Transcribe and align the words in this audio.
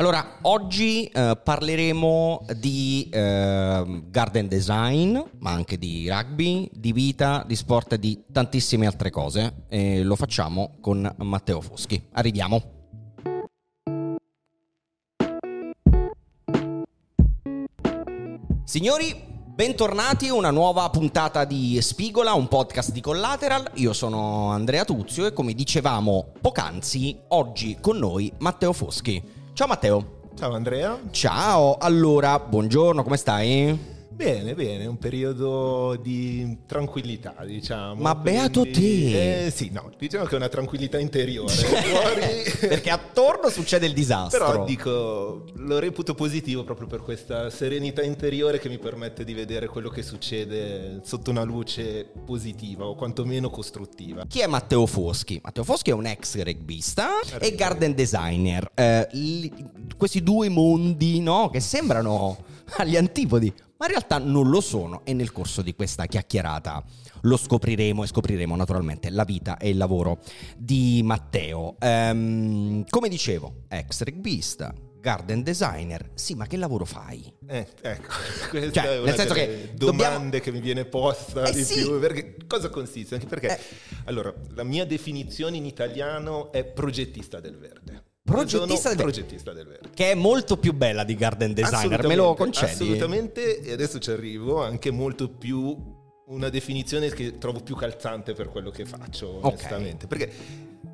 Allora, 0.00 0.38
oggi 0.44 1.04
eh, 1.04 1.38
parleremo 1.44 2.46
di 2.56 3.06
eh, 3.12 4.02
garden 4.08 4.48
design, 4.48 5.18
ma 5.40 5.50
anche 5.50 5.76
di 5.76 6.08
rugby, 6.08 6.70
di 6.72 6.94
vita, 6.94 7.44
di 7.46 7.54
sport 7.54 7.92
e 7.92 7.98
di 7.98 8.24
tantissime 8.32 8.86
altre 8.86 9.10
cose. 9.10 9.64
E 9.68 10.02
lo 10.02 10.16
facciamo 10.16 10.78
con 10.80 11.06
Matteo 11.18 11.60
Foschi. 11.60 12.02
Arriviamo. 12.12 12.62
Signori, 18.64 19.14
bentornati 19.54 20.28
a 20.28 20.34
una 20.34 20.50
nuova 20.50 20.88
puntata 20.88 21.44
di 21.44 21.78
Spigola, 21.82 22.32
un 22.32 22.48
podcast 22.48 22.92
di 22.92 23.02
Collateral. 23.02 23.72
Io 23.74 23.92
sono 23.92 24.50
Andrea 24.50 24.86
Tuzio 24.86 25.26
e 25.26 25.34
come 25.34 25.52
dicevamo 25.52 26.32
poc'anzi, 26.40 27.18
oggi 27.28 27.76
con 27.82 27.98
noi 27.98 28.32
Matteo 28.38 28.72
Foschi. 28.72 29.36
Ciao 29.60 29.68
Matteo. 29.68 30.04
Ciao 30.36 30.54
Andrea. 30.54 30.98
Ciao, 31.10 31.76
allora, 31.76 32.38
buongiorno, 32.38 33.02
come 33.02 33.18
stai? 33.18 33.99
Bene, 34.20 34.54
bene, 34.54 34.84
un 34.84 34.98
periodo 34.98 35.96
di 35.96 36.58
tranquillità, 36.66 37.36
diciamo. 37.46 38.02
Ma 38.02 38.14
beato 38.14 38.64
te! 38.64 39.46
Eh, 39.46 39.50
sì, 39.50 39.70
no, 39.72 39.90
diciamo 39.96 40.26
che 40.26 40.34
è 40.34 40.36
una 40.36 40.50
tranquillità 40.50 40.98
interiore. 40.98 41.54
fuori... 41.56 42.68
Perché 42.68 42.90
attorno 42.90 43.48
succede 43.48 43.86
il 43.86 43.94
disastro. 43.94 44.46
Però 44.46 44.64
dico, 44.66 45.46
lo 45.54 45.78
reputo 45.78 46.14
positivo 46.14 46.64
proprio 46.64 46.86
per 46.86 47.00
questa 47.00 47.48
serenità 47.48 48.02
interiore 48.02 48.58
che 48.58 48.68
mi 48.68 48.76
permette 48.76 49.24
di 49.24 49.32
vedere 49.32 49.68
quello 49.68 49.88
che 49.88 50.02
succede 50.02 51.00
sotto 51.02 51.30
una 51.30 51.42
luce 51.42 52.06
positiva 52.26 52.84
o 52.84 52.96
quantomeno 52.96 53.48
costruttiva. 53.48 54.26
Chi 54.28 54.40
è 54.40 54.46
Matteo 54.46 54.84
Foschi? 54.84 55.40
Matteo 55.42 55.64
Foschi 55.64 55.88
è 55.88 55.94
un 55.94 56.04
ex 56.04 56.38
rugbista 56.42 57.20
e 57.38 57.54
garden 57.54 57.94
designer. 57.94 58.70
Eh, 58.74 59.08
li, 59.12 59.50
questi 59.96 60.22
due 60.22 60.50
mondi, 60.50 61.20
no? 61.20 61.48
Che 61.48 61.60
sembrano 61.60 62.48
agli 62.78 62.96
antipodi, 62.96 63.52
ma 63.78 63.86
in 63.86 63.92
realtà 63.92 64.18
non 64.18 64.48
lo 64.48 64.60
sono 64.60 65.02
e 65.04 65.12
nel 65.12 65.32
corso 65.32 65.62
di 65.62 65.74
questa 65.74 66.06
chiacchierata 66.06 66.82
lo 67.22 67.36
scopriremo 67.36 68.04
e 68.04 68.06
scopriremo 68.06 68.56
naturalmente 68.56 69.10
la 69.10 69.24
vita 69.24 69.56
e 69.56 69.70
il 69.70 69.76
lavoro 69.76 70.20
di 70.56 71.00
Matteo. 71.04 71.76
Ehm, 71.78 72.84
come 72.88 73.08
dicevo, 73.08 73.64
ex 73.68 74.02
rugbista, 74.02 74.72
garden 75.00 75.42
designer, 75.42 76.10
sì, 76.14 76.34
ma 76.34 76.46
che 76.46 76.56
lavoro 76.56 76.84
fai? 76.84 77.32
Eh, 77.46 77.66
ecco, 77.80 78.14
questa 78.50 78.82
cioè, 78.82 78.90
è 78.92 78.96
una 78.98 79.06
nel 79.06 79.14
senso 79.14 79.34
che 79.34 79.72
domande 79.74 80.06
dobbiamo... 80.06 80.30
che 80.30 80.52
mi 80.52 80.60
viene 80.60 80.84
posta 80.84 81.44
eh, 81.44 81.52
di 81.52 81.64
sì. 81.64 81.82
più, 81.82 81.98
perché 81.98 82.36
cosa 82.46 82.68
consiste? 82.68 83.14
Anche 83.14 83.26
perché, 83.26 83.58
eh. 83.58 83.60
allora, 84.04 84.32
la 84.54 84.64
mia 84.64 84.84
definizione 84.84 85.56
in 85.56 85.64
italiano 85.64 86.52
è 86.52 86.64
progettista 86.64 87.40
del 87.40 87.56
verde. 87.56 88.09
Progettista 88.30 88.88
del, 88.88 88.98
progettista 88.98 89.52
del, 89.52 89.66
verde. 89.66 89.90
Che 89.94 90.10
è 90.10 90.14
molto 90.14 90.56
più 90.56 90.72
bella 90.72 91.04
di 91.04 91.14
garden 91.14 91.52
designer, 91.52 92.06
me 92.06 92.14
lo 92.16 92.34
concedi? 92.34 92.72
Assolutamente, 92.72 93.60
e 93.60 93.72
adesso 93.72 93.98
ci 93.98 94.10
arrivo, 94.10 94.62
anche 94.62 94.90
molto 94.90 95.28
più 95.28 95.98
una 96.26 96.48
definizione 96.48 97.10
che 97.10 97.38
trovo 97.38 97.60
più 97.60 97.74
calzante 97.74 98.34
per 98.34 98.48
quello 98.48 98.70
che 98.70 98.84
faccio, 98.84 99.40
onestamente. 99.42 100.06
Okay. 100.06 100.18
Perché 100.18 100.32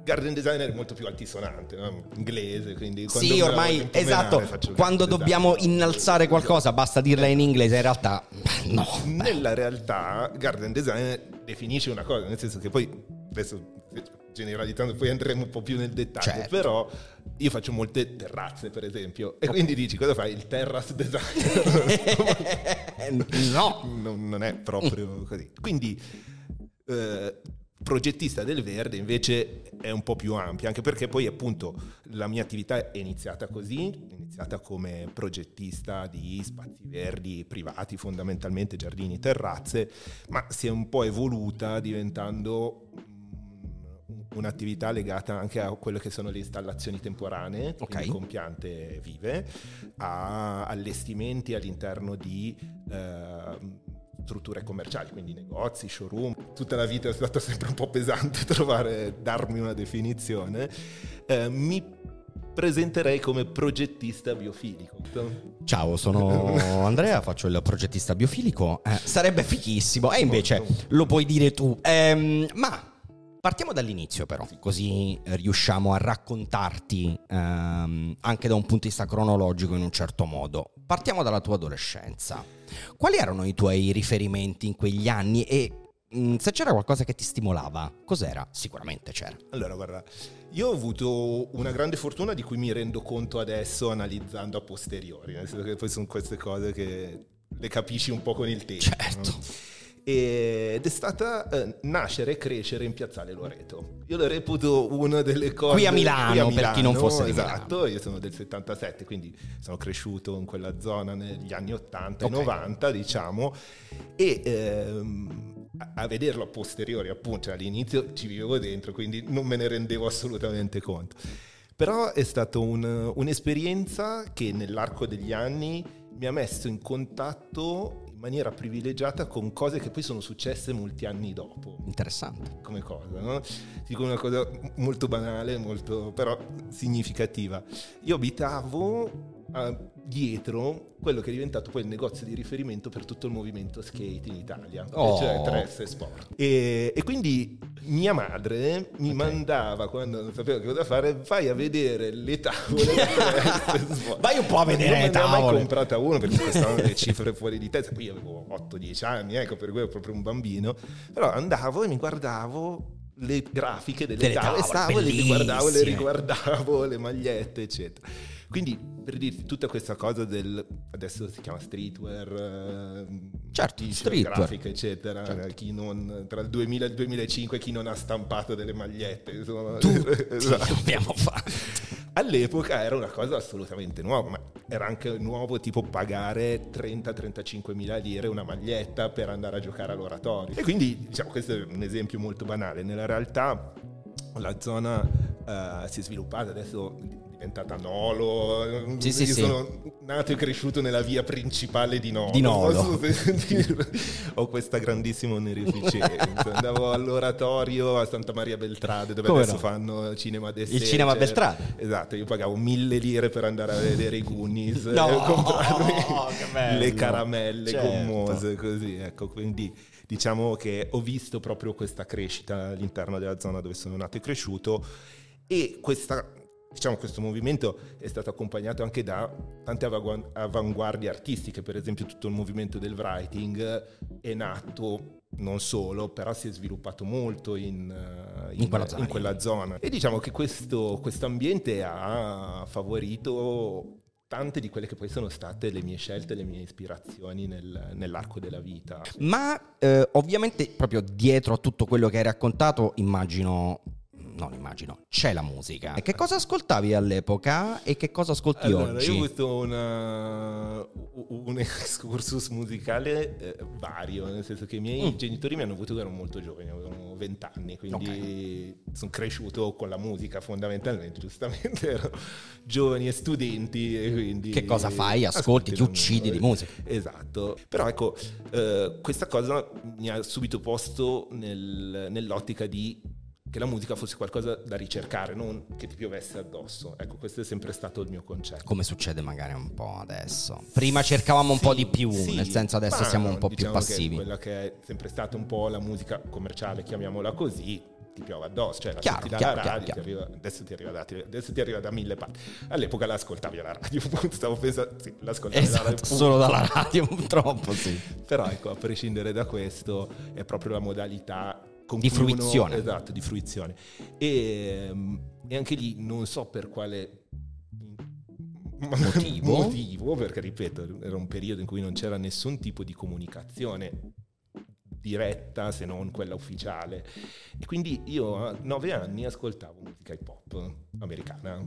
garden 0.07 0.33
designer 0.35 0.71
è 0.71 0.75
molto 0.75 0.95
più 0.95 1.07
altisonante, 1.07 1.77
no? 1.77 2.05
inglese, 2.15 2.75
quindi 2.75 3.07
Sì, 3.09 3.41
ormai 3.41 3.89
esatto, 3.91 4.43
quando 4.75 5.05
dobbiamo 5.05 5.57
innalzare 5.59 6.29
qualcosa 6.29 6.73
basta 6.73 7.01
dirla 7.01 7.27
in 7.27 7.41
inglese, 7.41 7.77
in 7.77 7.83
realtà 7.83 8.25
no. 8.71 8.87
Nella 9.05 9.53
realtà 9.53 10.31
garden 10.39 10.73
designer 10.73 11.21
definisce 11.45 11.91
una 11.91 12.05
cosa, 12.05 12.29
nel 12.29 12.39
senso 12.39 12.61
che 12.61 12.71
poi 12.71 12.89
adesso 13.31 13.86
generalizzando, 14.37 14.95
poi 14.95 15.09
andremo 15.09 15.45
un 15.45 15.51
po' 15.51 15.63
più 15.63 15.77
nel 15.79 15.91
dettaglio, 15.91 16.31
certo. 16.31 16.49
però 16.49 16.89
io 17.39 17.51
faccio 17.51 17.73
molte 17.73 18.17
terrazze 18.17 18.71
per 18.71 18.85
esempio 18.85 19.41
e 19.41 19.49
quindi 19.49 19.75
dici 19.75 19.97
cosa 19.97 20.15
fai? 20.15 20.33
Il 20.33 20.47
terrace 20.47 20.95
design? 20.95 21.41
no, 23.53 23.83
non, 23.85 24.29
non, 24.29 24.43
è 24.43 24.55
proprio 24.55 25.25
così. 25.25 25.51
Quindi 25.61 26.01
eh, 26.87 27.41
progettista 27.83 28.43
del 28.43 28.63
verde 28.63 28.97
invece 28.97 29.63
è 29.81 29.91
un 29.91 30.03
po' 30.03 30.17
più 30.17 30.35
ampia, 30.35 30.69
anche 30.69 30.81
perché 30.81 31.07
poi 31.07 31.27
appunto 31.27 31.75
la 32.11 32.27
mia 32.27 32.43
attività 32.43 32.91
è 32.91 32.99
iniziata 32.99 33.47
così, 33.47 33.91
è 33.91 34.15
iniziata 34.15 34.59
come 34.59 35.09
progettista 35.13 36.07
di 36.09 36.41
spazi 36.43 36.83
verdi 36.89 37.45
privati, 37.47 37.97
fondamentalmente 37.97 38.77
giardini, 38.77 39.19
terrazze, 39.19 39.89
ma 40.31 40.45
si 40.49 40.67
è 40.67 40.71
un 40.71 40.89
po' 40.89 41.05
evoluta 41.05 41.79
diventando 41.79 42.89
un'attività 44.37 44.91
legata 44.91 45.39
anche 45.39 45.61
a 45.61 45.71
quelle 45.73 45.99
che 45.99 46.11
sono 46.11 46.31
le 46.31 46.39
installazioni 46.39 47.01
temporanee, 47.01 47.77
okay. 47.79 48.07
con 48.07 48.27
piante 48.27 49.01
vive, 49.03 49.47
a 49.97 50.65
allestimenti 50.65 51.55
all'interno 51.55 52.15
di 52.15 52.57
eh, 52.91 53.59
strutture 54.25 54.63
commerciali, 54.63 55.11
quindi 55.11 55.33
negozi, 55.33 55.89
showroom. 55.89 56.53
Tutta 56.55 56.77
la 56.77 56.85
vita 56.85 57.09
è 57.09 57.13
stata 57.13 57.41
sempre 57.41 57.69
un 57.69 57.75
po' 57.75 57.89
pesante 57.89 58.45
trovare, 58.47 59.15
darmi 59.23 59.61
una 59.61 59.73
definizione. 59.73 60.69
Eh, 61.27 61.49
mi 61.49 61.83
presenterei 62.55 63.21
come 63.21 63.45
progettista 63.45 64.35
biofilico. 64.35 64.97
Ciao, 65.65 65.97
sono 65.97 66.57
Andrea, 66.85 67.21
faccio 67.21 67.47
il 67.47 67.61
progettista 67.63 68.15
biofilico. 68.15 68.83
Eh, 68.83 68.99
sarebbe 69.05 69.43
fichissimo, 69.43 70.13
e 70.13 70.21
invece 70.21 70.63
lo 70.89 71.07
puoi 71.07 71.25
dire 71.25 71.53
tu. 71.53 71.79
Eh, 71.83 72.49
ma 72.55 72.95
Partiamo 73.47 73.73
dall'inizio 73.73 74.27
però, 74.27 74.45
così 74.59 75.17
riusciamo 75.23 75.93
a 75.93 75.99
raccontarti 75.99 77.17
ehm, 77.29 78.17
anche 78.23 78.49
da 78.49 78.57
un 78.57 78.63
punto 78.63 78.79
di 78.81 78.89
vista 78.89 79.07
cronologico 79.07 79.77
in 79.77 79.83
un 79.83 79.93
certo 79.93 80.25
modo. 80.25 80.73
Partiamo 80.85 81.23
dalla 81.23 81.41
tua 81.41 81.55
adolescenza. 81.55 82.45
Quali 82.97 83.19
erano 83.19 83.45
i 83.45 83.55
tuoi 83.55 83.93
riferimenti 83.93 84.67
in 84.67 84.75
quegli 84.75 85.09
anni 85.09 85.45
e 85.45 85.71
mh, 86.09 86.19
mm, 86.19 86.37
se 86.39 86.51
c'era 86.51 86.73
qualcosa 86.73 87.05
che 87.05 87.15
ti 87.15 87.23
stimolava, 87.23 87.93
cos'era? 88.05 88.45
Sicuramente 88.51 89.13
c'era. 89.13 89.37
Allora, 89.51 89.77
guarda, 89.77 90.03
io 90.51 90.67
ho 90.67 90.73
avuto 90.73 91.57
una 91.57 91.71
grande 91.71 91.97
fortuna 91.97 92.35
di 92.35 92.43
cui 92.43 92.57
mi 92.57 92.73
rendo 92.73 93.01
conto 93.01 93.39
adesso 93.39 93.93
analizzando 93.93 94.59
a 94.59 94.61
posteriori, 94.61 95.35
nel 95.35 95.47
senso 95.47 95.63
che 95.63 95.77
poi 95.77 95.89
sono 95.89 96.07
queste 96.07 96.37
cose 96.37 96.73
che 96.73 97.25
le 97.57 97.69
capisci 97.69 98.11
un 98.11 98.23
po' 98.23 98.35
con 98.35 98.49
il 98.49 98.65
tempo. 98.65 98.83
Certo. 98.83 99.31
No? 99.31 99.75
Ed 100.09 100.87
è 100.87 100.89
stata 100.89 101.49
eh, 101.49 101.79
nascere 101.83 102.31
e 102.31 102.39
crescere 102.39 102.85
in 102.85 102.95
Piazzale 102.95 103.33
Loreto. 103.33 103.97
Io 104.07 104.17
lo 104.17 104.29
reputo 104.29 104.93
una 104.93 105.21
delle 105.21 105.53
cose... 105.53 105.73
Qui 105.75 105.87
a 105.87 105.91
Milano, 105.91 106.31
qui 106.31 106.39
a 106.39 106.45
Milano 106.45 106.63
per 106.69 106.75
chi 106.77 106.83
non 106.83 106.95
fosse 106.95 107.25
di 107.25 107.31
Esatto, 107.31 107.75
Milano. 107.75 107.93
io 107.93 108.01
sono 108.01 108.19
del 108.21 108.33
77, 108.33 109.05
quindi 109.05 109.37
sono 109.59 109.77
cresciuto 109.77 110.39
in 110.39 110.45
quella 110.45 110.79
zona 110.79 111.17
negli 111.17 111.53
anni 111.53 111.73
80 111.73 112.25
okay. 112.25 112.39
e 112.39 112.45
90, 112.45 112.91
diciamo, 112.93 113.55
e... 114.15 114.43
Ehm, 114.45 115.55
a 115.97 116.07
vederlo 116.07 116.45
a 116.45 116.47
posteriori, 116.47 117.11
appunto, 117.11 117.53
all'inizio 117.53 118.15
ci 118.15 118.29
vivevo 118.29 118.59
dentro, 118.59 118.93
quindi 118.93 119.23
non 119.27 119.45
me 119.45 119.57
ne 119.57 119.69
rendevo 119.69 120.07
assolutamente 120.07 120.81
conto. 120.81 121.17
Però 121.77 122.15
è 122.15 122.23
stata 122.23 122.59
un, 122.59 123.13
un'esperienza 123.15 124.25
che 124.33 124.53
nell'arco 124.53 125.07
degli 125.07 125.35
anni 125.35 125.85
mi 126.19 126.25
ha 126.25 126.33
messo 126.33 126.67
in 126.69 126.81
contatto 126.81 128.06
in 128.17 128.23
maniera 128.23 128.51
privilegiata 128.51 129.27
con 129.27 129.53
cose 129.53 129.79
che 129.79 129.91
poi 129.91 130.03
sono 130.03 130.21
successe 130.21 130.73
molti 130.73 131.05
anni 131.05 131.35
dopo. 131.35 131.77
Interessante. 131.85 132.61
Come 132.63 132.81
cosa, 132.81 133.21
no? 133.21 133.41
Ti 133.41 133.83
dico 133.89 134.05
una 134.05 134.17
cosa 134.17 134.49
molto 134.77 135.07
banale, 135.07 135.59
molto 135.59 136.13
però 136.13 136.37
significativa. 136.69 137.63
Io 138.05 138.15
abitavo 138.15 139.45
uh, 139.53 139.91
dietro 140.07 140.95
quello 141.01 141.21
che 141.21 141.31
è 141.31 141.33
diventato 141.33 141.71
poi 141.71 141.83
il 141.83 141.89
negozio 141.89 142.25
di 142.27 142.35
riferimento 142.35 142.89
per 142.89 143.05
tutto 143.05 143.27
il 143.27 143.33
movimento 143.33 143.83
skate 143.83 144.23
in 144.25 144.35
Italia, 144.35 144.87
oh. 144.93 145.19
cioè 145.19 145.37
3S 145.39 145.83
Sport. 145.83 146.29
E, 146.37 146.93
e, 146.95 147.03
quindi 147.03 147.59
mia 147.83 148.13
madre 148.13 148.91
mi 148.99 149.13
okay. 149.13 149.31
mandava, 149.31 149.89
quando 149.89 150.23
non 150.23 150.33
sapevo 150.33 150.61
che 150.61 150.67
cosa 150.67 150.85
fare, 150.85 151.15
vai 151.27 151.49
a 151.49 151.55
vedere 151.55 152.11
le 152.13 152.41
tavole 152.41 152.85
di 152.85 153.01
3S 153.01 153.93
Sport. 153.93 154.21
vai 154.21 154.39
un 154.39 154.47
po' 154.47 154.59
a 154.59 154.65
vedere 154.65 155.03
le 155.03 155.11
tavole. 155.11 155.31
Non 155.31 155.31
ne 155.31 155.37
ho 155.37 155.51
mai 155.51 155.59
comprata 155.59 155.99
uno 155.99 156.19
perché 156.19 156.39
costavano 156.43 156.83
le 156.83 156.95
cifre 156.95 157.35
fuori 157.35 157.59
di 157.59 157.69
testa, 157.69 157.93
poi 157.93 158.05
io 158.05 158.13
avevo 158.13 158.47
8-10 158.51 159.05
anni, 159.05 159.37
ecco, 159.37 159.57
per 159.57 159.71
cui 159.71 159.79
ero 159.81 159.89
proprio 159.89 160.15
un 160.15 160.23
bambino, 160.23 160.75
però 161.13 161.31
andavo 161.31 161.83
e 161.83 161.89
mi 161.89 161.97
guardavo 161.97 162.95
le 163.21 163.43
grafiche 163.51 164.07
delle, 164.07 164.21
delle 164.21 164.35
tavole, 164.35 164.63
tavole, 164.63 164.67
stavo, 164.67 165.01
le 165.01 165.23
guardavo, 165.23 165.69
le 165.69 165.83
riguardavo, 165.83 166.85
le 166.85 166.99
magliette, 166.99 167.63
eccetera. 167.63 168.35
Quindi 168.49 168.79
per 169.07 169.19
dirti 169.19 169.45
tutta 169.45 169.69
questa 169.69 169.95
cosa 169.95 170.25
del 170.25 170.65
adesso 170.91 171.29
si 171.29 171.41
chiama 171.41 171.59
streetwear, 171.59 172.33
eh, 172.33 173.07
certo, 173.53 173.85
streetwear. 173.91 174.35
grafica, 174.37 174.69
eccetera. 174.69 175.25
Certo. 175.25 175.55
Chi 175.55 175.73
non, 175.73 176.27
tra 176.29 176.41
il 176.41 176.49
2000 176.49 176.85
e 176.85 176.89
il 176.89 176.95
2005 176.95 177.59
chi 177.59 177.71
non 177.71 177.87
ha 177.87 177.95
stampato 177.95 178.55
delle 178.55 178.73
magliette, 178.73 179.31
insomma, 179.33 179.79
esatto. 180.31 180.73
abbiamo 180.73 181.13
fatto. 181.15 181.53
All'epoca 182.15 182.83
era 182.83 182.97
una 182.97 183.09
cosa 183.09 183.37
assolutamente 183.37 184.01
nuova, 184.01 184.31
ma 184.31 184.41
era 184.69 184.87
anche 184.87 185.19
nuovo 185.19 185.61
tipo 185.61 185.83
pagare 185.83 186.71
30-35 186.71 187.75
mila 187.75 187.97
lire 187.99 188.27
una 188.27 188.43
maglietta 188.43 189.11
per 189.11 189.29
andare 189.29 189.59
a 189.59 189.61
giocare 189.61 189.93
all'oratorio. 189.93 190.57
E 190.57 190.63
quindi, 190.63 191.07
diciamo, 191.09 191.31
questo 191.31 191.53
è 191.53 191.63
un 191.63 191.83
esempio 191.83 192.19
molto 192.19 192.47
banale. 192.47 192.83
Nella 192.83 193.05
realtà 193.05 193.75
la 194.39 194.57
zona 194.61 194.99
uh, 195.01 195.87
si 195.89 196.01
è 196.01 196.03
sviluppata, 196.03 196.51
adesso 196.51 196.99
diventata 197.37 197.77
Nolo. 197.77 198.97
Sì, 198.99 199.13
sì, 199.13 199.25
Io 199.25 199.35
sì. 199.35 199.41
sono 199.43 199.83
nato 200.01 200.33
e 200.33 200.37
cresciuto 200.37 200.81
nella 200.81 201.03
via 201.03 201.23
principale 201.23 201.99
di 202.01 202.11
Nolo. 202.11 202.31
Di 202.33 202.41
Nolo. 202.41 202.99
Ho 204.35 204.49
questa 204.49 204.79
grandissima 204.79 205.35
onorificenza. 205.35 206.29
Andavo 206.53 206.93
all'oratorio 206.93 207.99
a 207.99 208.07
Santa 208.07 208.33
Maria 208.33 208.57
Beltrade, 208.57 209.13
dove 209.15 209.29
Come 209.29 209.41
adesso 209.41 209.55
no? 209.55 209.61
fanno 209.61 210.15
cinema 210.17 210.51
de 210.51 210.63
Il 210.63 210.83
cinema 210.83 211.15
Beltrade. 211.15 211.75
Esatto, 211.77 212.17
io 212.17 212.25
pagavo 212.25 212.57
mille 212.57 212.99
lire 212.99 213.29
per 213.29 213.45
andare 213.45 213.73
a 213.73 213.79
vedere 213.79 214.17
i 214.17 214.23
Goonies 214.23 214.85
No, 214.85 215.09
e 215.09 215.25
comprarmi 215.27 215.93
che 216.39 216.47
bello. 216.53 216.79
le 216.79 216.95
caramelle 216.95 217.71
Certo. 217.71 217.87
gommose, 217.89 218.55
così. 218.57 218.97
Ecco, 218.97 219.29
quindi 219.29 219.73
diciamo 220.07 220.55
che 220.57 220.89
ho 220.91 221.01
visto 221.01 221.39
proprio 221.41 221.75
questa 221.75 222.07
crescita 222.07 222.69
all'interno 222.69 223.19
della 223.19 223.39
zona 223.39 223.61
dove 223.61 223.75
sono 223.75 223.97
nato 223.97 224.17
e 224.17 224.21
cresciuto 224.21 224.85
e 225.49 225.79
questa, 225.81 226.25
diciamo, 226.77 226.97
questo 226.99 227.23
movimento 227.23 227.79
è 227.99 228.07
stato 228.07 228.29
accompagnato 228.31 228.83
anche 228.83 229.03
da 229.03 229.35
tante 229.65 229.87
avangu- 229.87 230.29
avanguardie 230.35 231.09
artistiche, 231.09 231.63
per 231.63 231.75
esempio 231.77 232.05
tutto 232.05 232.29
il 232.29 232.35
movimento 232.35 232.79
del 232.79 232.93
writing 232.93 233.85
è 234.21 234.35
nato 234.35 235.21
non 235.39 235.59
solo, 235.59 236.11
però 236.11 236.33
si 236.33 236.49
è 236.49 236.53
sviluppato 236.53 237.05
molto 237.05 237.57
in, 237.57 237.91
eh, 237.91 238.55
In 238.55 238.69
quella 238.69 238.87
zona. 238.87 239.03
in 239.03 239.09
quella 239.09 239.39
zona. 239.39 239.79
E 239.81 239.89
diciamo 239.89 240.19
che 240.19 240.31
questo 240.31 241.01
ambiente 241.23 241.83
ha 241.83 242.65
favorito 242.67 244.03
tante 244.29 244.61
di 244.61 244.69
quelle 244.69 244.87
che 244.87 244.97
poi 244.97 245.09
sono 245.09 245.29
state 245.29 245.71
le 245.71 245.83
mie 245.83 245.97
scelte, 245.97 246.35
le 246.35 246.43
mie 246.45 246.61
ispirazioni 246.61 247.47
nel- 247.47 247.93
nell'arco 247.95 248.39
della 248.41 248.61
vita. 248.61 249.01
Ma 249.19 249.79
eh, 249.79 250.09
ovviamente 250.13 250.67
proprio 250.69 251.01
dietro 251.01 251.55
a 251.55 251.59
tutto 251.59 251.87
quello 251.87 252.09
che 252.09 252.19
hai 252.19 252.23
raccontato, 252.25 252.93
immagino, 252.97 253.81
non 254.37 254.53
immagino, 254.55 255.05
c'è 255.09 255.33
la 255.33 255.43
musica. 255.43 255.95
E 255.95 256.03
che 256.03 256.15
cosa 256.15 256.37
ascoltavi 256.37 256.95
all'epoca 256.95 257.83
e 257.83 257.97
che 257.97 258.11
cosa 258.11 258.33
ascolti 258.33 258.67
Allora, 258.67 258.93
oggi? 258.93 259.11
io 259.11 259.21
ho 259.21 259.25
avuto 259.25 259.57
una- 259.57 260.87
un 261.29 261.59
excursus 261.59 262.49
musicale 262.49 263.37
eh, 263.39 263.57
vario, 263.79 264.27
nel 264.27 264.45
senso 264.45 264.67
che 264.67 264.77
i 264.77 264.81
miei 264.81 265.11
Mm. 265.13 265.17
genitori 265.17 265.57
mi 265.57 265.63
hanno 265.63 265.73
avuto 265.73 265.93
quando 265.95 266.11
ero 266.11 266.19
molto 266.19 266.41
giovane, 266.41 266.71
avevano 266.71 267.15
20 267.17 267.47
anni, 267.55 267.77
quindi 267.79 268.75
sono 268.93 269.11
cresciuto 269.11 269.75
con 269.75 269.89
la 269.89 269.97
musica 269.99 270.41
fondamentalmente, 270.41 271.21
giustamente 271.21 271.89
ero 271.91 272.11
giovani 272.65 273.09
e 273.09 273.13
studenti 273.13 273.97
e 273.97 274.13
quindi... 274.13 274.51
Che 274.51 274.65
cosa 274.65 274.91
fai? 274.91 275.25
Ascolti, 275.25 275.73
ti 275.73 275.79
la 275.79 275.85
uccidi 275.85 276.31
di 276.31 276.39
musica. 276.39 276.71
musica. 276.77 276.91
Esatto, 276.95 277.59
però 277.69 277.89
ecco, 277.89 278.17
eh, 278.51 278.99
questa 279.03 279.27
cosa 279.27 279.69
mi 279.99 280.09
ha 280.09 280.23
subito 280.23 280.61
posto 280.61 281.29
nel- 281.31 282.09
nell'ottica 282.11 282.67
di 282.67 283.01
che 283.51 283.59
la 283.59 283.67
musica 283.67 283.95
fosse 283.95 284.17
qualcosa 284.17 284.55
da 284.57 284.77
ricercare, 284.77 285.35
non 285.35 285.65
che 285.77 285.87
ti 285.87 285.95
piovesse 285.97 286.39
addosso. 286.39 286.97
Ecco, 286.99 287.17
questo 287.17 287.41
è 287.41 287.45
sempre 287.45 287.73
stato 287.73 288.01
il 288.03 288.09
mio 288.11 288.23
concetto. 288.23 288.65
Come 288.65 288.83
succede 288.83 289.21
magari 289.23 289.53
un 289.55 289.73
po' 289.73 289.97
adesso. 289.99 290.63
Prima 290.73 291.03
cercavamo 291.03 291.53
un 291.53 291.59
po' 291.61 291.71
Sì, 291.71 291.77
di 291.77 291.87
più, 291.87 292.11
sì, 292.11 292.35
nel 292.35 292.49
senso 292.49 292.77
adesso 292.77 293.05
siamo 293.05 293.29
un 293.29 293.39
po' 293.39 293.49
più 293.49 293.57
diciamo 293.57 293.79
che 293.79 293.85
passivi. 293.85 294.15
quella 294.17 294.37
che 294.39 294.63
è 294.63 294.73
sempre 294.85 295.09
stata 295.09 295.37
un 295.37 295.47
po' 295.47 295.69
la 295.69 295.81
musica 295.81 296.21
commerciale, 296.29 296.83
chiamiamola 296.83 297.33
così, 297.33 297.83
ti 298.15 298.23
piove 298.23 298.47
addosso, 298.47 298.81
cioè 298.81 298.95
la 298.95 299.01
Chiaro, 299.01 299.27
chiaro, 299.27 299.45
dalla 299.45 299.61
chiaro, 299.61 299.69
radio, 299.79 299.79
ti 299.79 299.85
chiaro. 299.85 300.01
arriva- 300.23 300.37
adesso, 300.39 300.65
ti 300.65 300.73
arriva 300.73 300.91
da, 300.91 301.01
adesso 301.25 301.53
ti 301.53 301.61
arriva 301.61 301.81
da 301.81 301.91
mille 301.93 302.15
parti. 302.15 302.41
All'epoca 302.69 303.07
l'ascoltavi 303.07 303.59
alla 303.59 303.73
radio, 303.75 304.01
stavo 304.33 304.57
pensando, 304.57 304.95
sì, 305.03 305.15
l'ascoltavi 305.21 305.67
dalla 305.67 305.79
radio, 305.79 305.95
Esatto, 305.95 306.15
solo 306.15 306.39
dalla 306.39 306.67
radio 306.73 307.07
purtroppo, 307.09 307.73
sì. 307.75 307.99
Però 308.27 308.47
ecco, 308.47 308.71
a 308.71 308.75
prescindere 308.75 309.33
da 309.33 309.45
questo, 309.45 310.09
è 310.35 310.45
proprio 310.45 310.73
la 310.73 310.79
modalità 310.79 311.61
Di 311.99 312.11
fruizione. 312.11 312.77
esatto, 312.77 313.13
di 313.13 313.21
fruizione. 313.21 313.75
E, 314.19 314.89
ehm, 314.89 315.21
e 315.49 315.57
anche 315.57 315.75
lì 315.75 315.95
non 315.99 316.27
so 316.27 316.47
per 316.47 316.69
quale 316.69 317.27
Motivo? 318.79 319.57
motivo, 319.63 320.15
perché 320.17 320.41
ripeto, 320.41 321.01
era 321.01 321.17
un 321.17 321.27
periodo 321.27 321.61
in 321.61 321.67
cui 321.67 321.81
non 321.81 321.93
c'era 321.93 322.19
nessun 322.19 322.59
tipo 322.59 322.85
di 322.85 322.93
comunicazione 322.93 324.15
diretta 325.07 325.71
se 325.71 325.85
non 325.85 326.11
quella 326.11 326.35
ufficiale 326.35 327.05
e 327.59 327.65
quindi 327.65 328.03
io 328.07 328.45
a 328.45 328.57
nove 328.63 328.93
anni 328.93 329.25
ascoltavo 329.25 329.81
musica 329.83 330.13
hip 330.15 330.29
hop 330.29 330.71
americana 330.99 331.65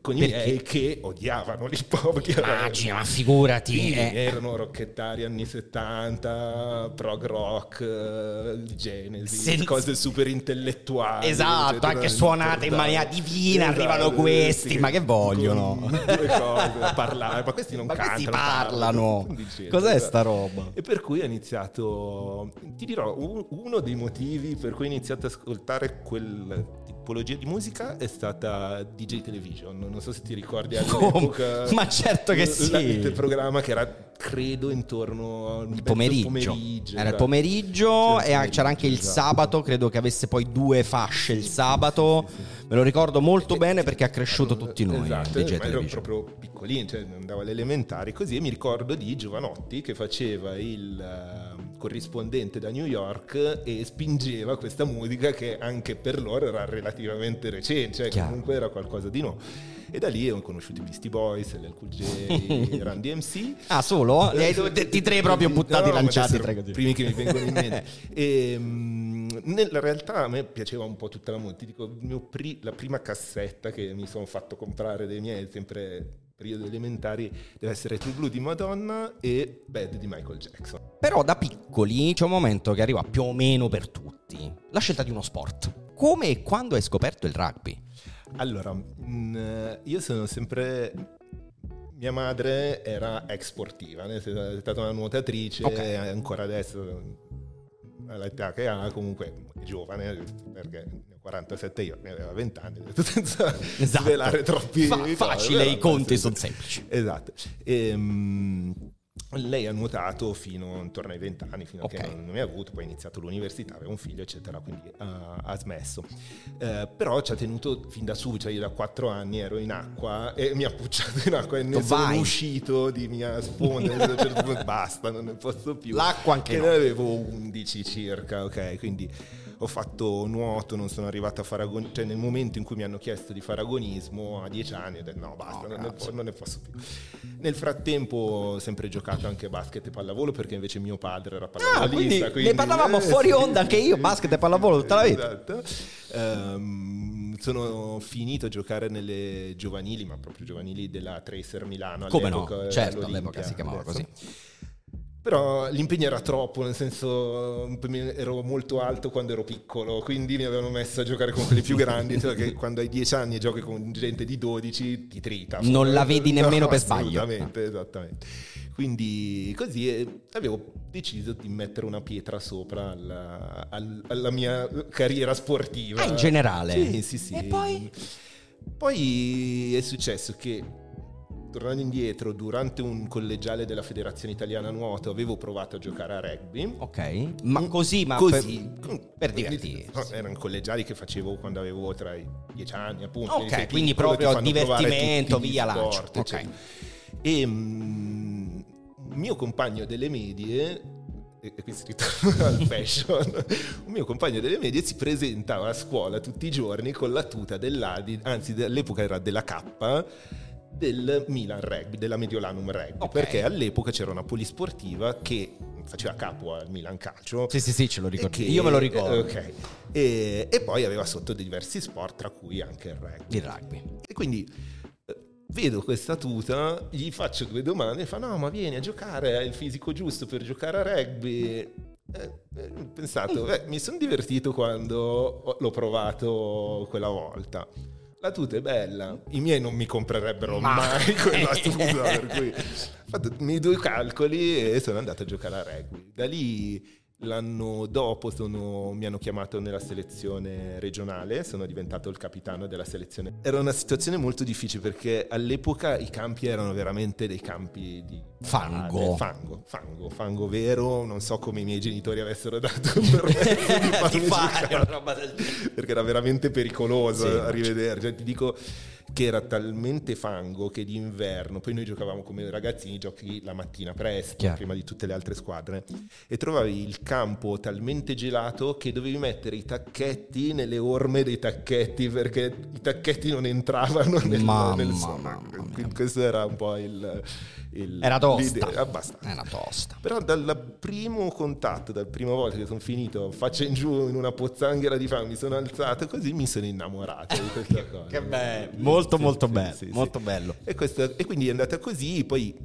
con 0.00 0.16
i 0.16 0.20
miei 0.20 0.62
che 0.62 0.98
odiavano 1.02 1.66
l'hip 1.66 1.92
hop. 1.92 2.26
Immagina, 2.28 2.94
ma 2.94 3.04
figurati. 3.04 3.72
Sì, 3.72 3.92
eh. 3.94 4.12
erano 4.14 4.54
rocchettari 4.56 5.24
anni 5.24 5.44
70, 5.46 6.92
prog 6.94 7.24
rock, 7.26 7.80
eh, 7.80 8.62
Genesis, 8.74 9.40
Sen- 9.42 9.64
cose 9.64 9.94
super 9.94 10.26
intellettuali. 10.28 11.26
Esatto, 11.28 11.70
eccetera, 11.76 11.92
anche 11.92 12.08
suonate 12.08 12.66
in 12.66 12.74
maniera 12.74 13.04
divina, 13.04 13.68
arrivano 13.68 14.12
questi, 14.12 14.70
sì, 14.70 14.78
ma 14.78 14.90
che 14.90 15.00
vogliono? 15.00 15.78
Due 15.90 16.26
cose 16.26 16.78
da 16.78 16.92
parlare, 16.94 17.42
ma 17.44 17.52
questi 17.52 17.76
non 17.76 17.86
Ma 17.86 17.94
cantano. 17.94 18.14
questi 18.16 18.30
parlano. 18.30 19.26
Dicevo, 19.30 19.70
Cos'è 19.70 19.94
esatto. 19.94 20.06
sta 20.06 20.22
roba? 20.22 20.70
E 20.74 20.82
per 20.82 21.00
cui 21.00 21.20
ho 21.20 21.24
iniziato, 21.24 22.50
ti 22.76 22.84
dirò, 22.84 23.14
un- 23.16 23.44
uno 23.50 23.80
dei 23.80 23.94
motivi 23.94 24.56
per 24.56 24.72
cui 24.72 24.86
ho 24.86 24.88
iniziato 24.88 25.26
ad 25.26 25.32
ascoltare 25.32 26.00
quella 26.02 26.56
tipologia 26.84 27.34
di 27.34 27.46
musica 27.46 27.96
è 27.96 28.06
stata 28.06 28.82
DJ 28.82 29.22
Television. 29.22 29.78
Non 29.78 30.00
so 30.00 30.12
se 30.12 30.22
ti 30.22 30.34
ricordi 30.34 30.76
all'epoca. 30.76 31.66
Ma 31.72 31.88
certo 31.88 32.32
che 32.32 32.44
l- 32.44 32.48
sì. 32.48 32.76
Il 32.76 33.12
programma 33.12 33.60
che 33.60 33.70
era, 33.72 34.12
credo, 34.16 34.70
intorno 34.70 35.60
al 35.60 35.82
pomeriggio. 35.82 36.26
pomeriggio, 36.26 36.92
Era 36.92 37.00
il 37.02 37.06
esatto. 37.08 37.24
pomeriggio 37.24 38.16
C'era 38.18 38.22
e 38.24 38.32
a- 38.34 38.48
c'era 38.48 38.68
anche 38.68 38.86
il 38.86 38.92
esatto. 38.94 39.12
sabato, 39.12 39.60
credo 39.62 39.88
che 39.88 39.98
avesse 39.98 40.28
poi 40.28 40.46
due 40.52 40.82
fasce 40.84 41.32
il 41.32 41.44
sabato. 41.44 42.28
Me 42.68 42.76
lo 42.76 42.82
ricordo 42.82 43.20
molto 43.20 43.56
bene 43.56 43.82
perché 43.82 44.04
ha 44.04 44.08
cresciuto 44.10 44.56
tutti 44.56 44.84
noi. 44.84 45.04
Esatto, 45.04 45.40
DJ 45.42 45.56
ma 45.58 45.64
ero 45.64 45.82
proprio 45.84 46.22
piccolino, 46.38 46.86
cioè 46.86 47.00
andavo 47.18 47.40
alle 47.40 47.50
elementari 47.52 48.12
così 48.12 48.36
e 48.36 48.40
mi 48.40 48.50
ricordo 48.50 48.94
di 48.94 49.16
Giovanotti 49.16 49.80
che 49.80 49.94
faceva 49.94 50.56
il 50.56 51.02
corrispondente 51.80 52.60
da 52.60 52.70
New 52.70 52.84
York 52.84 53.62
e 53.64 53.82
spingeva 53.86 54.58
questa 54.58 54.84
musica 54.84 55.32
che 55.32 55.56
anche 55.58 55.96
per 55.96 56.20
loro 56.20 56.46
era 56.48 56.66
relativamente 56.66 57.48
recente, 57.48 57.96
cioè 57.96 58.08
Chiaro. 58.10 58.28
comunque 58.28 58.54
era 58.54 58.68
qualcosa 58.68 59.08
di 59.08 59.22
nuovo. 59.22 59.38
E 59.92 59.98
da 59.98 60.06
lì 60.08 60.30
ho 60.30 60.40
conosciuto 60.40 60.82
i 60.82 60.84
Beastie 60.84 61.10
Boys, 61.10 61.58
l'Cool 61.58 61.88
J, 61.88 62.78
Run 62.84 63.00
DMC. 63.00 63.54
Ah, 63.68 63.82
solo? 63.82 64.30
Li 64.34 64.44
hai 64.44 64.54
tutti 64.54 65.02
tre 65.02 65.20
proprio 65.22 65.48
buttati, 65.50 65.88
No, 65.88 65.94
lanciati. 65.94 66.38
Tre 66.38 66.54
così. 66.54 66.70
primi 66.72 66.92
che 66.92 67.04
mi 67.06 67.12
vengono 67.14 67.38
in 67.44 67.52
mente. 67.52 67.84
E, 68.14 68.56
mm, 68.58 69.28
nella 69.44 69.80
realtà 69.80 70.22
a 70.24 70.28
me 70.28 70.44
piaceva 70.44 70.84
un 70.84 70.94
po' 70.96 71.08
tutta 71.08 71.32
la 71.32 71.38
musica. 71.38 71.58
Ti 71.58 71.66
dico, 71.66 71.88
pri- 72.30 72.58
la 72.62 72.70
prima 72.72 73.00
cassetta 73.00 73.70
che 73.72 73.92
mi 73.94 74.06
sono 74.06 74.26
fatto 74.26 74.54
comprare 74.54 75.06
dei 75.08 75.20
miei, 75.20 75.48
sempre 75.50 76.06
periodo 76.40 76.64
elementari, 76.64 77.30
deve 77.58 77.70
essere 77.74 77.98
True 77.98 78.14
Blue 78.14 78.30
di 78.30 78.40
Madonna 78.40 79.12
e 79.20 79.62
Bad 79.66 79.96
di 79.96 80.06
Michael 80.06 80.38
Jackson. 80.38 80.80
Però 80.98 81.22
da 81.22 81.36
piccoli 81.36 82.14
c'è 82.14 82.24
un 82.24 82.30
momento 82.30 82.72
che 82.72 82.80
arriva 82.80 83.02
più 83.02 83.24
o 83.24 83.34
meno 83.34 83.68
per 83.68 83.90
tutti. 83.90 84.50
La 84.70 84.80
scelta 84.80 85.02
di 85.02 85.10
uno 85.10 85.20
sport. 85.20 85.92
Come 85.94 86.28
e 86.28 86.42
quando 86.42 86.76
hai 86.76 86.80
scoperto 86.80 87.26
il 87.26 87.34
rugby? 87.34 87.78
Allora, 88.36 88.72
mm, 88.72 89.36
io 89.82 90.00
sono 90.00 90.24
sempre... 90.24 91.18
Mia 91.96 92.12
madre 92.12 92.82
era 92.82 93.28
ex 93.28 93.48
sportiva, 93.48 94.04
è 94.04 94.18
stata 94.20 94.80
una 94.80 94.92
nuotatrice, 94.92 95.62
Ok. 95.64 95.78
ancora 95.78 96.44
adesso 96.44 97.18
all'età 98.06 98.54
che 98.54 98.66
ha, 98.66 98.90
comunque 98.90 99.26
è 99.26 99.62
giovane, 99.62 100.24
perché 100.54 100.86
47 101.30 101.82
io, 101.82 101.98
ne 102.02 102.10
aveva 102.10 102.32
20 102.32 102.60
anni, 102.60 102.80
senza 103.02 103.54
Esatto. 103.78 104.04
svelare 104.04 104.42
troppi... 104.42 104.82
Fa- 104.86 105.04
facile, 105.14 105.64
i 105.66 105.78
conti 105.78 106.18
sono 106.18 106.34
semplici. 106.34 106.84
Esatto. 106.88 107.32
Ehm, 107.64 108.74
lei 109.34 109.66
ha 109.66 109.72
nuotato 109.72 110.34
fino 110.34 110.80
intorno 110.82 111.12
ai 111.12 111.18
20 111.18 111.44
anni, 111.50 111.64
fino 111.64 111.82
a 111.82 111.84
Ok. 111.84 111.94
che 111.94 112.06
non, 112.08 112.24
non 112.24 112.34
mi 112.34 112.40
ha 112.40 112.44
avuto, 112.44 112.72
poi 112.72 112.82
ha 112.82 112.86
iniziato 112.86 113.20
l'università, 113.20 113.76
aveva 113.76 113.90
un 113.90 113.96
figlio, 113.96 114.22
eccetera, 114.22 114.58
quindi 114.58 114.90
ha, 114.98 115.36
ha 115.44 115.56
smesso. 115.56 116.02
Eh, 116.58 116.88
però 116.96 117.20
ci 117.20 117.30
ha 117.32 117.36
tenuto 117.36 117.84
fin 117.90 118.04
da 118.04 118.14
su, 118.14 118.36
cioè 118.38 118.50
io 118.50 118.60
da 118.60 118.70
4 118.70 119.08
anni 119.08 119.38
ero 119.38 119.58
in 119.58 119.70
acqua 119.70 120.34
e 120.34 120.52
mi 120.56 120.64
ha 120.64 120.70
pucciato 120.70 121.28
in 121.28 121.34
acqua 121.34 121.58
e 121.58 121.62
ne 121.62 121.78
Tu 121.78 121.84
sono 121.86 122.04
vai. 122.06 122.18
uscito 122.18 122.90
di 122.90 123.06
mia 123.06 123.40
sponda, 123.40 123.92
a 124.04 124.10
un 124.10 124.16
certo 124.18 124.42
punto 124.42 124.64
basta, 124.64 125.10
non 125.12 125.24
ne 125.26 125.34
posso 125.34 125.76
più. 125.76 125.94
L'acqua 125.94 126.34
anche 126.34 126.54
Che 126.54 126.58
no. 126.58 126.64
ne 126.66 126.74
avevo 126.74 127.14
11 127.14 127.84
circa, 127.84 128.42
ok, 128.44 128.78
quindi 128.78 129.08
ho 129.62 129.66
fatto 129.66 130.24
nuoto, 130.26 130.74
non 130.74 130.88
sono 130.88 131.06
arrivato 131.06 131.42
a 131.42 131.44
fare 131.44 131.64
agonismo, 131.64 131.94
cioè 131.94 132.04
nel 132.06 132.16
momento 132.16 132.56
in 132.56 132.64
cui 132.64 132.76
mi 132.76 132.82
hanno 132.82 132.96
chiesto 132.96 133.34
di 133.34 133.42
fare 133.42 133.60
agonismo 133.60 134.42
a 134.42 134.48
10 134.48 134.72
anni 134.74 134.98
ho 135.00 135.02
detto 135.02 135.18
no 135.18 135.34
basta, 135.36 135.66
No, 135.66 135.68
non, 135.68 135.80
ne, 135.82 135.88
grazie. 135.88 136.08
po- 136.08 136.14
non 136.16 136.24
ne 136.24 136.32
posso 136.32 136.60
più. 136.60 136.80
Nel 137.40 137.54
frattempo 137.54 138.16
ho 138.16 138.58
sempre 138.58 138.88
giocato 138.88 139.26
anche 139.26 139.50
basket 139.50 139.86
e 139.86 139.90
pallavolo 139.90 140.32
perché 140.32 140.54
invece 140.54 140.78
mio 140.78 140.96
padre 140.96 141.36
era 141.36 141.44
Ah, 141.44 141.48
pallavolista. 141.48 142.30
quindi 142.30 142.48
ne 142.50 142.54
parlavamo 142.56 142.96
eh, 142.96 143.00
fuori 143.02 143.32
onda 143.32 143.60
anche 143.60 143.76
io, 143.76 143.98
basket 143.98 144.32
e 144.32 144.38
pallavolo 144.38 144.80
tutta 144.80 144.94
la 144.94 145.02
vita. 145.04 145.26
Esatto. 145.26 145.62
Ehm, 146.12 147.36
sono 147.38 147.98
finito 148.00 148.46
a 148.46 148.48
giocare 148.48 148.88
nelle 148.88 149.54
giovanili, 149.56 150.04
ma 150.04 150.16
proprio 150.16 150.46
giovanili 150.46 150.88
della 150.90 151.20
Tracer 151.20 151.64
Milano. 151.66 152.08
Come 152.08 152.28
no? 152.30 152.44
all'epoca, 152.46 152.70
Certo, 152.70 153.04
all'epoca 153.04 153.42
si 153.42 153.54
chiamava 153.54 153.80
adesso. 153.80 154.06
Però 155.22 155.68
l'impegno 155.70 156.06
era 156.06 156.20
troppo, 156.20 156.62
nel 156.62 156.74
senso 156.74 157.68
ero 158.16 158.42
molto 158.42 158.80
alto 158.80 159.10
quando 159.10 159.32
ero 159.32 159.44
piccolo, 159.44 160.00
quindi 160.00 160.38
mi 160.38 160.44
avevano 160.44 160.70
messo 160.70 161.02
a 161.02 161.04
giocare 161.04 161.30
con 161.30 161.44
quelli 161.46 161.60
più 161.60 161.76
grandi, 161.76 162.18
cioè 162.18 162.34
che 162.34 162.54
quando 162.54 162.80
hai 162.80 162.88
10 162.88 163.14
anni 163.16 163.36
e 163.36 163.38
giochi 163.38 163.60
con 163.60 163.92
gente 163.92 164.24
di 164.24 164.38
12 164.38 165.08
ti 165.08 165.20
trita. 165.20 165.58
Non 165.60 165.92
la 165.92 166.06
vedi 166.06 166.32
nemmeno 166.32 166.64
no, 166.64 166.68
per 166.68 166.78
sbaglio. 166.78 167.20
Assolutamente, 167.20 167.64
esattamente. 167.64 168.26
Quindi 168.72 169.52
così 169.58 170.22
avevo 170.32 170.72
deciso 170.90 171.34
di 171.34 171.48
mettere 171.48 171.84
una 171.84 172.00
pietra 172.00 172.38
sopra 172.38 172.92
alla, 172.92 173.68
alla 173.68 174.30
mia 174.30 174.66
carriera 174.88 175.34
sportiva. 175.34 176.00
Ah, 176.00 176.06
in 176.06 176.16
generale? 176.16 176.72
Sì, 176.72 177.02
sì, 177.02 177.18
sì. 177.18 177.34
E 177.34 177.44
poi? 177.44 177.90
Poi 178.78 179.74
è 179.76 179.80
successo 179.82 180.34
che 180.38 180.64
tornando 181.50 181.82
indietro, 181.82 182.32
durante 182.32 182.82
un 182.82 183.08
collegiale 183.08 183.64
della 183.64 183.82
Federazione 183.82 184.32
Italiana 184.32 184.70
Nuoto 184.70 185.10
avevo 185.10 185.36
provato 185.36 185.76
a 185.76 185.78
giocare 185.78 186.14
a 186.14 186.20
rugby. 186.20 186.74
Ok, 186.78 187.42
ma 187.42 187.66
così, 187.68 188.04
ma 188.04 188.16
così, 188.16 188.70
per, 188.80 189.12
per 189.18 189.32
divertirsi. 189.32 189.90
No, 189.92 190.08
erano 190.10 190.38
collegiali 190.38 190.84
che 190.84 190.94
facevo 190.94 191.36
quando 191.36 191.60
avevo 191.60 191.92
tra 191.94 192.14
i 192.14 192.26
dieci 192.54 192.74
anni, 192.74 193.04
appunto. 193.04 193.34
Ok, 193.34 193.68
quindi 193.68 193.94
proprio 193.94 194.40
divertimento, 194.40 195.38
via 195.38 195.64
lancio. 195.64 196.04
Ok. 196.14 196.22
Cioè. 196.22 196.46
E 197.22 197.44
um, 197.44 198.64
mio 199.10 199.36
compagno 199.36 199.84
delle 199.84 200.08
medie 200.08 200.98
e 201.42 201.54
qui 201.54 201.72
si 201.72 201.84
ritorna 201.86 202.46
al 202.48 202.66
fashion, 202.66 203.44
un 203.86 203.92
mio 203.92 204.04
compagno 204.04 204.40
delle 204.40 204.58
medie 204.58 204.82
si 204.82 204.94
presentava 204.94 205.70
a 205.70 205.72
scuola 205.72 206.20
tutti 206.20 206.46
i 206.46 206.50
giorni 206.50 206.92
con 206.92 207.12
la 207.12 207.22
tuta 207.24 207.56
dell'Adi, 207.56 208.20
anzi 208.24 208.52
all'epoca 208.62 209.02
era 209.02 209.18
della 209.18 209.42
K, 209.42 210.04
del 210.70 211.24
Milan 211.28 211.60
Rugby, 211.60 211.98
della 211.98 212.16
Mediolanum 212.16 212.70
Rugby, 212.70 212.94
okay. 212.98 213.08
perché 213.08 213.42
all'epoca 213.42 213.90
c'era 213.90 214.10
una 214.10 214.24
polisportiva 214.24 215.18
che 215.20 215.56
faceva 215.84 216.14
capo 216.14 216.54
al 216.54 216.70
Milan 216.70 216.96
Calcio. 216.96 217.48
Sì, 217.48 217.60
sì, 217.60 217.72
sì, 217.72 217.88
ce 217.88 218.00
lo 218.00 218.08
ricordo. 218.08 218.36
Che, 218.36 218.44
Io 218.44 218.62
me 218.62 218.70
lo 218.70 218.78
ricordo. 218.78 219.18
Ok. 219.18 219.52
E, 219.92 220.48
e, 220.50 220.60
poi 220.60 220.84
aveva 220.84 221.04
sotto 221.04 221.32
diversi 221.32 221.80
sport, 221.80 222.16
tra 222.16 222.30
cui 222.30 222.60
anche 222.60 222.90
il 222.90 222.94
rugby. 222.94 223.36
Il 223.36 223.42
rugby. 223.42 223.82
E 224.06 224.12
quindi 224.14 224.48
eh, 225.06 225.16
vedo 225.48 225.82
questa 225.82 226.16
tuta, 226.16 226.88
gli 226.90 227.10
faccio 227.10 227.44
due 227.44 227.62
domande 227.62 228.02
e 228.02 228.06
fa 228.06 228.18
no, 228.18 228.36
ma 228.38 228.48
vieni 228.48 228.76
a 228.76 228.80
giocare, 228.80 229.36
hai 229.36 229.46
il 229.48 229.54
fisico 229.54 229.92
giusto 229.92 230.26
per 230.26 230.42
giocare 230.42 230.78
a 230.78 230.82
rugby. 230.82 231.58
Eh, 232.12 232.32
eh, 232.56 232.72
ho 232.76 232.90
pensato, 232.92 233.44
beh, 233.44 233.64
mi 233.66 233.78
sono 233.78 233.98
divertito 233.98 234.52
quando 234.52 235.56
l'ho 235.58 235.70
provato 235.70 236.86
quella 236.88 237.08
volta 237.08 237.66
la 238.20 238.32
tuta 238.32 238.56
è 238.56 238.60
bella, 238.60 239.18
i 239.30 239.40
miei 239.40 239.60
non 239.60 239.74
mi 239.74 239.86
comprerebbero 239.86 240.60
Ma... 240.60 240.74
mai 240.74 241.14
quella 241.16 241.54
tuta, 241.54 242.02
per 242.02 242.26
cui 242.26 242.48
ho 242.48 243.08
fatto 243.08 243.28
i 243.28 243.42
miei 243.42 243.60
due 243.60 243.78
calcoli 243.78 244.72
e 244.72 244.80
sono 244.80 244.98
andato 244.98 245.22
a 245.22 245.26
giocare 245.26 245.54
a 245.56 245.62
rugby. 245.62 246.12
Da 246.14 246.26
lì 246.26 246.99
L'anno 247.22 247.84
dopo 247.86 248.30
sono, 248.30 248.92
mi 248.92 249.04
hanno 249.04 249.18
chiamato 249.18 249.60
nella 249.60 249.78
selezione 249.78 250.80
regionale, 250.80 251.44
sono 251.44 251.66
diventato 251.66 252.08
il 252.08 252.16
capitano 252.16 252.66
della 252.66 252.84
selezione. 252.84 253.34
Era 253.42 253.60
una 253.60 253.72
situazione 253.72 254.16
molto 254.16 254.42
difficile 254.42 254.82
perché 254.82 255.26
all'epoca 255.28 255.98
i 255.98 256.08
campi 256.08 256.46
erano 256.46 256.72
veramente 256.72 257.26
dei 257.26 257.40
campi 257.40 258.02
di 258.06 258.22
fango. 258.40 259.16
fango, 259.16 259.62
fango, 259.66 260.08
fango 260.08 260.48
vero. 260.48 261.04
Non 261.04 261.20
so 261.20 261.38
come 261.38 261.60
i 261.60 261.64
miei 261.64 261.80
genitori 261.80 262.20
avessero 262.20 262.58
dato 262.58 263.00
permesso 263.10 264.08
di, 264.10 264.20
di 264.20 264.26
fare 264.26 264.74
una 264.74 264.84
roba 264.84 265.12
del 265.12 265.34
genere. 265.36 265.68
Perché 265.74 265.90
era 265.90 266.02
veramente 266.02 266.50
pericoloso 266.50 267.28
sì, 267.28 267.36
a 267.36 267.50
rivederci. 267.50 268.00
Cioè, 268.00 268.14
ti 268.14 268.24
dico 268.24 268.56
che 269.12 269.24
era 269.24 269.40
talmente 269.40 270.14
fango 270.14 270.70
che 270.70 270.84
d'inverno, 270.84 271.60
poi 271.60 271.74
noi 271.74 271.84
giocavamo 271.84 272.22
come 272.22 272.48
ragazzini, 272.50 272.98
giochi 272.98 273.42
la 273.42 273.52
mattina 273.52 273.92
presto, 273.92 274.36
Chiaro. 274.36 274.56
prima 274.56 274.74
di 274.74 274.84
tutte 274.84 275.06
le 275.06 275.12
altre 275.12 275.34
squadre, 275.34 275.84
e 276.26 276.36
trovavi 276.36 276.86
il 276.86 277.00
campo 277.02 277.58
talmente 277.58 278.14
gelato 278.14 278.76
che 278.76 278.92
dovevi 278.92 279.18
mettere 279.18 279.56
i 279.56 279.64
tacchetti 279.64 280.52
nelle 280.52 280.78
orme 280.78 281.22
dei 281.22 281.38
tacchetti 281.38 282.08
perché 282.08 282.54
i 282.74 282.80
tacchetti 282.80 283.30
non 283.30 283.46
entravano 283.46 284.18
nel, 284.20 284.42
mamma, 284.42 284.74
nel 284.82 284.94
sonno. 284.94 285.42
Questo 285.94 286.20
era 286.20 286.44
un 286.44 286.56
po' 286.56 286.76
il... 286.76 287.22
il 287.72 288.02
era 288.02 288.18
tosta. 288.18 288.80
Abbastanza. 288.80 289.30
Era 289.30 289.42
tosta. 289.48 289.96
Però 290.00 290.20
dal 290.20 290.76
primo 290.78 291.28
contatto, 291.30 291.92
dal 291.92 292.08
prima 292.08 292.32
volta 292.32 292.56
che 292.56 292.66
sono 292.66 292.80
finito 292.80 293.30
faccia 293.30 293.64
in 293.64 293.74
giù 293.74 294.08
in 294.08 294.14
una 294.14 294.32
pozzanghera 294.32 294.96
di 294.96 295.06
fame, 295.06 295.28
mi 295.28 295.36
sono 295.36 295.56
alzato 295.56 296.06
così 296.06 296.32
mi 296.32 296.46
sono 296.46 296.66
innamorato 296.66 297.34
di 297.34 297.48
questa 297.48 297.86
cosa. 297.86 298.06
che 298.06 298.22
bello 298.22 298.70
molto 298.76 299.16
sì, 299.16 299.22
molto 299.22 299.46
sì, 299.46 299.52
bello, 299.52 299.74
sì, 299.74 299.88
molto 299.92 300.20
bello. 300.20 300.54
E, 300.64 300.74
questo, 300.74 301.16
e 301.16 301.24
quindi 301.24 301.48
è 301.48 301.50
andata 301.50 301.78
così, 301.78 302.24
poi 302.24 302.56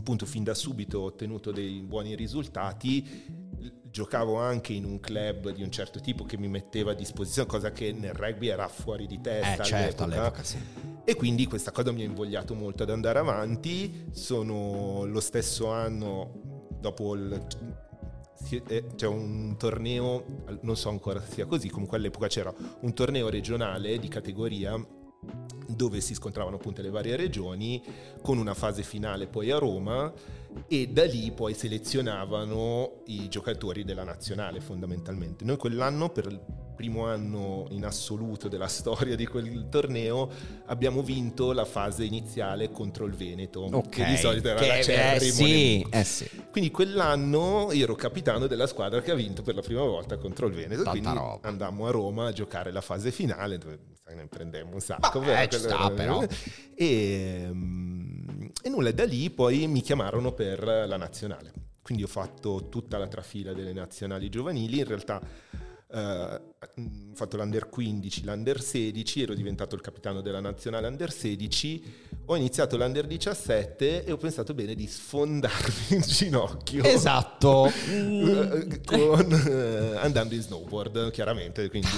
appunto 0.00 0.26
fin 0.26 0.42
da 0.42 0.54
subito 0.54 0.98
ho 0.98 1.04
ottenuto 1.04 1.52
dei 1.52 1.80
buoni 1.82 2.14
risultati 2.14 3.48
giocavo 3.90 4.36
anche 4.36 4.72
in 4.72 4.84
un 4.84 5.00
club 5.00 5.50
di 5.50 5.62
un 5.62 5.70
certo 5.70 6.00
tipo 6.00 6.24
che 6.24 6.38
mi 6.38 6.48
metteva 6.48 6.92
a 6.92 6.94
disposizione, 6.94 7.48
cosa 7.48 7.72
che 7.72 7.92
nel 7.92 8.14
rugby 8.14 8.48
era 8.48 8.68
fuori 8.68 9.06
di 9.06 9.20
testa 9.20 9.62
eh, 9.62 9.66
certo, 9.66 10.04
all'epoca. 10.04 10.20
all'epoca 10.20 10.42
sì. 10.44 10.58
E 11.04 11.14
quindi 11.16 11.46
questa 11.46 11.72
cosa 11.72 11.90
mi 11.90 12.02
ha 12.02 12.04
invogliato 12.04 12.54
molto 12.54 12.84
ad 12.84 12.90
andare 12.90 13.18
avanti. 13.18 14.06
Sono 14.12 15.04
lo 15.06 15.20
stesso 15.20 15.70
anno, 15.70 16.68
dopo 16.78 17.14
il 17.14 17.46
eh, 18.68 18.86
c'è 18.94 19.06
un 19.06 19.56
torneo, 19.58 20.24
non 20.62 20.76
so 20.76 20.88
ancora 20.88 21.20
se 21.20 21.32
sia 21.32 21.46
così, 21.46 21.68
comunque 21.68 21.96
all'epoca 21.96 22.26
c'era 22.28 22.52
un 22.80 22.94
torneo 22.94 23.28
regionale 23.28 23.98
di 23.98 24.08
categoria 24.08 24.82
dove 25.66 26.00
si 26.00 26.14
scontravano 26.14 26.56
appunto 26.56 26.82
le 26.82 26.90
varie 26.90 27.16
regioni 27.16 27.82
con 28.22 28.38
una 28.38 28.54
fase 28.54 28.82
finale 28.82 29.26
poi 29.26 29.50
a 29.50 29.58
Roma 29.58 30.12
e 30.66 30.88
da 30.88 31.04
lì 31.04 31.30
poi 31.32 31.54
selezionavano 31.54 33.02
i 33.06 33.28
giocatori 33.28 33.84
della 33.84 34.04
nazionale 34.04 34.60
fondamentalmente. 34.60 35.44
Noi 35.44 35.56
quell'anno 35.56 36.10
per 36.10 36.26
il 36.26 36.40
primo 36.80 37.06
anno 37.06 37.66
in 37.70 37.84
assoluto 37.84 38.48
della 38.48 38.66
storia 38.68 39.14
di 39.14 39.26
quel 39.26 39.68
torneo 39.68 40.30
abbiamo 40.66 41.02
vinto 41.02 41.52
la 41.52 41.66
fase 41.66 42.04
iniziale 42.04 42.70
contro 42.70 43.04
il 43.04 43.14
Veneto, 43.14 43.64
okay. 43.64 43.90
che 43.90 44.04
di 44.04 44.16
solito 44.16 44.48
era 44.48 44.60
che, 44.60 44.66
la 44.66 44.82
Cerri. 44.82 45.26
Eh 45.26 45.30
sì, 45.30 45.86
eh 45.90 46.04
sì. 46.04 46.30
Quindi 46.50 46.70
quell'anno 46.70 47.68
io 47.72 47.84
ero 47.84 47.94
capitano 47.94 48.46
della 48.46 48.66
squadra 48.66 49.02
che 49.02 49.10
ha 49.10 49.14
vinto 49.14 49.42
per 49.42 49.54
la 49.54 49.62
prima 49.62 49.82
volta 49.82 50.16
contro 50.16 50.46
il 50.46 50.54
Veneto, 50.54 50.82
Tanta 50.82 50.90
quindi 50.90 51.18
roba. 51.18 51.48
andammo 51.48 51.86
a 51.86 51.90
Roma 51.90 52.26
a 52.28 52.32
giocare 52.32 52.72
la 52.72 52.80
fase 52.80 53.10
finale 53.10 53.58
dove 53.58 53.78
ne 54.14 54.26
prendemmo 54.26 54.74
un 54.74 54.80
sacco. 54.80 55.20
Beh, 55.20 55.48
ci 55.50 55.58
sta, 55.58 55.90
però. 55.90 56.24
E, 56.74 57.42
ehm, 57.44 57.99
e 58.62 58.68
nulla, 58.68 58.92
da 58.92 59.04
lì 59.04 59.30
poi 59.30 59.66
mi 59.66 59.80
chiamarono 59.80 60.32
per 60.32 60.62
la 60.62 60.96
nazionale. 60.96 61.52
Quindi 61.82 62.04
ho 62.04 62.08
fatto 62.08 62.68
tutta 62.68 62.98
la 62.98 63.08
trafila 63.08 63.52
delle 63.52 63.72
nazionali 63.72 64.28
giovanili, 64.28 64.78
in 64.78 64.84
realtà 64.84 65.20
Uh, 65.92 65.98
ho 65.98 67.14
fatto 67.14 67.36
l'under 67.36 67.68
15, 67.68 68.24
l'under 68.24 68.62
16, 68.62 69.22
ero 69.22 69.34
diventato 69.34 69.74
il 69.74 69.80
capitano 69.80 70.20
della 70.20 70.38
nazionale 70.38 70.86
under 70.86 71.10
16, 71.10 71.94
ho 72.26 72.36
iniziato 72.36 72.76
l'under 72.76 73.08
17 73.08 74.04
e 74.04 74.12
ho 74.12 74.16
pensato 74.16 74.54
bene 74.54 74.76
di 74.76 74.86
sfondarmi 74.86 75.86
in 75.88 76.00
ginocchio. 76.02 76.84
Esatto. 76.84 77.72
con, 78.86 79.32
uh, 79.32 79.98
andando 79.98 80.34
in 80.36 80.42
snowboard, 80.42 81.10
chiaramente, 81.10 81.68
quindi 81.68 81.88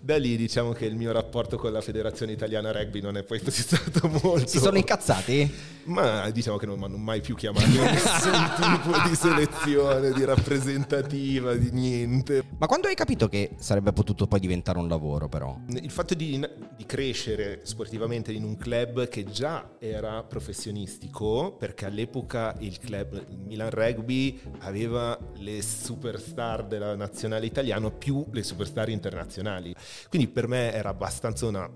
da 0.00 0.16
lì 0.16 0.36
diciamo 0.36 0.72
che 0.72 0.86
il 0.86 0.96
mio 0.96 1.12
rapporto 1.12 1.56
con 1.56 1.72
la 1.72 1.80
Federazione 1.80 2.32
Italiana 2.32 2.72
Rugby 2.72 3.00
non 3.00 3.16
è 3.16 3.22
poi 3.22 3.40
stato 3.50 4.08
molto... 4.22 4.46
Si 4.46 4.58
sono 4.58 4.76
incazzati? 4.76 5.76
Ma 5.84 6.28
diciamo 6.30 6.58
che 6.58 6.66
non 6.66 6.78
mi 6.78 6.84
hanno 6.84 6.98
mai 6.98 7.20
più 7.20 7.34
chiamato 7.34 7.64
in 7.64 7.80
nessun 7.80 8.52
tipo 8.56 9.08
di 9.08 9.14
selezione, 9.14 10.12
di 10.12 10.24
rappresentativa, 10.24 11.54
di 11.54 11.70
niente. 11.70 12.44
Ma 12.58 12.66
quando 12.66 12.88
hai 12.88 12.94
capito 12.94 13.28
che 13.28 13.52
sarebbe 13.58 13.92
potuto 13.92 14.26
poi 14.26 14.38
diventare 14.38 14.78
un 14.78 14.88
lavoro 14.88 15.28
però? 15.28 15.58
Il 15.68 15.90
fatto 15.90 16.14
di, 16.14 16.46
di 16.76 16.86
crescere 16.86 17.60
sportivamente 17.62 18.32
in 18.32 18.44
un 18.44 18.56
club 18.56 19.08
che 19.08 19.24
già 19.24 19.76
era 19.78 20.22
professionistico, 20.22 21.56
perché 21.58 21.86
all'epoca 21.86 22.54
il 22.58 22.78
club 22.78 23.24
il 23.30 23.38
Milan 23.38 23.70
Rugby 23.70 24.38
aveva 24.58 25.18
le 25.36 25.62
superstar 25.62 26.66
della 26.66 26.94
nazionale 26.96 27.46
italiana 27.46 27.90
più 27.90 28.26
le 28.30 28.42
superstar 28.42 28.88
internazionali. 28.88 29.74
Quindi 30.08 30.28
per 30.28 30.48
me 30.48 30.72
era 30.72 30.90
abbastanza 30.90 31.46
una 31.46 31.70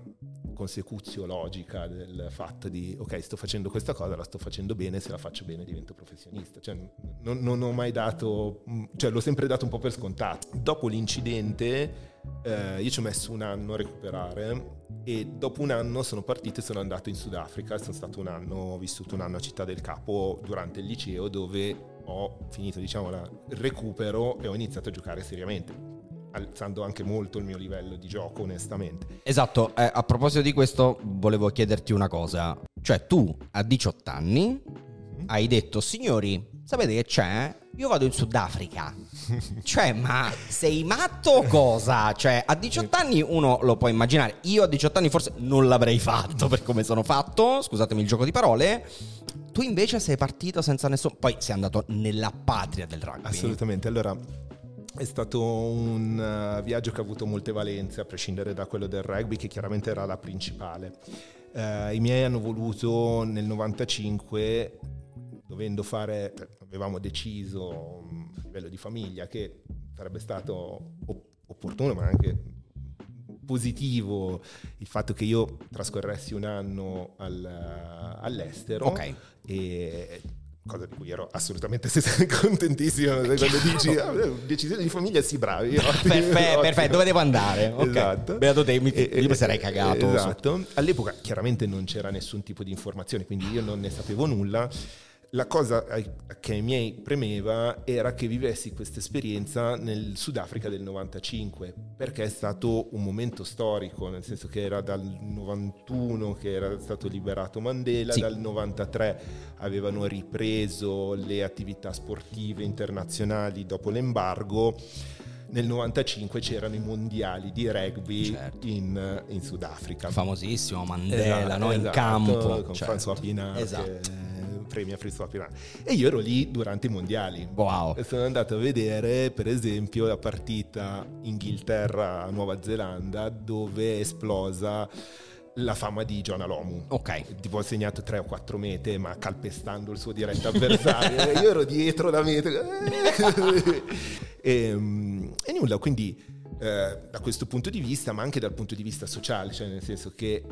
consecuzio 0.53 1.25
logica 1.25 1.87
del 1.87 2.27
fatto 2.29 2.69
di 2.69 2.95
ok 2.97 3.21
sto 3.21 3.35
facendo 3.35 3.69
questa 3.69 3.93
cosa 3.93 4.15
la 4.15 4.23
sto 4.23 4.37
facendo 4.37 4.75
bene 4.75 4.99
se 4.99 5.09
la 5.09 5.17
faccio 5.17 5.43
bene 5.43 5.65
divento 5.65 5.93
professionista. 5.93 6.59
Cioè, 6.61 6.77
non, 7.21 7.39
non, 7.39 7.61
ho 7.61 7.71
mai 7.71 7.91
dato 7.91 8.63
cioè 8.95 9.09
l'ho 9.09 9.19
sempre 9.19 9.47
dato 9.47 9.65
un 9.65 9.71
po' 9.71 9.79
per 9.79 9.91
scontato. 9.91 10.47
Dopo 10.53 10.87
l'incidente 10.87 12.11
eh, 12.43 12.81
io 12.81 12.89
ci 12.89 12.99
ho 12.99 13.01
messo 13.01 13.31
un 13.31 13.41
anno 13.41 13.73
a 13.73 13.77
recuperare 13.77 14.81
e 15.03 15.25
dopo 15.25 15.61
un 15.61 15.71
anno 15.71 16.01
sono 16.03 16.21
partito 16.21 16.61
e 16.61 16.63
sono 16.63 16.79
andato 16.79 17.09
in 17.09 17.15
Sudafrica. 17.15 17.77
Sono 17.77 17.93
stato 17.93 18.19
un 18.19 18.27
anno 18.27 18.55
ho 18.55 18.77
vissuto 18.77 19.15
un 19.15 19.21
anno 19.21 19.37
a 19.37 19.41
Città 19.41 19.65
del 19.65 19.81
Capo 19.81 20.39
durante 20.45 20.79
il 20.79 20.85
liceo 20.85 21.27
dove 21.27 21.91
ho 22.05 22.47
finito 22.49 22.79
diciamo 22.79 23.09
il 23.09 23.57
recupero 23.57 24.39
e 24.39 24.47
ho 24.47 24.55
iniziato 24.55 24.89
a 24.89 24.91
giocare 24.91 25.23
seriamente 25.23 25.92
alzando 26.33 26.83
anche 26.83 27.03
molto 27.03 27.37
il 27.37 27.43
mio 27.43 27.57
livello 27.57 27.95
di 27.95 28.07
gioco, 28.07 28.43
onestamente. 28.43 29.21
Esatto, 29.23 29.75
eh, 29.75 29.89
a 29.91 30.03
proposito 30.03 30.41
di 30.41 30.53
questo 30.53 30.99
volevo 31.01 31.49
chiederti 31.49 31.93
una 31.93 32.07
cosa. 32.07 32.59
Cioè 32.81 33.07
tu 33.07 33.35
a 33.51 33.63
18 33.63 34.09
anni 34.09 34.47
mm-hmm. 34.47 35.23
hai 35.27 35.47
detto, 35.47 35.79
signori, 35.79 36.45
sapete 36.63 36.93
che 36.93 37.05
c'è? 37.05 37.55
Io 37.77 37.87
vado 37.87 38.05
in 38.05 38.11
Sudafrica. 38.11 38.93
cioè, 39.63 39.93
ma 39.93 40.31
sei 40.47 40.83
matto 40.83 41.31
o 41.31 41.43
cosa? 41.43 42.11
Cioè, 42.13 42.43
a 42.45 42.55
18 42.55 42.95
anni 42.95 43.21
uno 43.21 43.59
lo 43.61 43.77
può 43.77 43.87
immaginare. 43.87 44.37
Io 44.43 44.63
a 44.63 44.67
18 44.67 44.99
anni 44.99 45.09
forse 45.09 45.33
non 45.37 45.67
l'avrei 45.67 45.97
fatto 45.97 46.47
per 46.47 46.61
come 46.61 46.83
sono 46.83 47.01
fatto, 47.01 47.61
scusatemi 47.61 48.01
il 48.01 48.07
gioco 48.07 48.25
di 48.25 48.31
parole. 48.31 48.87
Tu 49.51 49.61
invece 49.61 49.99
sei 49.99 50.17
partito 50.17 50.61
senza 50.63 50.87
nessun... 50.87 51.15
Poi 51.19 51.35
sei 51.39 51.53
andato 51.53 51.83
nella 51.87 52.31
patria 52.31 52.85
del 52.85 53.01
rugby. 53.01 53.27
Assolutamente, 53.27 53.87
allora 53.87 54.15
è 54.95 55.03
stato 55.05 55.41
un 55.41 56.57
uh, 56.59 56.63
viaggio 56.63 56.91
che 56.91 57.01
ha 57.01 57.03
avuto 57.03 57.25
molte 57.25 57.51
valenze, 57.51 58.01
a 58.01 58.05
prescindere 58.05 58.53
da 58.53 58.67
quello 58.67 58.87
del 58.87 59.01
rugby, 59.01 59.37
che 59.37 59.47
chiaramente 59.47 59.89
era 59.89 60.05
la 60.05 60.17
principale. 60.17 60.99
Uh, 61.53 61.93
I 61.93 61.99
miei 61.99 62.23
hanno 62.23 62.39
voluto 62.39 63.23
nel 63.23 63.45
95, 63.45 64.79
dovendo 65.47 65.83
fare, 65.83 66.33
avevamo 66.61 66.99
deciso 66.99 68.07
mm, 68.11 68.21
a 68.37 68.41
livello 68.43 68.69
di 68.69 68.77
famiglia 68.77 69.27
che 69.27 69.63
sarebbe 69.95 70.19
stato 70.19 70.95
opportuno, 71.47 71.93
ma 71.93 72.05
anche 72.05 72.51
positivo 73.45 74.41
il 74.77 74.87
fatto 74.87 75.13
che 75.13 75.25
io 75.25 75.57
trascorressi 75.71 76.33
un 76.33 76.45
anno 76.45 77.15
al, 77.17 78.17
all'estero 78.21 78.87
okay. 78.87 79.13
e 79.45 80.21
cosa 80.65 80.85
di 80.85 80.95
cui 80.95 81.09
ero 81.09 81.27
assolutamente 81.31 81.89
contentissimo 82.41 83.15
quando 83.15 83.57
dici 83.63 83.89
ah, 83.97 84.11
decisione 84.45 84.81
di 84.81 84.89
famiglia 84.89 85.21
sì 85.21 85.37
bravi 85.37 85.75
perfetto, 85.75 86.59
perfetto. 86.61 86.91
Dove 86.93 87.03
devo 87.03 87.19
andare? 87.19 87.73
Okay. 87.75 87.89
esatto. 87.89 88.37
Beato 88.37 88.63
te 88.63 88.79
mi, 88.79 88.93
io 88.93 89.27
mi 89.27 89.35
sarei 89.35 89.57
cagato 89.57 90.13
esatto. 90.13 90.65
All'epoca 90.75 91.13
chiaramente 91.21 91.65
non 91.65 91.83
c'era 91.83 92.09
nessun 92.09 92.43
tipo 92.43 92.63
di 92.63 92.71
informazione 92.71 93.25
quindi 93.25 93.51
io 93.51 93.61
non 93.61 93.79
ne 93.79 93.89
sapevo 93.89 94.25
nulla 94.25 94.69
la 95.35 95.47
cosa 95.47 95.83
che 96.39 96.51
ai 96.51 96.61
miei 96.61 96.93
premeva 96.93 97.85
era 97.85 98.13
che 98.13 98.27
vivessi 98.27 98.71
questa 98.71 98.99
esperienza 98.99 99.75
nel 99.75 100.15
Sudafrica 100.15 100.69
del 100.69 100.83
95, 100.83 101.73
perché 101.97 102.23
è 102.23 102.29
stato 102.29 102.93
un 102.95 103.01
momento 103.01 103.43
storico, 103.43 104.09
nel 104.09 104.23
senso 104.23 104.47
che 104.47 104.61
era 104.61 104.81
dal 104.81 105.01
91 105.03 106.33
che 106.33 106.53
era 106.53 106.79
stato 106.79 107.07
liberato 107.07 107.59
Mandela, 107.59 108.13
sì. 108.13 108.19
dal 108.19 108.37
93 108.37 109.21
avevano 109.57 110.05
ripreso 110.05 111.13
le 111.13 111.43
attività 111.43 111.91
sportive 111.93 112.63
internazionali 112.63 113.65
dopo 113.65 113.89
l'embargo 113.89 114.75
nel 115.49 115.65
95 115.65 116.39
c'erano 116.39 116.75
i 116.75 116.79
mondiali 116.79 117.51
di 117.51 117.69
rugby 117.69 118.25
certo. 118.25 118.65
in, 118.65 119.23
in, 119.27 119.41
Sudafrica. 119.41 120.09
Famosissimo 120.09 120.83
Mandela, 120.83 121.41
esatto, 121.41 121.57
no? 121.59 121.71
in 121.71 121.79
esatto, 121.79 121.95
campo. 121.95 122.63
Con 122.63 122.73
certo. 122.73 122.93
François 122.93 123.19
Pinard. 123.19 123.59
Esatto 123.59 124.31
premi 124.32 124.32
a 124.93 124.97
Frisco 124.97 125.27
Pirani. 125.27 125.55
E 125.83 125.93
io 125.93 126.07
ero 126.07 126.19
lì 126.19 126.51
durante 126.51 126.87
i 126.87 126.89
mondiali. 126.89 127.47
Wow. 127.53 127.95
E 127.97 128.03
sono 128.03 128.23
andato 128.23 128.55
a 128.55 128.57
vedere, 128.57 129.31
per 129.31 129.47
esempio, 129.47 130.05
la 130.07 130.17
partita 130.17 131.05
Inghilterra-Nuova 131.21 132.61
Zelanda, 132.61 133.29
dove 133.29 133.95
è 133.95 133.99
esplosa 133.99 134.89
la 135.57 135.75
fama 135.75 136.03
di 136.03 136.21
John 136.21 136.41
Alomu. 136.41 136.85
Ok. 136.87 137.39
Tipo 137.39 137.59
ha 137.59 137.63
segnato 137.63 138.01
3 138.01 138.19
o 138.19 138.23
4 138.23 138.57
mete, 138.57 138.97
ma 138.97 139.17
calpestando 139.17 139.91
il 139.91 139.97
suo 139.97 140.11
diretto 140.11 140.47
avversario. 140.47 141.31
io 141.39 141.49
ero 141.49 141.63
dietro 141.63 142.09
la 142.09 142.23
meta. 142.23 142.49
e, 142.49 143.83
ehm, 144.41 145.33
e, 145.45 145.53
nulla, 145.53 145.77
quindi 145.77 146.17
eh, 146.59 146.99
da 147.11 147.19
questo 147.19 147.45
punto 147.45 147.69
di 147.69 147.79
vista, 147.79 148.13
ma 148.13 148.23
anche 148.23 148.39
dal 148.39 148.53
punto 148.53 148.75
di 148.75 148.83
vista 148.83 149.05
sociale, 149.05 149.51
cioè 149.51 149.67
nel 149.67 149.83
senso 149.83 150.13
che 150.15 150.43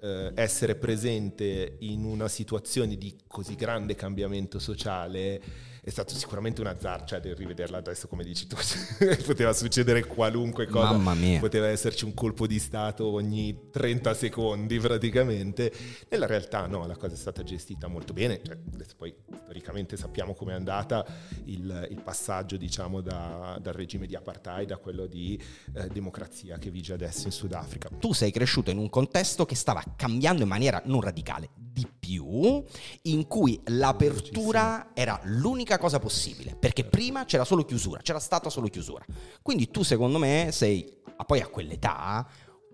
eh, 0.00 0.32
essere 0.34 0.74
presente 0.76 1.76
in 1.80 2.04
una 2.04 2.28
situazione 2.28 2.96
di 2.96 3.16
così 3.26 3.54
grande 3.54 3.94
cambiamento 3.94 4.58
sociale 4.58 5.68
è 5.82 5.90
stato 5.90 6.14
sicuramente 6.14 6.60
un 6.60 6.66
azzardo, 6.66 7.06
cioè 7.06 7.20
del 7.20 7.34
rivederla 7.34 7.78
adesso 7.78 8.08
come 8.08 8.24
dici 8.24 8.46
tu, 8.46 8.56
poteva 9.24 9.52
succedere 9.52 10.04
qualunque 10.06 10.66
cosa, 10.66 10.92
Mamma 10.92 11.14
mia. 11.14 11.40
poteva 11.40 11.68
esserci 11.68 12.04
un 12.04 12.14
colpo 12.14 12.46
di 12.46 12.58
Stato 12.58 13.06
ogni 13.06 13.68
30 13.70 14.14
secondi 14.14 14.78
praticamente, 14.78 15.72
nella 16.08 16.26
realtà 16.26 16.66
no, 16.66 16.86
la 16.86 16.96
cosa 16.96 17.14
è 17.14 17.18
stata 17.18 17.42
gestita 17.42 17.88
molto 17.88 18.12
bene, 18.12 18.40
cioè, 18.42 18.56
poi 18.96 19.14
storicamente 19.42 19.96
sappiamo 19.96 20.34
com'è 20.34 20.52
andata 20.52 21.04
il, 21.44 21.88
il 21.90 22.00
passaggio 22.02 22.56
diciamo 22.56 23.00
da, 23.00 23.58
dal 23.60 23.74
regime 23.74 24.06
di 24.06 24.14
apartheid 24.14 24.70
a 24.72 24.76
quello 24.76 25.06
di 25.06 25.40
eh, 25.74 25.88
democrazia 25.88 26.58
che 26.58 26.70
vige 26.70 26.92
adesso 26.92 27.26
in 27.26 27.32
Sudafrica. 27.32 27.88
Tu 27.98 28.12
sei 28.12 28.30
cresciuto 28.30 28.70
in 28.70 28.78
un 28.78 28.90
contesto 28.90 29.46
che 29.46 29.54
stava 29.54 29.82
cambiando 29.96 30.42
in 30.42 30.48
maniera 30.48 30.82
non 30.84 31.00
radicale, 31.00 31.50
di 31.56 31.86
più, 31.98 32.62
in 33.02 33.26
cui 33.26 33.60
l'apertura 33.66 34.90
era 34.94 35.20
l'unica 35.24 35.69
cosa 35.78 35.98
possibile, 35.98 36.56
perché 36.58 36.84
prima 36.84 37.24
c'era 37.24 37.44
solo 37.44 37.64
chiusura, 37.64 38.00
c'era 38.02 38.18
stata 38.18 38.50
solo 38.50 38.68
chiusura. 38.68 39.04
Quindi 39.42 39.70
tu 39.70 39.82
secondo 39.82 40.18
me 40.18 40.50
sei, 40.52 41.00
poi 41.26 41.40
a 41.40 41.48
quell'età, 41.48 42.26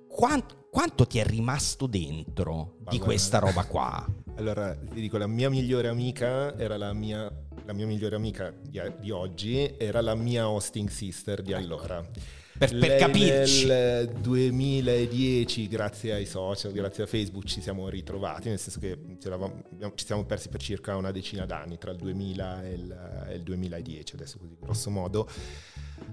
quanto, 0.08 0.68
quanto 0.70 1.06
ti 1.06 1.18
è 1.18 1.24
rimasto 1.24 1.86
dentro 1.86 2.76
di 2.88 2.98
questa 2.98 3.38
roba 3.38 3.64
qua? 3.64 4.04
Allora, 4.38 4.76
ti 4.76 5.00
dico, 5.00 5.16
la 5.16 5.26
mia 5.26 5.48
migliore 5.48 5.88
amica 5.88 6.58
era 6.58 6.76
la 6.76 6.92
mia, 6.92 7.22
la 7.64 7.72
mia 7.72 7.86
migliore 7.86 8.16
amica 8.16 8.50
di, 8.50 8.78
di 9.00 9.10
oggi, 9.10 9.76
era 9.78 10.02
la 10.02 10.14
mia 10.14 10.46
hosting 10.46 10.90
sister 10.90 11.40
di 11.40 11.54
allora 11.54 12.06
per, 12.58 12.76
per 12.76 12.96
capirci. 12.96 13.66
Nel 13.66 14.08
2010, 14.08 15.68
grazie 15.68 16.12
ai 16.12 16.26
social, 16.26 16.72
grazie 16.72 17.04
a 17.04 17.06
Facebook, 17.06 17.44
ci 17.44 17.60
siamo 17.60 17.88
ritrovati, 17.88 18.48
nel 18.48 18.58
senso 18.58 18.80
che 18.80 18.98
ci 19.94 20.04
siamo 20.04 20.24
persi 20.24 20.48
per 20.48 20.60
circa 20.60 20.96
una 20.96 21.10
decina 21.10 21.46
d'anni, 21.46 21.78
tra 21.78 21.90
il 21.90 21.96
2000 21.98 22.64
e 22.64 22.72
il, 22.72 23.24
e 23.28 23.34
il 23.34 23.42
2010, 23.42 24.14
adesso 24.14 24.38
così 24.38 24.56
grosso 24.58 24.90
modo. 24.90 25.28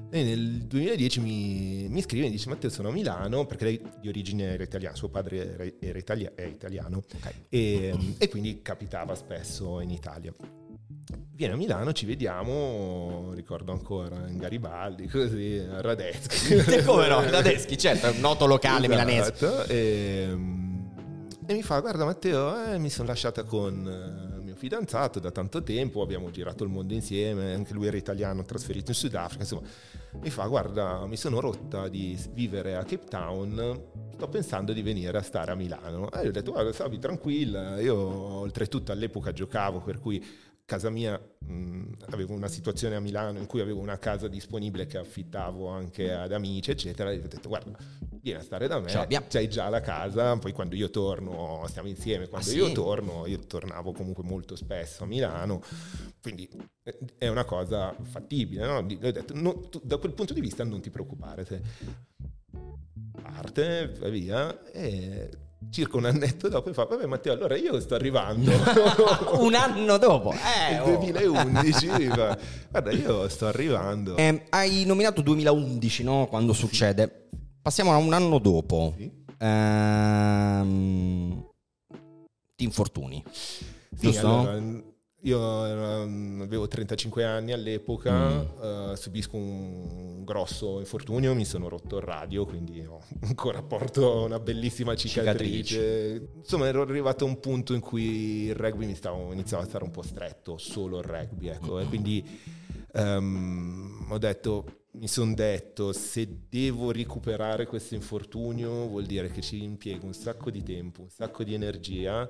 E 0.10 0.24
nel 0.24 0.64
2010 0.64 1.20
mi, 1.20 1.88
mi 1.90 2.02
scrive 2.02 2.28
e 2.28 2.30
dice 2.30 2.48
Matteo 2.48 2.70
sono 2.70 2.90
a 2.90 2.92
Milano 2.92 3.46
perché 3.46 3.66
lei 3.66 3.82
di 4.00 4.08
origine 4.08 4.54
era 4.54 4.64
italiana, 4.64 4.96
suo 4.96 5.10
padre 5.10 5.54
era, 5.54 5.66
era 5.80 5.98
italia, 5.98 6.32
è 6.36 6.44
italiano 6.44 7.04
okay. 7.16 7.34
e, 7.50 8.16
e 8.18 8.30
quindi 8.30 8.62
capitava 8.62 9.14
spesso 9.16 9.82
in 9.82 9.90
Italia 9.90 10.34
viene 11.36 11.54
a 11.54 11.58
Milano, 11.58 11.94
ci 11.94 12.06
vediamo, 12.06 13.32
ricordo 13.34 13.72
ancora, 13.72 14.28
in 14.28 14.38
Garibaldi, 14.38 15.08
così, 15.08 15.58
a 15.58 15.82
Radeschi. 15.82 16.56
Come 16.86 17.08
no, 17.08 17.28
Radeschi, 17.28 17.78
certo, 17.78 18.12
un 18.12 18.20
noto 18.20 18.46
locale 18.46 18.86
esatto, 18.86 18.90
milanese. 18.90 19.66
E, 19.68 20.38
e, 21.48 21.54
mi 21.54 21.64
fa, 21.64 21.80
guarda 21.80 22.06
Matteo, 22.06 22.72
eh, 22.72 22.78
mi 22.78 22.90
sono 22.90 23.08
lasciata 23.08 23.44
con 23.44 23.82
il 23.82 24.40
eh, 24.40 24.44
mio 24.44 24.56
fidanzato 24.56 25.20
da 25.20 25.32
tanto 25.32 25.64
tempo, 25.64 26.04
abbiamo 26.04 26.30
girato 26.30 26.64
il 26.64 26.70
mondo 26.70 26.94
insieme, 26.94 27.54
anche 27.54 27.74
lui 27.74 27.88
era 27.88 27.98
italiano, 27.98 28.44
trasferito 28.44 28.92
in 28.92 28.96
Sudafrica, 28.96 29.42
insomma, 29.42 29.68
mi 30.22 30.30
fa, 30.30 30.46
guarda, 30.46 31.08
mi 31.08 31.18
sono 31.18 31.40
rotta 31.40 31.88
di 31.88 32.16
vivere 32.32 32.76
a 32.76 32.84
Cape 32.84 33.06
Town, 33.10 33.82
sto 34.14 34.28
pensando 34.28 34.72
di 34.72 34.84
venire 34.84 35.18
a 35.18 35.24
stare 35.24 35.52
a 35.52 35.56
Milano. 35.56 36.12
E 36.12 36.22
io 36.22 36.30
ho 36.30 36.32
detto, 36.32 36.52
guarda, 36.52 36.72
stavi 36.72 37.00
tranquilla, 37.00 37.82
io 37.82 37.98
oltretutto 37.98 38.92
all'epoca 38.92 39.34
giocavo, 39.34 39.82
per 39.82 40.00
cui 40.00 40.24
casa 40.74 40.90
mia 40.90 41.20
mh, 41.40 41.84
avevo 42.10 42.34
una 42.34 42.48
situazione 42.48 42.96
a 42.96 43.00
Milano 43.00 43.38
in 43.38 43.46
cui 43.46 43.62
avevo 43.62 43.80
una 43.80 44.00
casa 44.00 44.28
disponibile 44.28 44.88
che 44.88 44.98
affittavo 44.98 45.68
anche 45.68 46.12
ad 46.12 46.32
amici, 46.32 46.72
eccetera, 46.72 47.12
e 47.12 47.18
ho 47.18 47.28
detto 47.28 47.48
guarda, 47.48 47.78
vieni 48.20 48.40
a 48.40 48.42
stare 48.42 48.68
da 48.68 48.80
me, 48.80 48.92
c'hai 49.30 49.48
già 49.48 49.70
la 49.70 49.82
casa, 49.82 50.36
poi 50.38 50.52
quando 50.52 50.76
io 50.76 50.90
torno 50.90 51.64
stiamo 51.68 51.88
insieme, 51.88 52.28
quando 52.28 52.50
ah, 52.50 52.54
io 52.54 52.68
sì? 52.68 52.74
torno, 52.74 53.28
io 53.28 53.40
tornavo 53.40 53.92
comunque 53.92 54.24
molto 54.24 54.56
spesso 54.56 55.04
a 55.04 55.08
Milano, 55.08 55.62
quindi 56.22 56.50
eh, 56.84 56.98
è 57.20 57.28
una 57.28 57.46
cosa 57.46 57.96
fattibile, 58.02 58.66
no? 58.66 58.78
ho 58.78 58.82
detto, 58.82 59.34
no, 59.36 59.60
tu, 59.70 59.80
da 59.84 59.98
quel 59.98 60.14
punto 60.14 60.34
di 60.34 60.42
vista 60.42 60.64
non 60.64 60.82
ti 60.82 60.90
preoccupare, 60.90 61.46
se 61.46 61.62
parte, 63.12 63.94
vai 64.00 64.12
via, 64.12 64.64
e 64.72 65.30
circa 65.70 65.98
un 65.98 66.06
annetto 66.06 66.50
dopo 66.50 66.70
e 66.70 66.74
fa 66.74 66.86
vabbè 66.86 67.06
Matteo 67.06 67.34
allora 67.34 67.58
io 67.58 67.80
sto 67.80 67.96
arrivando 67.96 68.52
un 69.40 69.56
anno 69.56 69.98
dopo 69.98 70.32
eh, 70.32 70.76
il 70.76 70.82
2011 70.84 71.88
oh. 71.88 71.98
fa, 71.98 72.38
guarda 72.70 72.92
io 72.92 73.30
sto 73.30 73.48
arrivando 73.48 74.18
eh, 74.18 74.46
hai 74.50 74.86
nominato 74.86 75.22
2011 75.22 76.04
no? 76.04 76.28
quando 76.28 76.54
succede 76.54 77.30
passiamo 77.62 77.92
a 77.92 77.98
un 77.98 78.14
anno 78.14 78.40
dopo 78.40 78.94
sì. 78.98 79.12
ehm, 79.38 81.46
ti 82.56 82.64
infortuni 82.64 83.24
sì, 83.96 84.08
giusto? 84.08 84.28
Allora, 84.28 84.93
io 85.24 85.40
um, 85.40 86.42
avevo 86.42 86.68
35 86.68 87.24
anni 87.24 87.54
all'epoca, 87.54 88.30
mm. 88.30 88.92
uh, 88.92 88.96
subisco 88.96 89.38
un 89.38 90.24
grosso 90.26 90.80
infortunio, 90.80 91.34
mi 91.34 91.46
sono 91.46 91.70
rotto 91.70 91.98
il 91.98 92.04
radio, 92.04 92.46
quindi 92.46 92.86
ho 92.86 93.00
ancora 93.24 93.62
porto 93.62 94.24
una 94.26 94.40
bellissima 94.40 94.96
cicatrice. 94.96 95.64
cicatrice. 95.64 96.30
Insomma, 96.40 96.68
ero 96.68 96.82
arrivato 96.82 97.24
a 97.24 97.28
un 97.28 97.40
punto 97.40 97.74
in 97.74 97.80
cui 97.80 98.46
il 98.46 98.56
rugby 98.56 98.86
mi 98.86 98.96
stavo, 98.96 99.32
iniziava 99.32 99.64
a 99.64 99.66
stare 99.66 99.86
un 99.86 99.92
po' 99.92 100.02
stretto, 100.02 100.58
solo 100.58 100.98
il 100.98 101.06
rugby, 101.06 101.48
ecco, 101.48 101.76
mm. 101.76 101.80
e 101.80 101.86
quindi 101.86 102.40
um, 102.94 104.08
ho 104.10 104.18
detto 104.18 104.66
mi 104.96 105.08
sono 105.08 105.34
detto 105.34 105.92
se 105.92 106.46
devo 106.48 106.92
recuperare 106.92 107.66
questo 107.66 107.96
infortunio 107.96 108.88
vuol 108.88 109.06
dire 109.06 109.32
che 109.32 109.42
ci 109.42 109.64
impiego 109.64 110.06
un 110.06 110.14
sacco 110.14 110.52
di 110.52 110.62
tempo, 110.62 111.02
un 111.02 111.10
sacco 111.10 111.44
di 111.44 111.56
energia 111.56 112.30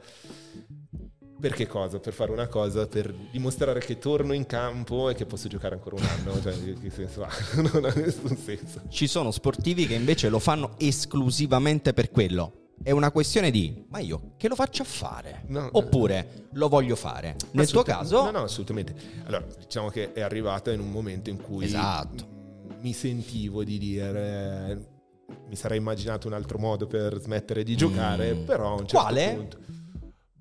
Per 1.43 1.51
che 1.53 1.67
cosa? 1.67 1.99
Per 1.99 2.13
fare 2.13 2.31
una 2.31 2.47
cosa, 2.47 2.87
per 2.87 3.13
dimostrare 3.29 3.81
che 3.81 3.97
torno 3.97 4.31
in 4.31 4.45
campo 4.45 5.09
e 5.09 5.13
che 5.13 5.25
posso 5.25 5.49
giocare 5.49 5.75
ancora 5.75 5.97
un 5.97 6.03
anno. 6.03 6.41
Cioè, 6.41 6.53
che 6.79 6.89
senso 6.89 7.21
ha? 7.25 7.29
Non 7.73 7.83
ha 7.83 7.91
nessun 7.93 8.37
senso. 8.37 8.83
Ci 8.87 9.07
sono 9.07 9.29
sportivi 9.29 9.85
che 9.85 9.93
invece 9.93 10.29
lo 10.29 10.39
fanno 10.39 10.75
esclusivamente 10.77 11.91
per 11.91 12.11
quello. 12.11 12.69
È 12.81 12.91
una 12.91 13.11
questione 13.11 13.51
di, 13.51 13.83
ma 13.89 13.99
io 13.99 14.35
che 14.37 14.47
lo 14.47 14.55
faccio 14.55 14.83
a 14.83 14.85
fare? 14.85 15.43
No, 15.47 15.67
Oppure 15.73 16.47
lo 16.53 16.69
voglio 16.69 16.95
fare? 16.95 17.35
Nel 17.51 17.69
tuo 17.69 17.83
caso... 17.83 18.23
No, 18.23 18.31
no, 18.31 18.43
assolutamente. 18.43 18.95
Allora, 19.25 19.45
diciamo 19.59 19.89
che 19.89 20.13
è 20.13 20.21
arrivata 20.21 20.71
in 20.71 20.79
un 20.79 20.91
momento 20.91 21.29
in 21.29 21.41
cui 21.41 21.65
Esatto. 21.65 22.25
mi 22.79 22.93
sentivo 22.93 23.65
di 23.65 23.77
dire... 23.77 24.91
Mi 25.49 25.57
sarei 25.57 25.77
immaginato 25.79 26.25
un 26.27 26.33
altro 26.35 26.57
modo 26.57 26.87
per 26.87 27.19
smettere 27.19 27.63
di 27.63 27.75
giocare, 27.75 28.33
Mm. 28.33 28.45
però 28.45 28.67
a 28.69 28.71
un 28.79 28.87
certo 28.87 28.97
Quale? 28.97 29.33
punto... 29.35 29.57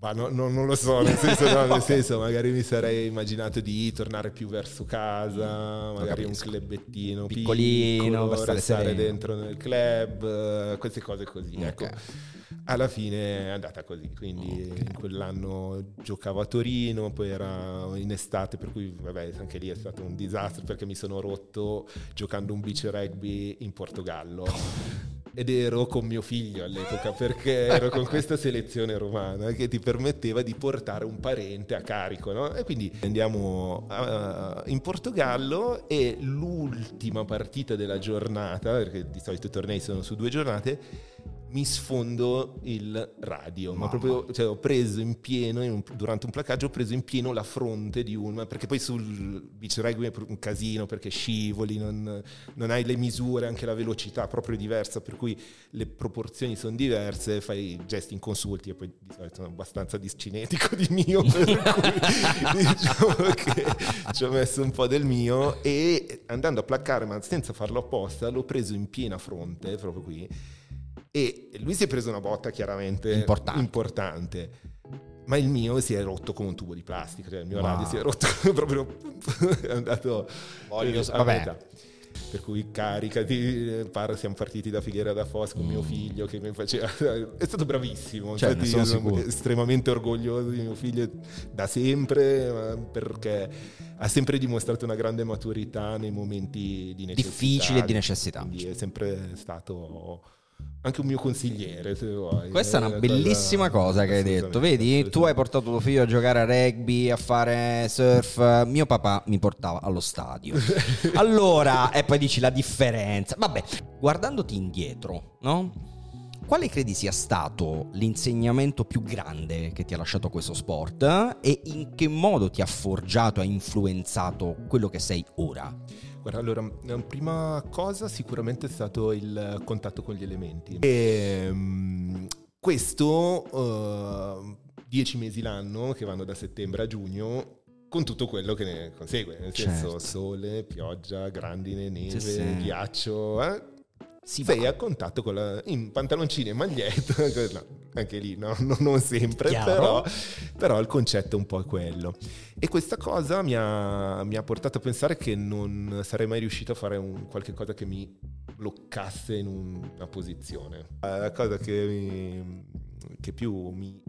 Ma 0.02 0.10
no- 0.12 0.28
no- 0.30 0.48
non 0.48 0.66
lo 0.66 0.74
so, 0.74 1.00
nel 1.00 1.16
senso, 1.16 1.48
no, 1.48 1.64
nel 1.64 1.80
senso, 1.80 2.18
magari 2.18 2.50
mi 2.50 2.62
sarei 2.62 3.06
immaginato 3.06 3.60
di 3.60 3.92
tornare 3.92 4.30
più 4.30 4.48
verso 4.48 4.84
casa, 4.84 5.92
magari 5.92 6.24
un 6.24 6.32
clubettino 6.34 7.26
Piccolino, 7.26 8.28
piccolo, 8.28 8.44
per 8.44 8.60
stare 8.60 8.96
dentro 8.96 9.36
nel 9.36 9.56
club, 9.56 10.72
eh, 10.72 10.76
queste 10.78 11.00
cose 11.00 11.24
così. 11.24 11.54
Ecco. 11.54 11.84
Ok. 11.84 11.92
Alla 12.64 12.88
fine 12.88 13.46
è 13.46 13.48
andata 13.50 13.84
così, 13.84 14.10
quindi 14.16 14.68
Ok. 14.70 14.78
in 14.78 14.92
quell'anno 14.92 15.92
giocavo 16.02 16.40
a 16.40 16.46
Torino, 16.46 17.12
poi 17.12 17.30
era 17.30 17.86
in 17.94 18.10
estate, 18.10 18.56
per 18.56 18.72
cui 18.72 18.92
vabbè, 19.00 19.30
anche 19.38 19.58
lì 19.58 19.68
è 19.68 19.74
stato 19.76 20.02
un 20.02 20.16
disastro 20.16 20.64
perché 20.64 20.84
mi 20.84 20.96
sono 20.96 21.20
rotto 21.20 21.88
giocando 22.12 22.52
un 22.52 22.60
beach 22.60 22.88
rugby 22.90 23.58
in 23.60 23.72
Portogallo. 23.72 24.46
Ed 25.34 25.48
ero 25.48 25.86
con 25.86 26.04
mio 26.04 26.20
figlio 26.20 26.62
all'epoca 26.64 27.12
perché 27.12 27.66
ero 27.66 27.88
con 27.88 28.04
questa 28.04 28.36
selezione 28.36 28.98
romana 28.98 29.52
che 29.52 29.66
ti 29.66 29.78
permetteva 29.78 30.42
di 30.42 30.54
portare 30.54 31.06
un 31.06 31.20
parente 31.20 31.74
a 31.74 31.80
carico. 31.80 32.32
No? 32.32 32.52
E 32.54 32.64
quindi 32.64 32.92
andiamo 33.00 33.86
a- 33.88 34.62
in 34.66 34.80
Portogallo 34.82 35.88
e 35.88 36.18
l'ultima 36.20 37.24
partita 37.24 37.76
della 37.76 37.98
giornata, 37.98 38.72
perché 38.72 39.08
di 39.10 39.20
solito 39.20 39.46
i 39.46 39.50
tornei 39.50 39.80
sono 39.80 40.02
su 40.02 40.16
due 40.16 40.28
giornate, 40.28 40.78
mi 41.52 41.64
sfondo 41.64 42.58
il 42.62 43.14
radio, 43.20 43.72
ma 43.72 43.86
Mamma. 43.86 43.90
proprio 43.90 44.32
cioè, 44.32 44.46
ho 44.48 44.56
preso 44.56 45.00
in 45.00 45.20
pieno, 45.20 45.62
in 45.62 45.72
un- 45.72 45.82
durante 45.94 46.26
un 46.26 46.32
placaggio, 46.32 46.66
ho 46.66 46.70
preso 46.70 46.94
in 46.94 47.04
pieno 47.04 47.32
la 47.32 47.42
fronte 47.42 48.02
di 48.02 48.14
un, 48.14 48.46
perché 48.48 48.66
poi 48.66 48.78
sul 48.78 49.42
beach 49.42 49.78
rugby 49.78 50.06
è 50.06 50.12
un 50.26 50.38
casino, 50.38 50.86
perché 50.86 51.10
scivoli, 51.10 51.78
non, 51.78 52.22
non 52.54 52.70
hai 52.70 52.84
le 52.84 52.96
misure, 52.96 53.46
anche 53.46 53.66
la 53.66 53.74
velocità 53.74 54.26
proprio 54.26 54.56
è 54.56 54.58
diversa, 54.58 55.00
per 55.00 55.16
cui 55.16 55.38
le 55.70 55.86
proporzioni 55.86 56.56
sono 56.56 56.74
diverse, 56.76 57.40
fai 57.40 57.78
gesti 57.86 58.14
inconsulti 58.14 58.70
e 58.70 58.74
poi 58.74 58.90
di 58.98 59.14
solito 59.14 59.34
sono 59.36 59.48
abbastanza 59.48 59.98
discinetico 59.98 60.74
di 60.74 60.86
mio, 60.90 61.22
per 61.22 61.62
cui 62.50 62.64
diciamo 62.64 63.14
che 63.34 63.64
ci 64.12 64.24
ho 64.24 64.30
messo 64.30 64.62
un 64.62 64.70
po' 64.70 64.86
del 64.86 65.04
mio 65.04 65.62
e 65.62 66.22
andando 66.26 66.60
a 66.60 66.62
placcare, 66.62 67.04
ma 67.04 67.20
senza 67.20 67.52
farlo 67.52 67.80
apposta, 67.80 68.28
l'ho 68.30 68.44
preso 68.44 68.74
in 68.74 68.88
piena 68.88 69.18
fronte, 69.18 69.76
proprio 69.76 70.02
qui, 70.02 70.28
e 71.14 71.50
lui 71.60 71.74
si 71.74 71.84
è 71.84 71.86
preso 71.86 72.08
una 72.08 72.20
botta 72.20 72.50
chiaramente 72.50 73.12
Importante. 73.12 73.60
importante. 73.60 74.50
Ma 75.26 75.36
il 75.36 75.46
mio 75.46 75.78
si 75.80 75.94
è 75.94 76.02
rotto 76.02 76.32
come 76.32 76.48
un 76.48 76.56
tubo 76.56 76.74
di 76.74 76.82
plastica, 76.82 77.28
cioè 77.30 77.40
il 77.40 77.46
mio 77.46 77.58
Wow. 77.58 77.66
radio 77.66 77.86
si 77.86 77.96
è 77.96 78.00
rotto 78.02 78.26
proprio 78.52 78.86
è 79.60 79.70
andato 79.72 80.26
Voglio- 80.68 81.00
a 81.00 81.16
vabbè. 81.18 81.38
metà. 81.38 81.56
Per 82.30 82.40
cui 82.40 82.70
caricati, 82.70 83.34
eh, 83.80 83.84
par- 83.90 84.16
siamo 84.18 84.34
partiti 84.34 84.70
da 84.70 84.80
Figuera 84.80 85.12
da 85.12 85.24
Fos 85.26 85.52
con 85.52 85.64
Mm. 85.64 85.68
mio 85.68 85.82
figlio 85.82 86.24
che 86.26 86.40
mi 86.40 86.50
faceva... 86.52 86.86
È 87.36 87.44
stato 87.44 87.64
bravissimo, 87.66 88.36
Cioè, 88.38 88.50
infatti 88.52 88.74
ne 88.76 88.84
sono 88.84 88.84
sicuro. 88.84 89.16
estremamente 89.26 89.90
orgoglioso 89.90 90.48
di 90.48 90.60
mio 90.62 90.74
figlio 90.74 91.08
da 91.52 91.66
sempre, 91.66 92.76
perché 92.90 93.50
ha 93.98 94.08
sempre 94.08 94.38
dimostrato 94.38 94.86
una 94.86 94.94
grande 94.94 95.24
maturità 95.24 95.98
nei 95.98 96.10
momenti 96.10 96.94
di 96.96 97.04
necessità. 97.04 97.28
Difficili 97.28 97.78
e 97.80 97.84
di 97.84 97.92
necessità. 97.92 98.40
Quindi 98.40 98.64
è 98.66 98.74
sempre 98.74 99.30
stato 99.34 100.22
anche 100.84 101.00
un 101.00 101.06
mio 101.06 101.18
consigliere, 101.18 101.94
se 101.94 102.12
vuoi. 102.12 102.50
Questa 102.50 102.78
è 102.78 102.84
una 102.84 102.96
Eh, 102.96 102.98
bellissima 102.98 103.70
cosa 103.70 104.04
che 104.04 104.16
hai 104.16 104.22
detto. 104.24 104.58
Vedi, 104.58 105.08
tu 105.10 105.22
hai 105.22 105.32
portato 105.34 105.64
tuo 105.64 105.78
figlio 105.78 106.02
a 106.02 106.06
giocare 106.06 106.40
a 106.40 106.44
rugby, 106.44 107.08
a 107.08 107.16
fare 107.16 107.86
surf. 107.88 108.64
Mio 108.66 108.84
papà 108.84 109.22
mi 109.26 109.38
portava 109.38 109.80
allo 109.80 110.00
stadio. 110.00 110.56
Allora, 111.14 111.92
e 111.92 112.02
poi 112.02 112.18
dici 112.18 112.40
la 112.40 112.50
differenza. 112.50 113.36
Vabbè, 113.38 113.62
guardandoti 114.00 114.56
indietro, 114.56 115.38
no? 115.42 115.90
Quale 116.44 116.68
credi 116.68 116.92
sia 116.94 117.12
stato 117.12 117.88
l'insegnamento 117.92 118.84
più 118.84 119.02
grande 119.02 119.70
che 119.72 119.84
ti 119.84 119.94
ha 119.94 119.96
lasciato 119.96 120.28
questo 120.28 120.52
sport 120.52 121.38
e 121.40 121.60
in 121.66 121.94
che 121.94 122.08
modo 122.08 122.50
ti 122.50 122.60
ha 122.60 122.66
forgiato, 122.66 123.40
ha 123.40 123.44
influenzato 123.44 124.56
quello 124.68 124.88
che 124.88 124.98
sei 124.98 125.24
ora? 125.36 125.72
Guarda, 126.22 126.38
allora, 126.38 126.62
prima 127.06 127.62
cosa 127.68 128.06
sicuramente 128.06 128.66
è 128.66 128.70
stato 128.70 129.10
il 129.12 129.60
contatto 129.64 130.02
con 130.02 130.14
gli 130.14 130.22
elementi. 130.22 130.78
E, 130.80 131.48
mm, 131.50 132.26
questo 132.60 133.44
eh, 133.52 134.56
dieci 134.86 135.18
mesi 135.18 135.42
l'anno, 135.42 135.92
che 135.92 136.04
vanno 136.04 136.24
da 136.24 136.34
settembre 136.34 136.84
a 136.84 136.86
giugno, 136.86 137.58
con 137.88 138.04
tutto 138.04 138.26
quello 138.28 138.54
che 138.54 138.64
ne 138.64 138.92
consegue, 138.96 139.38
nel 139.40 139.54
senso 139.54 139.90
Certo. 139.90 139.98
sole, 139.98 140.62
pioggia, 140.62 141.28
grandine, 141.28 141.90
neve, 141.90 142.20
sì. 142.20 142.56
ghiaccio. 142.58 143.42
eh, 143.42 143.62
Si 144.24 144.44
sei 144.44 144.60
va. 144.60 144.68
a 144.68 144.74
contatto 144.74 145.20
con 145.22 145.34
la, 145.34 145.60
in 145.66 145.90
pantaloncini 145.90 146.50
e 146.50 146.52
maglietta, 146.52 147.14
no, 147.52 147.64
anche 147.94 148.18
lì 148.18 148.36
no, 148.36 148.54
no, 148.60 148.76
non 148.78 149.00
sempre, 149.00 149.50
però, 149.50 150.02
però 150.56 150.78
il 150.78 150.86
concetto 150.86 151.34
è 151.36 151.38
un 151.38 151.46
po' 151.46 151.62
quello. 151.64 152.14
E 152.56 152.68
questa 152.68 152.96
cosa 152.96 153.42
mi 153.42 153.54
ha, 153.56 154.22
mi 154.22 154.36
ha 154.36 154.42
portato 154.44 154.78
a 154.78 154.80
pensare 154.80 155.16
che 155.16 155.34
non 155.34 156.02
sarei 156.04 156.28
mai 156.28 156.38
riuscito 156.38 156.70
a 156.70 156.74
fare 156.76 156.96
un, 156.98 157.26
qualche 157.26 157.52
cosa 157.52 157.74
che 157.74 157.84
mi 157.84 158.16
bloccasse 158.54 159.34
in 159.34 159.46
un- 159.48 159.90
una 159.96 160.06
posizione. 160.06 160.86
La 161.00 161.32
cosa 161.32 161.58
che, 161.58 161.84
mi- 161.86 162.64
che 163.20 163.32
più 163.32 163.70
mi, 163.70 164.00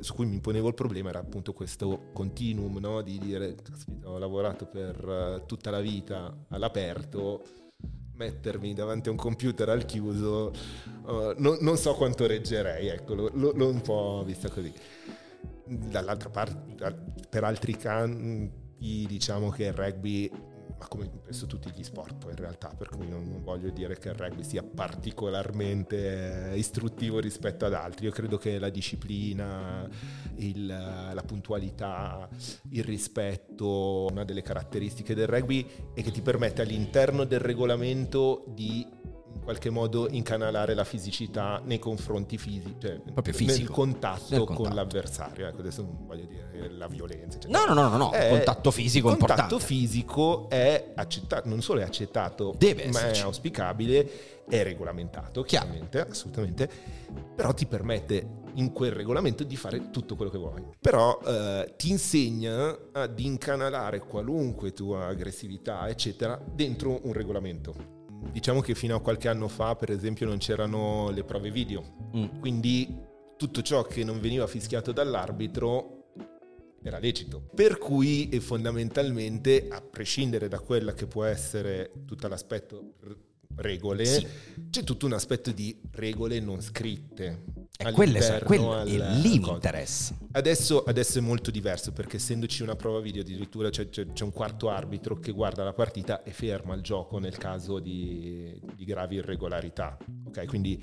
su 0.00 0.14
cui 0.14 0.26
mi 0.26 0.40
ponevo 0.40 0.68
il 0.68 0.74
problema 0.74 1.08
era 1.08 1.20
appunto 1.20 1.54
questo 1.54 2.10
continuum 2.12 2.76
no? 2.78 3.00
di 3.00 3.18
dire 3.18 3.54
"Caspita, 3.54 4.10
ho 4.10 4.18
lavorato 4.18 4.66
per 4.66 4.96
eh, 5.40 5.46
tutta 5.46 5.70
la 5.70 5.80
vita 5.80 6.44
all'aperto 6.48 7.42
mettermi 8.16 8.72
davanti 8.74 9.08
a 9.08 9.12
un 9.12 9.18
computer 9.18 9.68
al 9.68 9.84
chiuso 9.84 10.52
eh, 11.06 11.34
non, 11.38 11.58
non 11.60 11.76
so 11.76 11.94
quanto 11.94 12.26
reggerei 12.26 12.88
ecco 12.88 13.14
lo- 13.14 13.30
l'ho 13.32 13.68
un 13.68 13.80
po' 13.80 14.22
vista 14.24 14.48
così. 14.48 14.72
Dall'altra 15.68 16.28
parte 16.30 16.94
per 17.28 17.44
altri 17.44 17.76
campi 17.76 19.04
diciamo 19.06 19.50
che 19.50 19.64
il 19.64 19.72
rugby 19.72 20.30
ma 20.78 20.88
come 20.88 21.08
penso 21.24 21.46
tutti 21.46 21.70
gli 21.74 21.82
sport 21.82 22.16
poi 22.18 22.30
in 22.32 22.36
realtà 22.36 22.68
per 22.76 22.88
cui 22.88 23.08
non, 23.08 23.28
non 23.28 23.42
voglio 23.42 23.70
dire 23.70 23.98
che 23.98 24.08
il 24.10 24.14
rugby 24.14 24.44
sia 24.44 24.62
particolarmente 24.62 26.50
eh, 26.52 26.58
istruttivo 26.58 27.18
rispetto 27.18 27.64
ad 27.64 27.74
altri. 27.74 28.06
Io 28.06 28.12
credo 28.12 28.36
che 28.36 28.58
la 28.58 28.68
disciplina 28.68 29.88
il- 30.36 30.66
la 30.66 31.22
puntualità 31.26 32.28
il 32.70 32.84
rispetto 32.84 34.06
una 34.10 34.24
delle 34.24 34.42
caratteristiche 34.42 35.14
del 35.14 35.26
rugby 35.26 35.66
è 35.94 36.02
che 36.02 36.10
ti 36.10 36.20
permette 36.20 36.62
all'interno 36.62 37.24
del 37.24 37.40
regolamento 37.40 38.44
di 38.48 38.86
qualche 39.46 39.70
modo 39.70 40.08
incanalare 40.10 40.74
la 40.74 40.82
fisicità 40.82 41.62
nei 41.64 41.78
confronti 41.78 42.36
fisici, 42.36 42.74
cioè 42.80 42.98
Proprio 42.98 43.22
nel 43.38 43.48
fisico. 43.48 43.72
contatto, 43.72 44.24
Nel 44.30 44.44
con 44.44 44.56
contatto. 44.56 44.74
l'avversario. 44.74 45.46
Ecco, 45.46 45.60
adesso 45.60 45.82
non 45.82 45.98
voglio 46.04 46.24
dire 46.24 46.68
la 46.72 46.88
violenza. 46.88 47.38
eccetera. 47.38 47.64
No, 47.64 47.72
no, 47.72 47.80
no, 47.82 47.88
no, 47.88 47.96
no. 47.96 48.10
È- 48.10 48.28
contatto 48.28 48.72
fisico 48.72 49.08
il 49.10 49.16
contatto 49.16 49.40
importante. 49.42 49.64
fisico 49.64 50.48
è 50.50 50.92
accettato, 50.96 51.48
non 51.48 51.62
solo 51.62 51.78
è 51.80 51.84
accettato, 51.84 52.54
Deve 52.58 52.88
ma 52.88 52.98
esserci. 52.98 53.20
è 53.20 53.24
auspicabile, 53.24 54.10
è 54.48 54.64
regolamentato, 54.64 55.42
Chiaro. 55.42 55.66
chiaramente, 55.66 56.00
assolutamente, 56.00 56.68
però 57.36 57.54
ti 57.54 57.66
permette 57.66 58.42
in 58.54 58.72
quel 58.72 58.90
regolamento 58.90 59.44
di 59.44 59.54
fare 59.56 59.90
tutto 59.92 60.16
quello 60.16 60.30
che 60.32 60.38
vuoi. 60.38 60.60
Però 60.80 61.20
eh, 61.24 61.74
ti 61.76 61.90
insegna 61.90 62.76
ad 62.90 63.16
incanalare 63.20 64.00
qualunque 64.00 64.72
tua 64.72 65.06
aggressività, 65.06 65.88
eccetera, 65.88 66.36
dentro 66.52 66.98
un 67.04 67.12
regolamento. 67.12 67.94
Diciamo 68.32 68.60
che 68.60 68.74
fino 68.74 68.96
a 68.96 69.00
qualche 69.00 69.28
anno 69.28 69.48
fa, 69.48 69.74
per 69.76 69.90
esempio, 69.90 70.26
non 70.26 70.38
c'erano 70.38 71.10
le 71.10 71.24
prove 71.24 71.50
video, 71.50 71.94
Mm. 72.16 72.40
quindi 72.40 72.94
tutto 73.36 73.62
ciò 73.62 73.82
che 73.84 74.04
non 74.04 74.20
veniva 74.20 74.46
fischiato 74.46 74.92
dall'arbitro 74.92 75.92
era 76.82 76.98
lecito. 76.98 77.48
Per 77.54 77.78
cui 77.78 78.28
fondamentalmente, 78.40 79.66
a 79.68 79.80
prescindere 79.80 80.48
da 80.48 80.60
quella 80.60 80.92
che 80.94 81.06
può 81.06 81.24
essere 81.24 81.90
tutto 82.06 82.28
l'aspetto 82.28 82.94
regole, 83.56 84.04
Sì. 84.04 84.26
c'è 84.70 84.84
tutto 84.84 85.06
un 85.06 85.12
aspetto 85.14 85.50
di 85.50 85.78
regole 85.92 86.38
non 86.40 86.60
scritte. 86.60 87.42
E 87.78 87.92
quelle, 87.92 88.18
all'interno 88.18 88.46
quello 88.46 88.72
al- 88.72 88.88
è 88.88 89.18
lì 89.20 89.38
mi 89.38 89.48
interessa. 89.48 90.16
Adesso, 90.32 90.82
adesso 90.84 91.18
è 91.18 91.20
molto 91.20 91.50
diverso 91.50 91.92
perché 91.92 92.16
essendoci 92.16 92.62
una 92.62 92.74
prova 92.76 93.00
video 93.00 93.22
addirittura 93.22 93.68
c'è, 93.70 93.88
c'è- 93.90 94.12
c'è 94.12 94.24
un 94.24 94.32
quarto 94.32 94.70
arbitro 94.70 95.18
che 95.18 95.30
guarda 95.32 95.62
la 95.62 95.72
partita 95.74 96.22
e 96.22 96.30
ferma 96.30 96.74
il 96.74 96.80
gioco 96.82 97.18
nel 97.18 97.36
caso 97.36 97.78
di, 97.78 98.58
di 98.74 98.84
gravi 98.84 99.16
irregolarità. 99.16 99.96
Ok, 100.26 100.46
quindi 100.46 100.82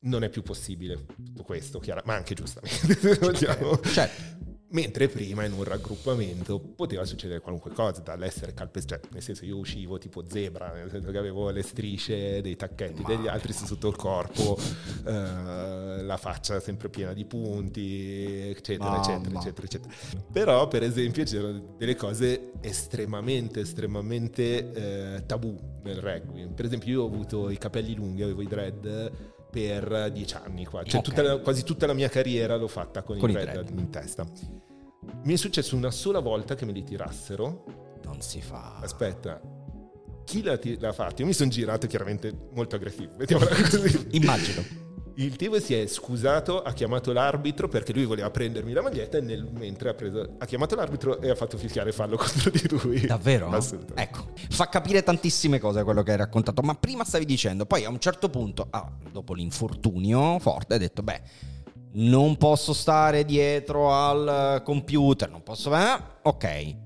non 0.00 0.22
è 0.22 0.28
più 0.28 0.42
possibile 0.42 1.04
tutto 1.24 1.42
questo, 1.42 1.78
chiaro, 1.78 2.02
ma 2.04 2.14
anche 2.14 2.34
giustamente. 2.34 3.18
certo. 3.84 4.53
Mentre 4.74 5.06
prima 5.06 5.44
in 5.44 5.52
un 5.52 5.62
raggruppamento 5.62 6.58
poteva 6.58 7.04
succedere 7.04 7.38
qualunque 7.38 7.70
cosa, 7.70 8.00
dall'essere 8.00 8.54
calpestato, 8.54 9.02
cioè, 9.02 9.12
nel 9.12 9.22
senso 9.22 9.44
io 9.44 9.56
uscivo 9.56 9.98
tipo 9.98 10.24
zebra, 10.28 10.72
nel 10.72 10.90
senso 10.90 11.12
che 11.12 11.18
avevo 11.18 11.50
le 11.50 11.62
strisce 11.62 12.40
dei 12.40 12.56
tacchetti 12.56 13.02
Ma... 13.02 13.08
degli 13.08 13.28
altri 13.28 13.52
su 13.52 13.66
tutto 13.66 13.86
il 13.86 13.94
corpo, 13.94 14.58
eh, 15.06 16.02
la 16.02 16.16
faccia 16.16 16.58
sempre 16.58 16.88
piena 16.88 17.12
di 17.12 17.24
punti, 17.24 18.50
eccetera, 18.50 18.90
Mamma. 18.90 19.00
eccetera, 19.00 19.38
eccetera, 19.38 19.66
eccetera. 19.66 19.94
Però 20.32 20.66
per 20.66 20.82
esempio 20.82 21.22
c'erano 21.22 21.76
delle 21.78 21.94
cose 21.94 22.50
estremamente, 22.60 23.60
estremamente 23.60 24.72
eh, 24.72 25.24
tabù 25.24 25.56
nel 25.84 25.98
rugby. 25.98 26.48
Per 26.48 26.64
esempio 26.64 26.90
io 26.90 27.02
ho 27.02 27.06
avuto 27.06 27.48
i 27.48 27.58
capelli 27.58 27.94
lunghi, 27.94 28.22
avevo 28.22 28.42
i 28.42 28.48
dread 28.48 29.33
per 29.54 30.10
dieci 30.10 30.34
anni 30.34 30.64
qua. 30.64 30.82
Cioè 30.82 30.98
okay. 30.98 31.02
tutta 31.02 31.22
la, 31.22 31.38
quasi 31.38 31.62
tutta 31.62 31.86
la 31.86 31.92
mia 31.92 32.08
carriera 32.08 32.56
l'ho 32.56 32.66
fatta 32.66 33.04
con, 33.04 33.18
con 33.18 33.30
i 33.30 33.34
dread 33.34 33.70
in 33.70 33.88
testa. 33.88 34.26
Mi 35.22 35.34
è 35.34 35.36
successo 35.36 35.76
una 35.76 35.92
sola 35.92 36.18
volta 36.18 36.56
che 36.56 36.64
me 36.64 36.72
li 36.72 36.82
tirassero. 36.82 38.00
Non 38.02 38.20
si 38.20 38.42
fa. 38.42 38.78
Aspetta, 38.80 39.40
chi 40.24 40.42
l'ha, 40.42 40.58
l'ha 40.78 40.92
fatto? 40.92 41.22
Io 41.22 41.28
mi 41.28 41.32
sono 41.32 41.50
girato 41.50 41.86
chiaramente 41.86 42.48
molto 42.52 42.74
aggressivo, 42.74 43.12
mettiamola 43.16 43.54
così. 43.54 44.08
Immagino. 44.10 44.83
Il 45.16 45.36
tipo 45.36 45.60
si 45.60 45.74
è 45.74 45.86
scusato, 45.86 46.62
ha 46.62 46.72
chiamato 46.72 47.12
l'arbitro 47.12 47.68
perché 47.68 47.92
lui 47.92 48.04
voleva 48.04 48.30
prendermi 48.30 48.72
la 48.72 48.82
maglietta 48.82 49.18
e 49.18 49.20
nel, 49.20 49.44
mentre 49.44 49.90
ha, 49.90 49.94
preso, 49.94 50.34
ha 50.38 50.44
chiamato 50.44 50.74
l'arbitro 50.74 51.20
e 51.20 51.30
ha 51.30 51.36
fatto 51.36 51.56
fischiare 51.56 51.92
fallo 51.92 52.16
contro 52.18 52.50
di 52.50 52.68
lui. 52.68 53.06
Davvero? 53.06 53.48
Assolutamente. 53.50 54.02
Ecco, 54.02 54.32
fa 54.50 54.68
capire 54.68 55.04
tantissime 55.04 55.60
cose 55.60 55.84
quello 55.84 56.02
che 56.02 56.10
hai 56.10 56.16
raccontato, 56.16 56.62
ma 56.62 56.74
prima 56.74 57.04
stavi 57.04 57.24
dicendo, 57.24 57.64
poi 57.64 57.84
a 57.84 57.90
un 57.90 58.00
certo 58.00 58.28
punto, 58.28 58.66
ah, 58.70 58.90
dopo 59.12 59.34
l'infortunio 59.34 60.38
forte, 60.40 60.74
hai 60.74 60.80
detto, 60.80 61.02
beh, 61.02 61.20
non 61.92 62.36
posso 62.36 62.72
stare 62.72 63.24
dietro 63.24 63.92
al 63.92 64.62
computer, 64.64 65.30
non 65.30 65.44
posso... 65.44 65.72
Eh, 65.76 66.00
ok. 66.22 66.83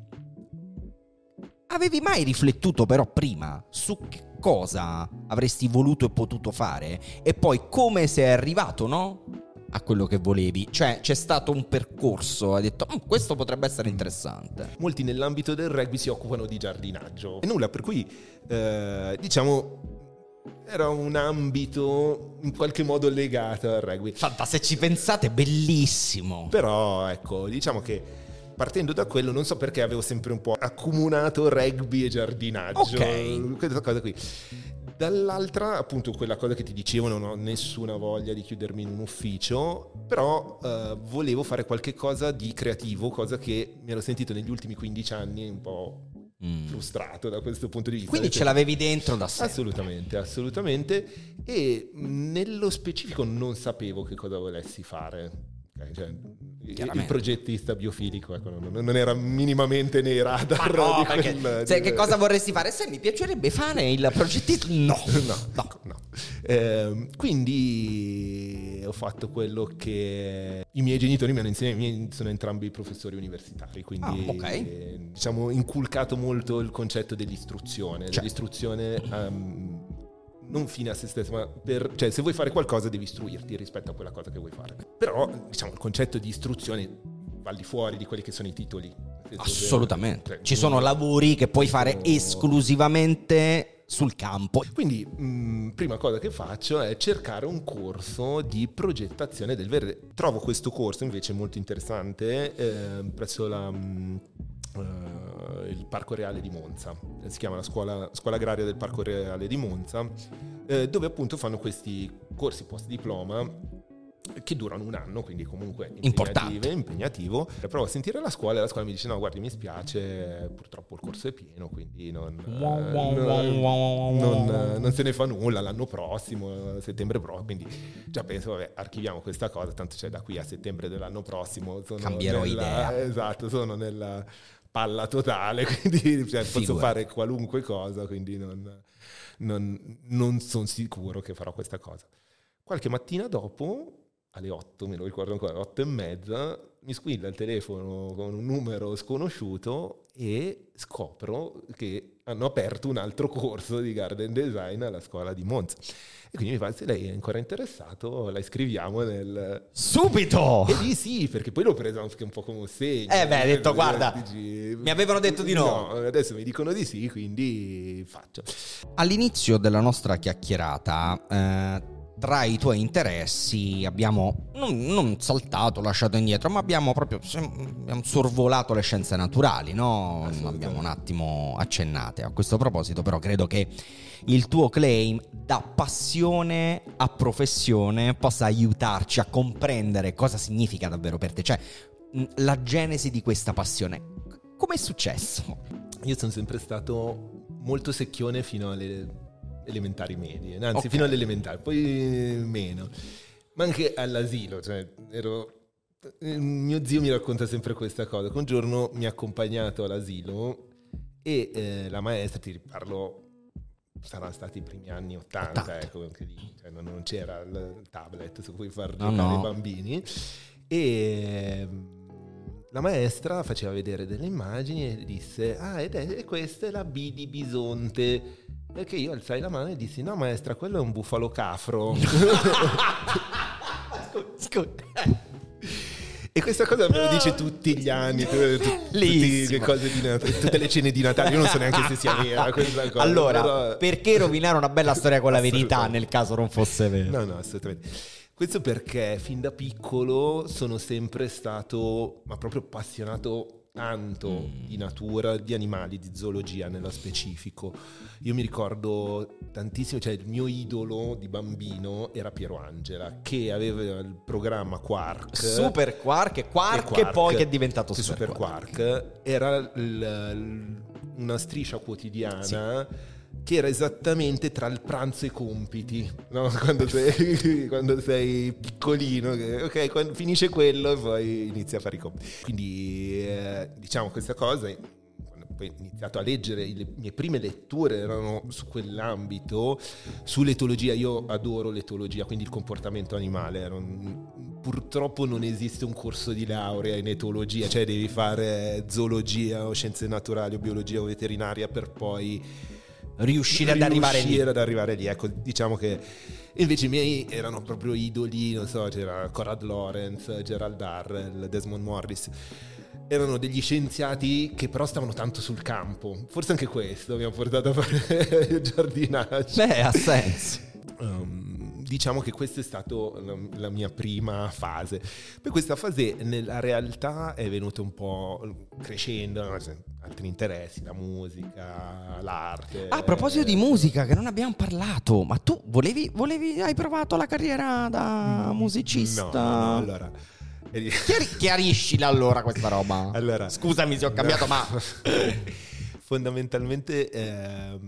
Avevi 1.70 2.00
mai 2.00 2.24
riflettuto 2.24 2.86
però 2.86 3.04
prima 3.04 3.62
su 3.68 3.98
che 4.08 4.36
cosa 4.40 5.06
avresti 5.26 5.68
voluto 5.68 6.06
e 6.06 6.10
potuto 6.10 6.50
fare 6.50 6.98
e 7.22 7.34
poi 7.34 7.62
come 7.68 8.06
sei 8.06 8.30
arrivato, 8.30 8.86
no? 8.86 9.24
A 9.70 9.82
quello 9.82 10.06
che 10.06 10.16
volevi, 10.16 10.68
cioè 10.70 11.00
c'è 11.02 11.12
stato 11.12 11.52
un 11.52 11.68
percorso, 11.68 12.54
hai 12.54 12.62
detto 12.62 12.86
mm, 12.90 13.06
questo 13.06 13.34
potrebbe 13.34 13.66
essere 13.66 13.90
interessante. 13.90 14.76
Molti 14.78 15.02
nell'ambito 15.02 15.54
del 15.54 15.68
rugby 15.68 15.98
si 15.98 16.08
occupano 16.08 16.46
di 16.46 16.56
giardinaggio 16.56 17.42
e 17.42 17.46
nulla, 17.46 17.68
per 17.68 17.82
cui 17.82 18.08
eh, 18.48 19.18
diciamo 19.20 19.96
era 20.66 20.88
un 20.88 21.16
ambito 21.16 22.38
in 22.44 22.56
qualche 22.56 22.82
modo 22.82 23.10
legato 23.10 23.74
al 23.74 23.82
rugby. 23.82 24.12
Fanta, 24.12 24.46
se 24.46 24.62
ci 24.62 24.78
pensate, 24.78 25.28
bellissimo. 25.28 26.46
Però 26.48 27.06
ecco, 27.08 27.46
diciamo 27.46 27.80
che 27.80 28.27
partendo 28.58 28.92
da 28.92 29.06
quello, 29.06 29.30
non 29.30 29.44
so 29.44 29.56
perché 29.56 29.82
avevo 29.82 30.00
sempre 30.00 30.32
un 30.32 30.40
po' 30.40 30.52
accomunato 30.58 31.48
rugby 31.48 32.04
e 32.04 32.08
giardinaggio. 32.08 32.96
Ok. 32.96 33.56
Questa 33.56 33.80
cosa 33.80 34.00
qui. 34.00 34.12
Dall'altra, 34.96 35.78
appunto, 35.78 36.10
quella 36.10 36.34
cosa 36.34 36.54
che 36.54 36.64
ti 36.64 36.72
dicevo, 36.72 37.06
non 37.06 37.22
ho 37.22 37.36
nessuna 37.36 37.96
voglia 37.96 38.32
di 38.32 38.42
chiudermi 38.42 38.82
in 38.82 38.88
un 38.88 38.98
ufficio, 38.98 39.92
però 40.08 40.58
eh, 40.60 40.98
volevo 41.02 41.44
fare 41.44 41.64
qualche 41.64 41.94
cosa 41.94 42.32
di 42.32 42.52
creativo, 42.52 43.10
cosa 43.10 43.38
che 43.38 43.74
mi 43.80 43.92
ero 43.92 44.00
sentito 44.00 44.32
negli 44.32 44.50
ultimi 44.50 44.74
15 44.74 45.14
anni 45.14 45.48
un 45.48 45.60
po' 45.60 46.08
mm. 46.44 46.66
frustrato 46.66 47.28
da 47.28 47.40
questo 47.40 47.68
punto 47.68 47.90
di 47.90 47.96
vista. 47.96 48.10
Quindi 48.10 48.28
ce 48.28 48.42
l'avevi 48.42 48.74
dentro 48.74 49.14
da 49.14 49.28
sempre. 49.28 49.52
Assolutamente, 49.52 50.16
assolutamente. 50.16 51.06
E 51.44 51.90
nello 51.94 52.68
specifico 52.68 53.22
non 53.22 53.54
sapevo 53.54 54.02
che 54.02 54.16
cosa 54.16 54.36
volessi 54.38 54.82
fare. 54.82 55.30
Okay, 55.76 55.94
cioè, 55.94 56.12
il 56.72 57.04
progettista 57.06 57.74
biofilico 57.74 58.34
ecco, 58.34 58.50
non, 58.50 58.96
era 58.96 59.14
minimamente 59.14 60.02
nei 60.02 60.20
radar. 60.22 60.74
No, 60.74 61.04
perché, 61.06 61.36
quel, 61.38 61.66
cioè, 61.66 61.80
che 61.80 61.94
cosa 61.94 62.16
vorresti 62.16 62.52
fare? 62.52 62.70
Se 62.70 62.88
mi 62.88 62.98
piacerebbe 62.98 63.50
fare 63.50 63.90
il 63.90 64.10
progettista, 64.12 64.66
no, 64.70 64.96
no, 65.26 65.36
no. 65.54 65.80
no. 65.82 66.00
Eh, 66.42 67.08
quindi 67.16 68.82
ho 68.84 68.92
fatto 68.92 69.28
quello 69.30 69.70
che 69.76 70.64
i 70.70 70.82
miei 70.82 70.98
genitori 70.98 71.32
mi 71.32 71.40
hanno 71.40 71.48
insegnato. 71.48 72.14
Sono 72.14 72.28
entrambi 72.28 72.70
professori 72.70 73.16
universitari, 73.16 73.82
quindi 73.82 74.24
ah, 74.26 74.30
okay. 74.30 74.60
eh, 74.60 74.98
diciamo 75.12 75.50
inculcato 75.50 76.16
molto 76.16 76.60
il 76.60 76.70
concetto 76.70 77.14
dell'istruzione, 77.14 78.04
cioè. 78.06 78.16
dell'istruzione. 78.16 79.02
Um, 79.10 79.77
non 80.50 80.66
fine 80.66 80.90
a 80.90 80.94
se 80.94 81.06
stesso, 81.06 81.32
ma 81.32 81.46
per, 81.46 81.92
cioè 81.94 82.10
se 82.10 82.22
vuoi 82.22 82.34
fare 82.34 82.50
qualcosa 82.50 82.88
devi 82.88 83.04
istruirti 83.04 83.56
rispetto 83.56 83.90
a 83.90 83.94
quella 83.94 84.10
cosa 84.10 84.30
che 84.30 84.38
vuoi 84.38 84.52
fare. 84.52 84.76
Però 84.98 85.30
diciamo 85.48 85.72
il 85.72 85.78
concetto 85.78 86.18
di 86.18 86.28
istruzione 86.28 86.88
va 87.42 87.50
al 87.50 87.56
di 87.56 87.64
fuori 87.64 87.96
di 87.96 88.04
quelli 88.04 88.22
che 88.22 88.32
sono 88.32 88.48
i 88.48 88.52
titoli. 88.52 88.94
Assolutamente. 89.36 90.36
Cioè, 90.36 90.42
Ci 90.42 90.56
sono 90.56 90.80
lavori 90.80 91.34
che 91.34 91.48
puoi 91.48 91.66
fare 91.66 92.02
esclusivamente 92.02 93.78
sul 93.86 94.14
campo. 94.16 94.62
Quindi, 94.74 95.06
mh, 95.06 95.24
mm, 95.24 95.68
prima 95.70 95.96
cosa 95.96 96.18
che 96.18 96.30
faccio 96.30 96.80
è 96.80 96.96
cercare 96.96 97.46
un 97.46 97.64
corso 97.64 98.42
di 98.42 98.68
progettazione 98.68 99.56
del 99.56 99.68
verde. 99.68 100.08
Trovo 100.14 100.38
questo 100.38 100.70
corso 100.70 101.04
invece 101.04 101.32
molto 101.32 101.58
interessante 101.58 102.54
eh, 102.54 103.04
presso 103.14 103.48
la... 103.48 103.70
Mh, 103.70 103.76
mm, 103.76 104.16
eh, 104.80 105.70
il 105.70 105.86
Parco 105.86 106.14
Reale 106.14 106.40
di 106.40 106.50
Monza, 106.50 106.98
si 107.26 107.38
chiama 107.38 107.56
la 107.56 107.62
scuola, 107.62 108.08
scuola 108.12 108.36
agraria 108.36 108.64
del 108.64 108.76
Parco 108.76 109.02
Reale 109.02 109.46
di 109.46 109.56
Monza, 109.56 110.08
eh, 110.66 110.88
dove 110.88 111.06
appunto 111.06 111.36
fanno 111.36 111.58
questi 111.58 112.10
corsi 112.34 112.64
post 112.64 112.86
diploma 112.86 113.76
che 114.42 114.56
durano 114.56 114.84
un 114.84 114.94
anno, 114.94 115.22
quindi 115.22 115.44
comunque 115.44 115.92
Importante. 116.00 116.68
impegnativo. 116.68 117.48
Provo 117.68 117.84
a 117.84 117.88
sentire 117.88 118.20
la 118.20 118.30
scuola 118.30 118.58
e 118.58 118.60
la 118.62 118.68
scuola 118.68 118.86
mi 118.86 118.92
dice 118.92 119.08
no 119.08 119.18
guardi 119.18 119.40
mi 119.40 119.50
spiace, 119.50 120.50
purtroppo 120.54 120.94
il 120.94 121.00
corso 121.00 121.28
è 121.28 121.32
pieno, 121.32 121.68
quindi 121.68 122.10
non, 122.10 122.36
non, 122.46 122.90
non, 122.92 124.76
non 124.80 124.92
se 124.92 125.02
ne 125.02 125.12
fa 125.12 125.26
nulla 125.26 125.60
l'anno 125.60 125.86
prossimo, 125.86 126.78
settembre 126.80 127.20
prossimo, 127.20 127.44
quindi 127.44 127.66
già 128.06 128.24
penso 128.24 128.52
vabbè 128.52 128.72
archiviamo 128.74 129.20
questa 129.20 129.50
cosa, 129.50 129.72
tanto 129.72 129.96
c'è 129.96 130.08
da 130.08 130.20
qui 130.20 130.38
a 130.38 130.44
settembre 130.44 130.88
dell'anno 130.88 131.22
prossimo. 131.22 131.80
Cambierò 131.80 132.42
nella, 132.42 132.62
idea. 132.62 132.98
Esatto, 133.00 133.48
sono 133.48 133.74
nella 133.74 134.24
palla 134.70 135.06
totale, 135.06 135.64
quindi 135.80 136.28
cioè, 136.28 136.44
posso 136.44 136.76
fare 136.76 137.06
qualunque 137.06 137.62
cosa, 137.62 138.06
quindi 138.06 138.36
non, 138.36 138.82
non, 139.38 139.98
non 140.04 140.40
sono 140.40 140.66
sicuro 140.66 141.20
che 141.20 141.34
farò 141.34 141.52
questa 141.52 141.78
cosa. 141.78 142.06
Qualche 142.62 142.88
mattina 142.88 143.28
dopo, 143.28 144.08
alle 144.30 144.50
8, 144.50 144.86
me 144.86 144.96
lo 144.96 145.04
ricordo 145.04 145.32
ancora, 145.32 145.52
alle 145.52 145.60
8 145.60 145.82
e 145.82 145.84
mezza, 145.84 146.60
mi 146.80 146.92
squilla 146.92 147.28
il 147.28 147.34
telefono 147.34 148.14
con 148.14 148.34
un 148.34 148.44
numero 148.44 148.94
sconosciuto 148.94 150.06
e 150.14 150.70
scopro 150.74 151.64
che 151.74 152.17
hanno 152.28 152.44
aperto 152.46 152.88
un 152.88 152.98
altro 152.98 153.28
corso 153.28 153.80
di 153.80 153.92
garden 153.92 154.32
design 154.32 154.82
alla 154.82 155.00
scuola 155.00 155.32
di 155.32 155.42
Monza. 155.42 155.76
E 156.30 156.36
quindi 156.36 156.52
mi 156.52 156.58
fa, 156.58 156.70
se 156.72 156.84
lei 156.84 157.08
è 157.08 157.10
ancora 157.10 157.38
interessato, 157.38 158.28
la 158.28 158.38
iscriviamo 158.38 159.02
nel... 159.02 159.68
Subito! 159.72 160.66
E 160.68 160.74
lì 160.82 160.94
sì, 160.94 161.26
perché 161.26 161.52
poi 161.52 161.64
l'ho 161.64 161.72
preso 161.72 162.02
anche 162.02 162.22
un 162.22 162.28
po' 162.28 162.42
come 162.42 162.58
un 162.58 162.66
segno. 162.66 163.10
Eh 163.10 163.26
beh, 163.26 163.40
hai 163.40 163.48
detto, 163.48 163.72
guarda, 163.72 164.12
dici, 164.14 164.76
mi 164.76 164.90
avevano 164.90 165.20
detto 165.20 165.42
di 165.42 165.54
no. 165.54 165.88
no. 165.94 166.06
Adesso 166.06 166.34
mi 166.34 166.42
dicono 166.42 166.72
di 166.72 166.84
sì, 166.84 167.08
quindi 167.08 168.04
faccio. 168.06 168.42
All'inizio 168.96 169.56
della 169.56 169.80
nostra 169.80 170.16
chiacchierata... 170.16 171.26
Eh, 171.30 171.96
tra 172.18 172.44
i 172.44 172.58
tuoi 172.58 172.80
interessi 172.80 173.84
abbiamo 173.84 174.48
non, 174.54 174.78
non, 174.78 175.20
saltato, 175.20 175.80
lasciato 175.80 176.16
indietro, 176.16 176.50
ma 176.50 176.58
abbiamo 176.58 176.92
proprio 176.92 177.20
abbiamo 177.34 178.02
sorvolato 178.02 178.74
le 178.74 178.82
scienze 178.82 179.16
naturali, 179.16 179.72
no? 179.72 180.30
Abbiamo 180.44 180.78
un 180.78 180.86
attimo 180.86 181.54
accennate. 181.58 182.22
A 182.22 182.30
questo 182.30 182.56
proposito, 182.56 183.02
però, 183.02 183.18
credo 183.18 183.46
che 183.46 183.68
il 184.26 184.48
tuo 184.48 184.68
claim 184.68 185.20
da 185.30 185.60
passione 185.60 186.82
a 186.96 187.08
professione 187.08 188.14
possa 188.14 188.46
aiutarci 188.46 189.20
a 189.20 189.26
comprendere 189.26 190.14
cosa 190.14 190.36
significa 190.36 190.88
davvero 190.88 191.18
per 191.18 191.32
te, 191.32 191.42
cioè 191.42 191.58
la 192.36 192.62
genesi 192.62 193.10
di 193.10 193.22
questa 193.22 193.52
passione. 193.52 194.02
Come 194.56 194.74
è 194.74 194.78
successo? 194.78 195.58
Io 196.04 196.16
sono 196.16 196.32
sempre 196.32 196.58
stato 196.58 197.46
molto 197.60 197.92
secchione 197.92 198.42
fino 198.42 198.72
alle 198.72 199.27
elementari 199.68 200.16
medie, 200.16 200.56
anzi 200.56 200.78
okay. 200.78 200.90
fino 200.90 201.04
all'elementare, 201.04 201.58
poi 201.58 202.42
meno. 202.44 202.88
Ma 203.54 203.64
anche 203.64 203.92
all'asilo, 203.94 204.60
cioè 204.60 204.86
ero 205.10 205.58
mio 206.20 206.84
zio 206.84 207.00
mi 207.00 207.10
racconta 207.10 207.46
sempre 207.46 207.74
questa 207.74 208.06
cosa. 208.06 208.30
Un 208.32 208.44
giorno 208.44 208.90
mi 208.94 209.04
ha 209.06 209.08
accompagnato 209.08 209.84
all'asilo 209.84 210.68
e 211.22 211.50
eh, 211.52 211.88
la 211.88 212.00
maestra, 212.00 212.38
ti 212.38 212.58
parlo, 212.58 213.50
saranno 214.00 214.32
stati 214.32 214.58
i 214.58 214.62
primi 214.62 214.90
anni 214.90 215.16
80, 215.16 215.60
80. 215.60 215.80
ecco, 215.80 216.02
anche 216.02 216.24
lì, 216.24 216.54
cioè 216.58 216.70
non, 216.70 216.84
non, 216.84 217.02
c'era 217.02 217.40
il 217.40 217.82
tablet 217.90 218.40
su 218.40 218.54
cui 218.54 218.70
far 218.70 218.92
giocare 218.92 219.14
no, 219.14 219.28
no. 219.28 219.38
i 219.38 219.42
bambini. 219.42 220.02
E 220.68 221.58
ehm, 221.60 221.96
la 222.70 222.80
maestra 222.80 223.42
faceva 223.42 223.72
vedere 223.72 224.06
delle 224.06 224.26
immagini 224.26 224.88
e 224.88 225.04
disse, 225.04 225.56
ah, 225.58 225.80
ed 225.80 225.94
è, 225.94 226.24
questa 226.24 226.66
è 226.66 226.70
la 226.70 226.84
B 226.84 227.12
di 227.12 227.26
Bisonte 227.26 228.46
Perché 228.72 228.96
io 228.96 229.12
alzai 229.12 229.40
la 229.40 229.48
mano 229.48 229.68
e 229.68 229.76
dissi: 229.76 230.02
No, 230.02 230.14
maestra, 230.14 230.54
quello 230.54 230.78
è 230.78 230.80
un 230.80 230.92
bufalo 230.92 231.28
cafro. 231.28 231.96
E 236.38 236.40
questa 236.40 236.64
cosa 236.66 236.88
me 236.88 236.98
lo 236.98 237.08
dice 237.08 237.34
tutti 237.34 237.76
gli 237.76 237.88
anni, 237.88 238.22
tutte 238.22 238.60
le 238.92 239.58
cose 239.58 239.90
di 239.92 240.00
Natale, 240.00 240.38
tutte 240.38 240.56
le 240.56 240.68
cene 240.68 240.92
di 240.92 241.00
Natale. 241.00 241.30
Io 241.30 241.38
non 241.38 241.48
so 241.48 241.58
neanche 241.58 241.82
se 241.88 241.96
sia 241.96 242.14
vera 242.14 242.52
questa 242.52 242.88
cosa. 242.90 243.02
Allora, 243.02 243.40
però... 243.40 243.76
perché 243.76 244.18
rovinare 244.18 244.56
una 244.56 244.68
bella 244.68 244.94
storia 244.94 245.20
con 245.20 245.32
la 245.32 245.40
verità 245.40 245.88
nel 245.88 246.06
caso 246.06 246.36
non 246.36 246.48
fosse 246.48 246.88
vero? 246.88 247.10
No, 247.10 247.24
no, 247.24 247.38
assolutamente. 247.38 247.88
Questo 248.34 248.60
perché 248.60 249.18
fin 249.18 249.40
da 249.40 249.50
piccolo 249.50 250.46
sono 250.46 250.78
sempre 250.78 251.26
stato, 251.26 252.22
ma 252.26 252.36
proprio 252.36 252.60
appassionato 252.60 253.57
tanto 253.78 254.28
mm. 254.30 254.66
di 254.66 254.76
natura, 254.76 255.36
di 255.36 255.54
animali, 255.54 255.98
di 255.98 256.10
zoologia 256.12 256.68
nello 256.68 256.90
specifico. 256.90 257.72
Io 258.22 258.34
mi 258.34 258.42
ricordo 258.42 259.38
tantissimo, 259.52 260.00
cioè 260.00 260.14
il 260.14 260.26
mio 260.26 260.48
idolo 260.48 261.14
di 261.14 261.28
bambino 261.28 262.12
era 262.12 262.32
Piero 262.32 262.58
Angela, 262.58 263.20
che 263.22 263.52
aveva 263.52 264.00
il 264.00 264.20
programma 264.24 264.78
Quark. 264.78 265.36
Super 265.36 265.96
Quark 265.96 266.38
e 266.38 266.48
Quark, 266.48 266.90
e, 266.90 266.92
Quark, 266.94 267.12
poi 267.12 267.36
che 267.36 267.42
è 267.44 267.48
diventato 267.48 267.94
Super, 267.94 268.12
Super 268.12 268.36
Quark. 268.36 268.74
Quark. 268.74 269.04
Era 269.22 269.58
l, 269.60 269.70
l, 269.74 270.82
una 271.16 271.38
striscia 271.38 271.78
quotidiana. 271.78 272.42
Sì 272.42 273.16
che 273.48 273.54
era 273.54 273.68
esattamente 273.68 274.52
tra 274.52 274.66
il 274.66 274.82
pranzo 274.82 275.24
e 275.24 275.28
i 275.28 275.30
compiti, 275.30 276.06
no? 276.32 276.50
quando, 276.60 276.86
sei, 276.86 277.64
quando, 277.66 277.98
sei, 277.98 278.52
piccolino, 278.52 279.34
che, 279.36 279.62
ok, 279.62 279.90
quando 279.90 280.12
finisce 280.12 280.50
quello 280.50 280.92
e 280.92 280.96
poi 280.98 281.46
inizi 281.46 281.74
a 281.74 281.80
fare 281.80 281.96
i 281.96 281.98
compiti. 281.98 282.30
Quindi 282.42 283.26
eh, 283.26 283.70
diciamo 283.78 284.10
questa 284.10 284.34
cosa, 284.34 284.68
poi 285.56 285.68
ho 285.68 285.72
iniziato 285.78 286.18
a 286.18 286.20
leggere, 286.20 286.66
le 286.66 286.88
mie 286.96 287.10
prime 287.12 287.38
letture 287.38 287.96
erano 287.96 288.44
su 288.48 288.66
quell'ambito, 288.66 289.80
sull'etologia, 290.24 290.92
io 290.92 291.24
adoro 291.24 291.70
l'etologia, 291.70 292.26
quindi 292.26 292.44
il 292.44 292.50
comportamento 292.50 293.16
animale, 293.16 293.64
un, 293.68 294.26
purtroppo 294.60 295.24
non 295.24 295.42
esiste 295.42 295.86
un 295.86 295.94
corso 295.94 296.34
di 296.34 296.44
laurea 296.44 296.96
in 296.96 297.06
etologia, 297.06 297.66
cioè 297.66 297.86
devi 297.86 298.08
fare 298.08 298.84
zoologia 298.88 299.66
o 299.66 299.72
scienze 299.72 300.06
naturali 300.06 300.56
o 300.56 300.58
biologia 300.58 301.00
o 301.00 301.04
veterinaria 301.04 301.66
per 301.66 301.90
poi 301.92 302.76
riuscire 303.18 303.72
ad 303.72 303.82
arrivare 303.82 304.22
lì. 304.22 304.40
ad 304.40 304.56
arrivare 304.56 304.94
lì. 304.94 305.06
Ecco, 305.06 305.26
diciamo 305.28 305.76
che 305.76 305.98
invece 306.54 306.86
i 306.86 306.88
miei 306.88 307.26
erano 307.28 307.62
proprio 307.62 307.94
idoli, 307.94 308.52
non 308.52 308.66
so, 308.66 308.88
c'era 308.88 309.28
Conrad 309.30 309.62
Lorenz, 309.62 310.42
Gerald 310.42 310.76
Darrell, 310.76 311.46
Desmond 311.46 311.82
Morris. 311.82 312.28
Erano 313.08 313.38
degli 313.38 313.60
scienziati 313.62 314.52
che 314.54 314.68
però 314.68 314.84
stavano 314.84 315.12
tanto 315.12 315.40
sul 315.40 315.62
campo. 315.62 316.26
Forse 316.28 316.52
anche 316.52 316.66
questo 316.66 317.16
mi 317.16 317.24
ha 317.24 317.30
portato 317.30 317.70
a 317.70 317.72
fare 317.72 318.60
giardinaggio. 318.62 319.66
Beh, 319.66 319.80
ha 319.82 319.92
senso. 319.92 320.58
Um, 320.98 321.57
diciamo 321.88 322.20
che 322.20 322.30
questa 322.30 322.60
è 322.60 322.62
stata 322.62 322.94
la, 322.94 323.36
la, 323.56 323.70
mia 323.70 323.88
prima 323.88 324.50
fase. 324.50 325.00
Poi 325.40 325.50
questa 325.50 325.74
fase 325.74 326.16
nella 326.20 326.60
realtà 326.60 327.34
è 327.34 327.48
venuta 327.48 327.80
un 327.80 327.94
po' 327.94 328.66
crescendo, 328.82 329.42
altri 330.00 330.26
interessi, 330.26 330.82
la 330.82 330.92
musica, 330.92 332.18
l'arte. 332.20 332.88
a 332.88 333.02
proposito 333.02 333.44
di 333.44 333.56
musica, 333.56 334.04
che 334.04 334.14
non 334.14 334.26
abbiamo 334.26 334.52
parlato, 334.54 335.24
ma 335.24 335.38
tu 335.38 335.60
volevi, 335.66 336.10
volevi 336.12 336.60
hai 336.60 336.74
provato 336.74 337.16
la 337.16 337.26
carriera 337.26 337.88
da 337.90 338.50
musicista? 338.52 339.22
No, 339.24 339.30
no, 339.32 339.76
allora... 339.78 340.36
Chiariscila 341.38 342.06
allora 342.06 342.42
questa 342.42 342.68
roba. 342.68 343.10
Allora, 343.14 343.48
Scusami 343.48 343.96
se 343.96 344.04
ho 344.04 344.12
cambiato, 344.12 344.46
no. 344.46 344.54
ma 344.54 344.66
fondamentalmente, 346.08 347.10
eh, 347.10 347.78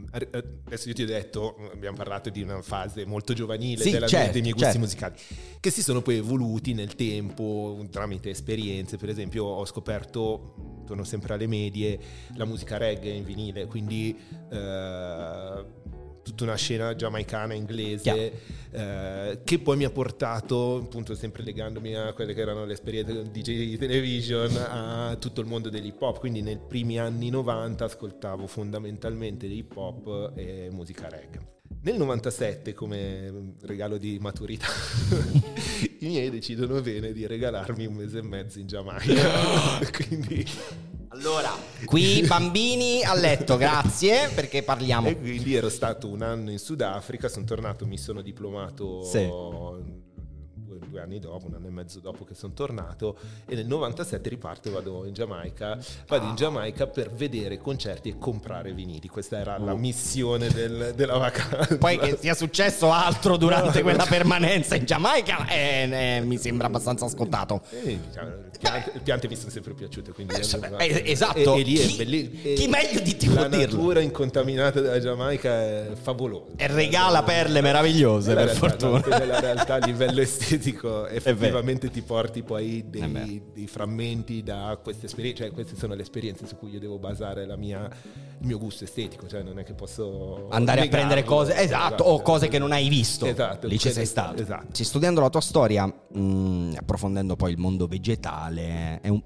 adesso 0.66 0.88
io 0.88 0.94
ti 0.94 1.04
ho 1.04 1.06
detto, 1.06 1.56
abbiamo 1.72 1.96
parlato 1.96 2.28
di 2.28 2.42
una 2.42 2.60
fase 2.60 3.06
molto 3.06 3.32
giovanile 3.32 3.82
sì, 3.82 3.92
della, 3.92 4.06
certo, 4.06 4.32
dei 4.32 4.42
miei 4.42 4.52
gusti 4.52 4.66
certo. 4.66 4.80
musicali, 4.80 5.14
che 5.58 5.70
si 5.70 5.82
sono 5.82 6.02
poi 6.02 6.16
evoluti 6.16 6.74
nel 6.74 6.94
tempo 6.96 7.82
tramite 7.90 8.28
esperienze. 8.28 8.98
Per 8.98 9.08
esempio, 9.08 9.46
ho 9.46 9.64
scoperto, 9.64 10.82
torno 10.84 11.04
sempre 11.04 11.32
alle 11.32 11.46
medie, 11.46 11.98
la 12.34 12.44
musica 12.44 12.76
reggae 12.76 13.14
in 13.14 13.24
vinile, 13.24 13.64
quindi... 13.64 14.14
Eh, 14.52 15.98
tutta 16.30 16.44
una 16.44 16.56
scena 16.56 16.94
giamaicana 16.94 17.54
inglese 17.54 18.32
eh, 18.70 19.40
che 19.44 19.58
poi 19.58 19.76
mi 19.76 19.84
ha 19.84 19.90
portato, 19.90 20.76
appunto 20.76 21.14
sempre 21.14 21.42
legandomi 21.42 21.94
a 21.94 22.12
quelle 22.12 22.34
che 22.34 22.40
erano 22.40 22.64
le 22.64 22.74
esperienze 22.74 23.30
di 23.30 23.42
DJ 23.42 23.76
Television, 23.76 24.56
a 24.56 25.16
tutto 25.18 25.40
il 25.40 25.46
mondo 25.46 25.68
dell'hip 25.68 26.00
hop. 26.00 26.18
Quindi 26.18 26.40
nei 26.40 26.58
primi 26.58 26.98
anni 26.98 27.30
90 27.30 27.84
ascoltavo 27.84 28.46
fondamentalmente 28.46 29.46
hip 29.46 29.76
hop 29.76 30.32
e 30.36 30.68
musica 30.70 31.08
reggae. 31.08 31.58
Nel 31.82 31.96
97, 31.96 32.74
come 32.74 33.54
regalo 33.62 33.96
di 33.96 34.18
maturità, 34.20 34.66
i 36.00 36.06
miei 36.06 36.30
decidono 36.30 36.80
bene 36.80 37.12
di 37.12 37.26
regalarmi 37.26 37.86
un 37.86 37.94
mese 37.94 38.18
e 38.18 38.22
mezzo 38.22 38.58
in 38.58 38.66
Giamaica. 38.66 39.78
Quindi 39.90 40.46
allora, 41.12 41.50
qui 41.84 42.22
bambini 42.28 43.02
a 43.02 43.14
letto, 43.14 43.56
grazie 43.56 44.30
perché 44.34 44.62
parliamo. 44.62 45.08
E 45.08 45.18
quindi 45.18 45.54
ero 45.54 45.68
stato 45.68 46.08
un 46.08 46.22
anno 46.22 46.50
in 46.50 46.58
Sudafrica, 46.58 47.28
sono 47.28 47.44
tornato, 47.44 47.86
mi 47.86 47.98
sono 47.98 48.22
diplomato 48.22 49.02
sì 49.02 49.28
due 50.88 51.00
anni 51.00 51.18
dopo, 51.18 51.46
un 51.46 51.54
anno 51.54 51.66
e 51.66 51.70
mezzo 51.70 52.00
dopo 52.00 52.24
che 52.24 52.34
sono 52.34 52.52
tornato 52.52 53.16
e 53.46 53.54
nel 53.54 53.66
97 53.66 54.28
riparto 54.28 54.68
e 54.68 54.72
vado 54.72 55.04
in 55.06 55.12
Giamaica, 55.12 55.78
vado 56.06 56.26
in 56.26 56.34
Giamaica 56.34 56.86
per 56.86 57.10
vedere 57.10 57.58
concerti 57.58 58.08
e 58.10 58.18
comprare 58.18 58.72
vinili, 58.72 59.08
questa 59.08 59.38
era 59.38 59.58
la 59.58 59.72
oh. 59.72 59.76
missione 59.76 60.48
del, 60.48 60.92
della 60.94 61.18
vacanza. 61.18 61.76
Poi 61.76 61.98
che 61.98 62.16
sia 62.18 62.34
successo 62.34 62.90
altro 62.92 63.36
durante 63.36 63.78
no, 63.78 63.84
quella 63.84 64.04
permanenza 64.04 64.74
in 64.74 64.84
Giamaica 64.84 65.46
eh, 65.48 66.16
eh, 66.16 66.20
mi 66.20 66.38
sembra 66.38 66.66
abbastanza 66.66 67.08
scontato. 67.08 67.62
Eh, 67.70 67.98
diciamo, 68.06 68.28
le 68.28 68.50
piante, 68.58 69.00
piante, 69.02 69.28
mi 69.28 69.36
sono 69.36 69.50
sempre 69.50 69.74
piaciute, 69.74 70.12
quindi 70.12 70.34
eh, 70.34 70.76
eh, 70.78 71.02
esatto. 71.10 71.54
E, 71.54 71.60
e 71.60 71.62
lì 71.62 71.74
chi, 71.74 71.92
è 71.92 71.96
belli, 71.96 72.42
chi 72.54 72.68
meglio 72.68 73.00
di 73.00 73.16
te 73.16 73.28
La 73.32 73.48
natura 73.48 74.00
incontaminata 74.00 74.80
della 74.80 75.00
Giamaica 75.00 75.50
è 75.50 75.90
favolosa. 76.00 76.52
E 76.56 76.66
regala 76.66 77.22
perle 77.22 77.60
meravigliose, 77.60 78.34
per 78.34 78.44
realtà, 78.44 78.58
fortuna. 78.58 79.18
Nella 79.18 79.40
realtà 79.40 79.74
a 79.74 79.86
livello 79.86 80.20
estetico 80.20 80.69
dico, 80.70 81.06
effettivamente 81.06 81.90
ti 81.90 82.02
porti 82.02 82.42
poi 82.42 82.84
dei, 82.88 83.42
dei, 83.52 83.66
frammenti 83.66 84.42
da 84.42 84.78
queste 84.82 85.06
esperienze, 85.06 85.44
cioè 85.44 85.52
queste 85.52 85.76
sono 85.76 85.94
le 85.94 86.02
esperienze 86.02 86.46
su 86.46 86.56
cui 86.56 86.70
io 86.70 86.78
devo 86.78 86.98
basare 86.98 87.46
mia, 87.56 87.88
il 88.40 88.46
mio 88.46 88.58
gusto 88.58 88.84
estetico, 88.84 89.26
cioè 89.26 89.42
non 89.42 89.58
è 89.58 89.64
che 89.64 89.74
posso 89.74 90.48
andare 90.50 90.80
negarlo. 90.80 90.84
a 90.84 90.88
prendere 90.88 91.24
cose, 91.24 91.52
esatto, 91.52 91.94
esatto, 91.94 92.02
o 92.04 92.22
cose 92.22 92.48
che 92.48 92.58
non 92.58 92.72
hai 92.72 92.88
visto, 92.88 93.26
esatto, 93.26 93.66
lì 93.66 93.78
ci 93.78 93.90
sei 93.90 94.06
stato. 94.06 94.40
Esatto. 94.42 94.72
Cioè, 94.72 94.84
studiando 94.84 95.20
la 95.20 95.30
tua 95.30 95.40
storia, 95.40 95.86
mh, 95.86 96.20
mm, 96.20 96.72
approfondendo 96.76 97.36
poi 97.36 97.52
il 97.52 97.58
mondo 97.58 97.86
vegetale, 97.86 99.00
è 99.00 99.08
un 99.08 99.22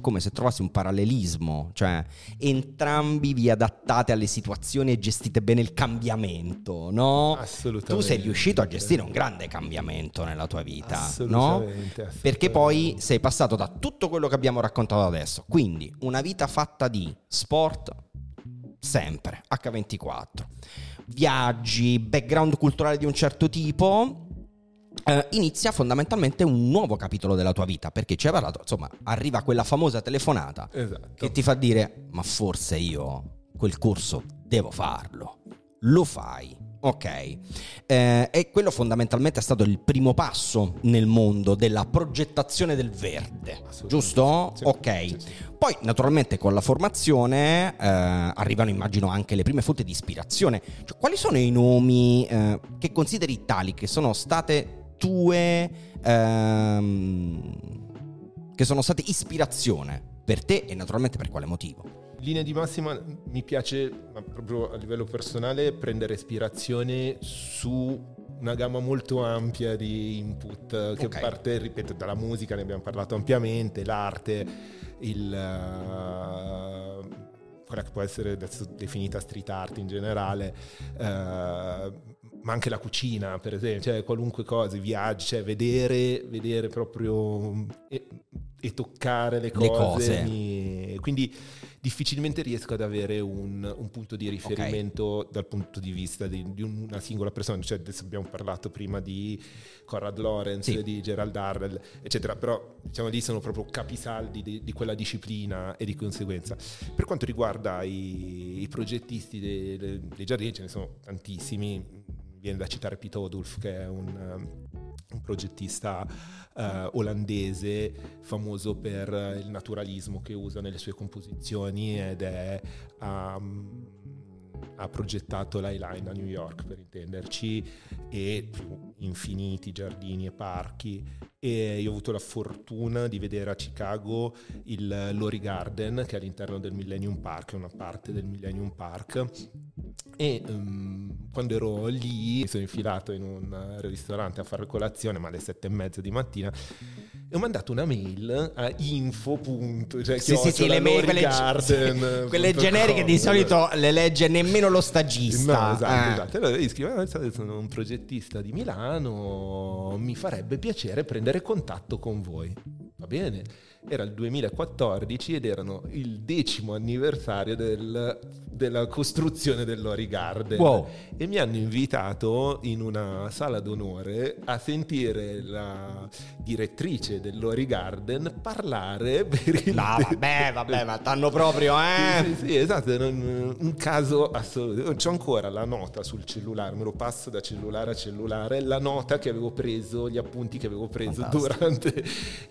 come 0.00 0.20
se 0.20 0.30
trovassi 0.30 0.62
un 0.62 0.70
parallelismo, 0.70 1.70
cioè 1.72 2.04
entrambi 2.38 3.34
vi 3.34 3.50
adattate 3.50 4.12
alle 4.12 4.26
situazioni 4.26 4.92
e 4.92 4.98
gestite 4.98 5.42
bene 5.42 5.60
il 5.60 5.72
cambiamento, 5.72 6.90
no? 6.90 7.36
Assolutamente. 7.36 7.94
Tu 7.94 8.00
sei 8.00 8.22
riuscito 8.22 8.60
a 8.60 8.66
gestire 8.66 9.02
un 9.02 9.10
grande 9.10 9.48
cambiamento 9.48 10.24
nella 10.24 10.46
tua 10.46 10.62
vita, 10.62 10.96
no? 11.26 11.56
Assolutamente. 11.56 12.12
Perché 12.20 12.50
poi 12.50 12.96
sei 12.98 13.20
passato 13.20 13.56
da 13.56 13.68
tutto 13.68 14.08
quello 14.08 14.28
che 14.28 14.34
abbiamo 14.34 14.60
raccontato 14.60 15.02
adesso, 15.02 15.44
quindi 15.48 15.92
una 16.00 16.20
vita 16.20 16.46
fatta 16.46 16.88
di 16.88 17.14
sport 17.26 17.94
sempre, 18.78 19.42
H24, 19.48 20.24
viaggi, 21.06 21.98
background 21.98 22.56
culturale 22.56 22.96
di 22.96 23.04
un 23.04 23.12
certo 23.12 23.48
tipo, 23.50 24.28
Uh, 25.04 25.24
inizia 25.30 25.72
fondamentalmente 25.72 26.44
un 26.44 26.70
nuovo 26.70 26.96
capitolo 26.96 27.34
della 27.34 27.52
tua 27.52 27.64
vita 27.64 27.90
perché 27.90 28.16
ci 28.16 28.26
hai 28.26 28.32
parlato, 28.32 28.60
insomma, 28.60 28.88
arriva 29.04 29.42
quella 29.42 29.64
famosa 29.64 30.00
telefonata 30.02 30.68
esatto. 30.72 31.10
che 31.14 31.32
ti 31.32 31.42
fa 31.42 31.54
dire 31.54 32.08
ma 32.10 32.22
forse 32.22 32.76
io 32.76 33.38
quel 33.56 33.78
corso 33.78 34.22
devo 34.44 34.70
farlo. 34.70 35.38
Lo 35.84 36.04
fai, 36.04 36.54
ok. 36.80 37.04
Eh, 37.86 38.28
e 38.30 38.50
quello 38.50 38.70
fondamentalmente 38.70 39.40
è 39.40 39.42
stato 39.42 39.62
il 39.62 39.78
primo 39.78 40.14
passo 40.14 40.74
nel 40.82 41.06
mondo 41.06 41.54
della 41.54 41.84
progettazione 41.84 42.74
del 42.74 42.90
verde, 42.90 43.62
giusto? 43.86 44.52
Sì, 44.56 44.64
ok. 44.64 44.98
Sì, 44.98 45.16
sì. 45.18 45.32
Poi 45.58 45.76
naturalmente 45.82 46.38
con 46.38 46.54
la 46.54 46.60
formazione 46.60 47.76
eh, 47.78 47.86
arrivano 47.86 48.70
immagino 48.70 49.08
anche 49.08 49.34
le 49.34 49.42
prime 49.42 49.62
fonti 49.62 49.84
di 49.84 49.90
ispirazione. 49.90 50.62
Cioè, 50.84 50.98
quali 50.98 51.16
sono 51.16 51.36
i 51.36 51.50
nomi 51.50 52.26
eh, 52.26 52.60
che 52.78 52.92
consideri 52.92 53.44
tali 53.44 53.74
che 53.74 53.86
sono 53.86 54.12
state 54.14 54.79
tue 55.00 55.70
ehm, 56.02 57.54
che 58.54 58.64
sono 58.66 58.82
state 58.82 59.02
ispirazione 59.06 60.02
per 60.22 60.44
te 60.44 60.66
e 60.68 60.74
naturalmente 60.74 61.16
per 61.16 61.30
quale 61.30 61.46
motivo? 61.46 62.00
linea 62.20 62.42
di 62.42 62.52
massima 62.52 63.00
mi 63.30 63.42
piace 63.42 63.88
proprio 63.88 64.70
a 64.70 64.76
livello 64.76 65.04
personale 65.04 65.72
prendere 65.72 66.12
ispirazione 66.12 67.16
su 67.20 68.18
una 68.40 68.54
gamma 68.54 68.78
molto 68.78 69.24
ampia 69.24 69.74
di 69.74 70.18
input 70.18 70.94
che 70.96 71.06
okay. 71.06 71.20
parte, 71.20 71.58
ripeto, 71.58 71.92
dalla 71.94 72.14
musica, 72.14 72.54
ne 72.56 72.62
abbiamo 72.62 72.82
parlato 72.82 73.14
ampiamente, 73.14 73.84
l'arte, 73.84 74.46
il, 75.00 75.26
uh, 75.26 77.08
quella 77.66 77.82
che 77.82 77.90
può 77.90 78.02
essere 78.02 78.36
definita 78.36 79.20
street 79.20 79.48
art 79.50 79.76
in 79.78 79.86
generale, 79.86 80.54
eh, 80.98 81.92
ma 82.42 82.52
anche 82.52 82.70
la 82.70 82.78
cucina, 82.78 83.38
per 83.38 83.54
esempio, 83.54 83.92
cioè 83.92 84.04
qualunque 84.04 84.44
cosa, 84.44 84.76
i 84.76 84.80
viaggi, 84.80 85.26
cioè 85.26 85.42
vedere, 85.42 86.24
vedere 86.26 86.68
proprio 86.68 87.66
e, 87.88 88.06
e 88.60 88.74
toccare 88.74 89.40
le 89.40 89.50
cose. 89.50 89.68
Le 89.68 89.68
cose. 89.68 90.22
Mi, 90.22 90.96
quindi 91.00 91.34
difficilmente 91.80 92.42
riesco 92.42 92.74
ad 92.74 92.82
avere 92.82 93.20
un, 93.20 93.74
un 93.76 93.90
punto 93.90 94.14
di 94.14 94.28
riferimento 94.28 95.04
okay. 95.04 95.32
dal 95.32 95.46
punto 95.46 95.80
di 95.80 95.92
vista 95.92 96.26
di, 96.26 96.44
di, 96.52 96.62
una 96.62 97.00
singola 97.00 97.30
persona. 97.30 97.60
Cioè, 97.62 97.78
adesso 97.78 98.04
abbiamo 98.04 98.28
parlato 98.28 98.70
prima 98.70 99.00
di 99.00 99.42
Conrad 99.84 100.18
Lorenz, 100.18 100.64
sì. 100.64 100.82
di 100.82 101.00
Gerald 101.00 101.32
Darrell, 101.32 101.80
eccetera, 102.02 102.36
però 102.36 102.76
diciamo 102.82 103.08
lì 103.08 103.20
sono 103.20 103.40
proprio 103.40 103.64
capisaldi 103.64 104.42
di, 104.42 104.62
di 104.62 104.72
quella 104.72 104.94
disciplina 104.94 105.76
e 105.76 105.84
di 105.84 105.94
conseguenza. 105.94 106.56
Per 106.94 107.04
quanto 107.06 107.24
riguarda 107.24 107.82
i, 107.82 108.60
i 108.60 108.68
progettisti 108.68 109.40
dei, 109.40 109.78
dei 109.78 110.24
giardini, 110.26 110.52
ce 110.52 110.62
ne 110.62 110.68
sono 110.68 110.96
tantissimi 111.02 111.98
viene 112.40 112.58
da 112.58 112.66
citare 112.66 112.96
Pete 112.96 113.18
Odulf 113.18 113.58
che 113.58 113.82
è 113.82 113.86
un, 113.86 114.48
un 115.12 115.20
progettista 115.20 116.06
uh, 116.54 116.62
olandese 116.92 117.92
famoso 118.20 118.76
per 118.76 119.38
il 119.42 119.50
naturalismo 119.50 120.20
che 120.22 120.34
usa 120.34 120.60
nelle 120.60 120.78
sue 120.78 120.92
composizioni 120.92 122.00
ed 122.00 122.22
è 122.22 122.60
um, 123.00 123.98
ha 124.76 124.88
progettato 124.88 125.60
l'Highline 125.60 126.08
a 126.08 126.12
New 126.12 126.26
York 126.26 126.64
per 126.64 126.78
intenderci 126.78 127.64
e 128.10 128.50
infiniti 128.98 129.72
giardini 129.72 130.26
e 130.26 130.32
parchi 130.32 131.02
e 131.38 131.80
io 131.80 131.88
ho 131.88 131.92
avuto 131.92 132.12
la 132.12 132.18
fortuna 132.18 133.06
di 133.06 133.18
vedere 133.18 133.50
a 133.50 133.54
Chicago 133.54 134.34
il 134.64 135.10
Lori 135.14 135.38
Garden 135.38 136.04
che 136.06 136.16
è 136.16 136.18
all'interno 136.18 136.58
del 136.58 136.72
Millennium 136.72 137.16
Park, 137.16 137.52
è 137.52 137.56
una 137.56 137.70
parte 137.74 138.12
del 138.12 138.24
Millennium 138.24 138.72
Park 138.72 139.24
e 140.16 140.42
um, 140.48 141.30
quando 141.32 141.54
ero 141.54 141.86
lì 141.86 142.40
mi 142.42 142.46
sono 142.46 142.62
infilato 142.62 143.12
in 143.12 143.22
un 143.22 143.78
ristorante 143.80 144.40
a 144.40 144.44
fare 144.44 144.66
colazione 144.66 145.18
ma 145.18 145.28
alle 145.28 145.40
sette 145.40 145.68
e 145.68 145.70
mezza 145.70 146.02
di 146.02 146.10
mattina 146.10 146.52
e 147.32 147.36
ho 147.36 147.38
mandato 147.38 147.70
una 147.70 147.84
mail 147.84 148.52
a 148.56 148.72
info. 148.78 149.38
Cioè 150.02 150.18
sì, 150.18 150.34
sì, 150.34 150.50
sì, 150.50 150.66
le 150.66 150.80
mail, 150.80 151.04
quelle, 151.04 151.20
garden, 151.20 152.26
quelle 152.28 152.52
generiche 152.52 153.04
di 153.04 153.18
solito 153.18 153.70
le 153.74 153.92
legge 153.92 154.26
nemmeno 154.26 154.68
lo 154.68 154.80
stagista. 154.80 155.68
No, 155.68 155.74
esatto, 155.74 156.08
eh. 156.08 156.12
esatto. 156.12 156.36
Allora 156.38 156.56
gli 156.56 156.68
scrivo, 156.68 157.06
sono 157.30 157.58
un 157.60 157.68
progettista 158.00 158.40
di 158.40 158.52
Milano, 158.52 159.96
mi 159.98 160.14
farebbe 160.14 160.58
piacere 160.58 161.04
prendere 161.04 161.42
contatto 161.42 161.98
con 161.98 162.22
voi. 162.22 162.52
Va 162.96 163.06
bene? 163.06 163.42
Era 163.88 164.02
il 164.02 164.12
2014 164.12 165.34
ed 165.34 165.44
erano 165.46 165.82
il 165.90 166.20
decimo 166.20 166.74
anniversario 166.74 167.56
del, 167.56 168.18
della 168.60 168.86
costruzione 168.86 169.64
dell'Ori 169.64 170.06
Garden. 170.06 170.60
Wow. 170.60 170.86
E 171.16 171.26
mi 171.26 171.38
hanno 171.38 171.56
invitato 171.56 172.58
in 172.62 172.82
una 172.82 173.30
sala 173.30 173.60
d'onore 173.60 174.36
a 174.44 174.58
sentire 174.58 175.42
la 175.42 176.06
direttrice 176.36 177.20
dell'Ori 177.20 177.64
Garden 177.64 178.34
parlare 178.42 179.24
per 179.24 179.62
il... 179.66 179.74
No, 179.74 179.96
vabbè, 179.98 180.50
vabbè, 180.52 180.84
ma 180.84 180.98
t'hanno 180.98 181.30
proprio, 181.30 181.78
eh? 181.80 182.22
Sì, 182.22 182.34
sì, 182.34 182.46
sì 182.46 182.56
esatto, 182.56 182.90
un 182.90 183.74
caso 183.78 184.30
assoluto. 184.30 184.94
C'ho 184.94 185.10
ancora 185.10 185.48
la 185.48 185.64
nota 185.64 186.02
sul 186.02 186.24
cellulare, 186.24 186.76
me 186.76 186.84
lo 186.84 186.92
passo 186.92 187.30
da 187.30 187.40
cellulare 187.40 187.92
a 187.92 187.94
cellulare, 187.94 188.60
la 188.60 188.78
nota 188.78 189.18
che 189.18 189.30
avevo 189.30 189.52
preso, 189.52 190.10
gli 190.10 190.18
appunti 190.18 190.58
che 190.58 190.66
avevo 190.66 190.88
preso 190.88 191.22
Fantastico. 191.22 191.54
durante 191.54 192.04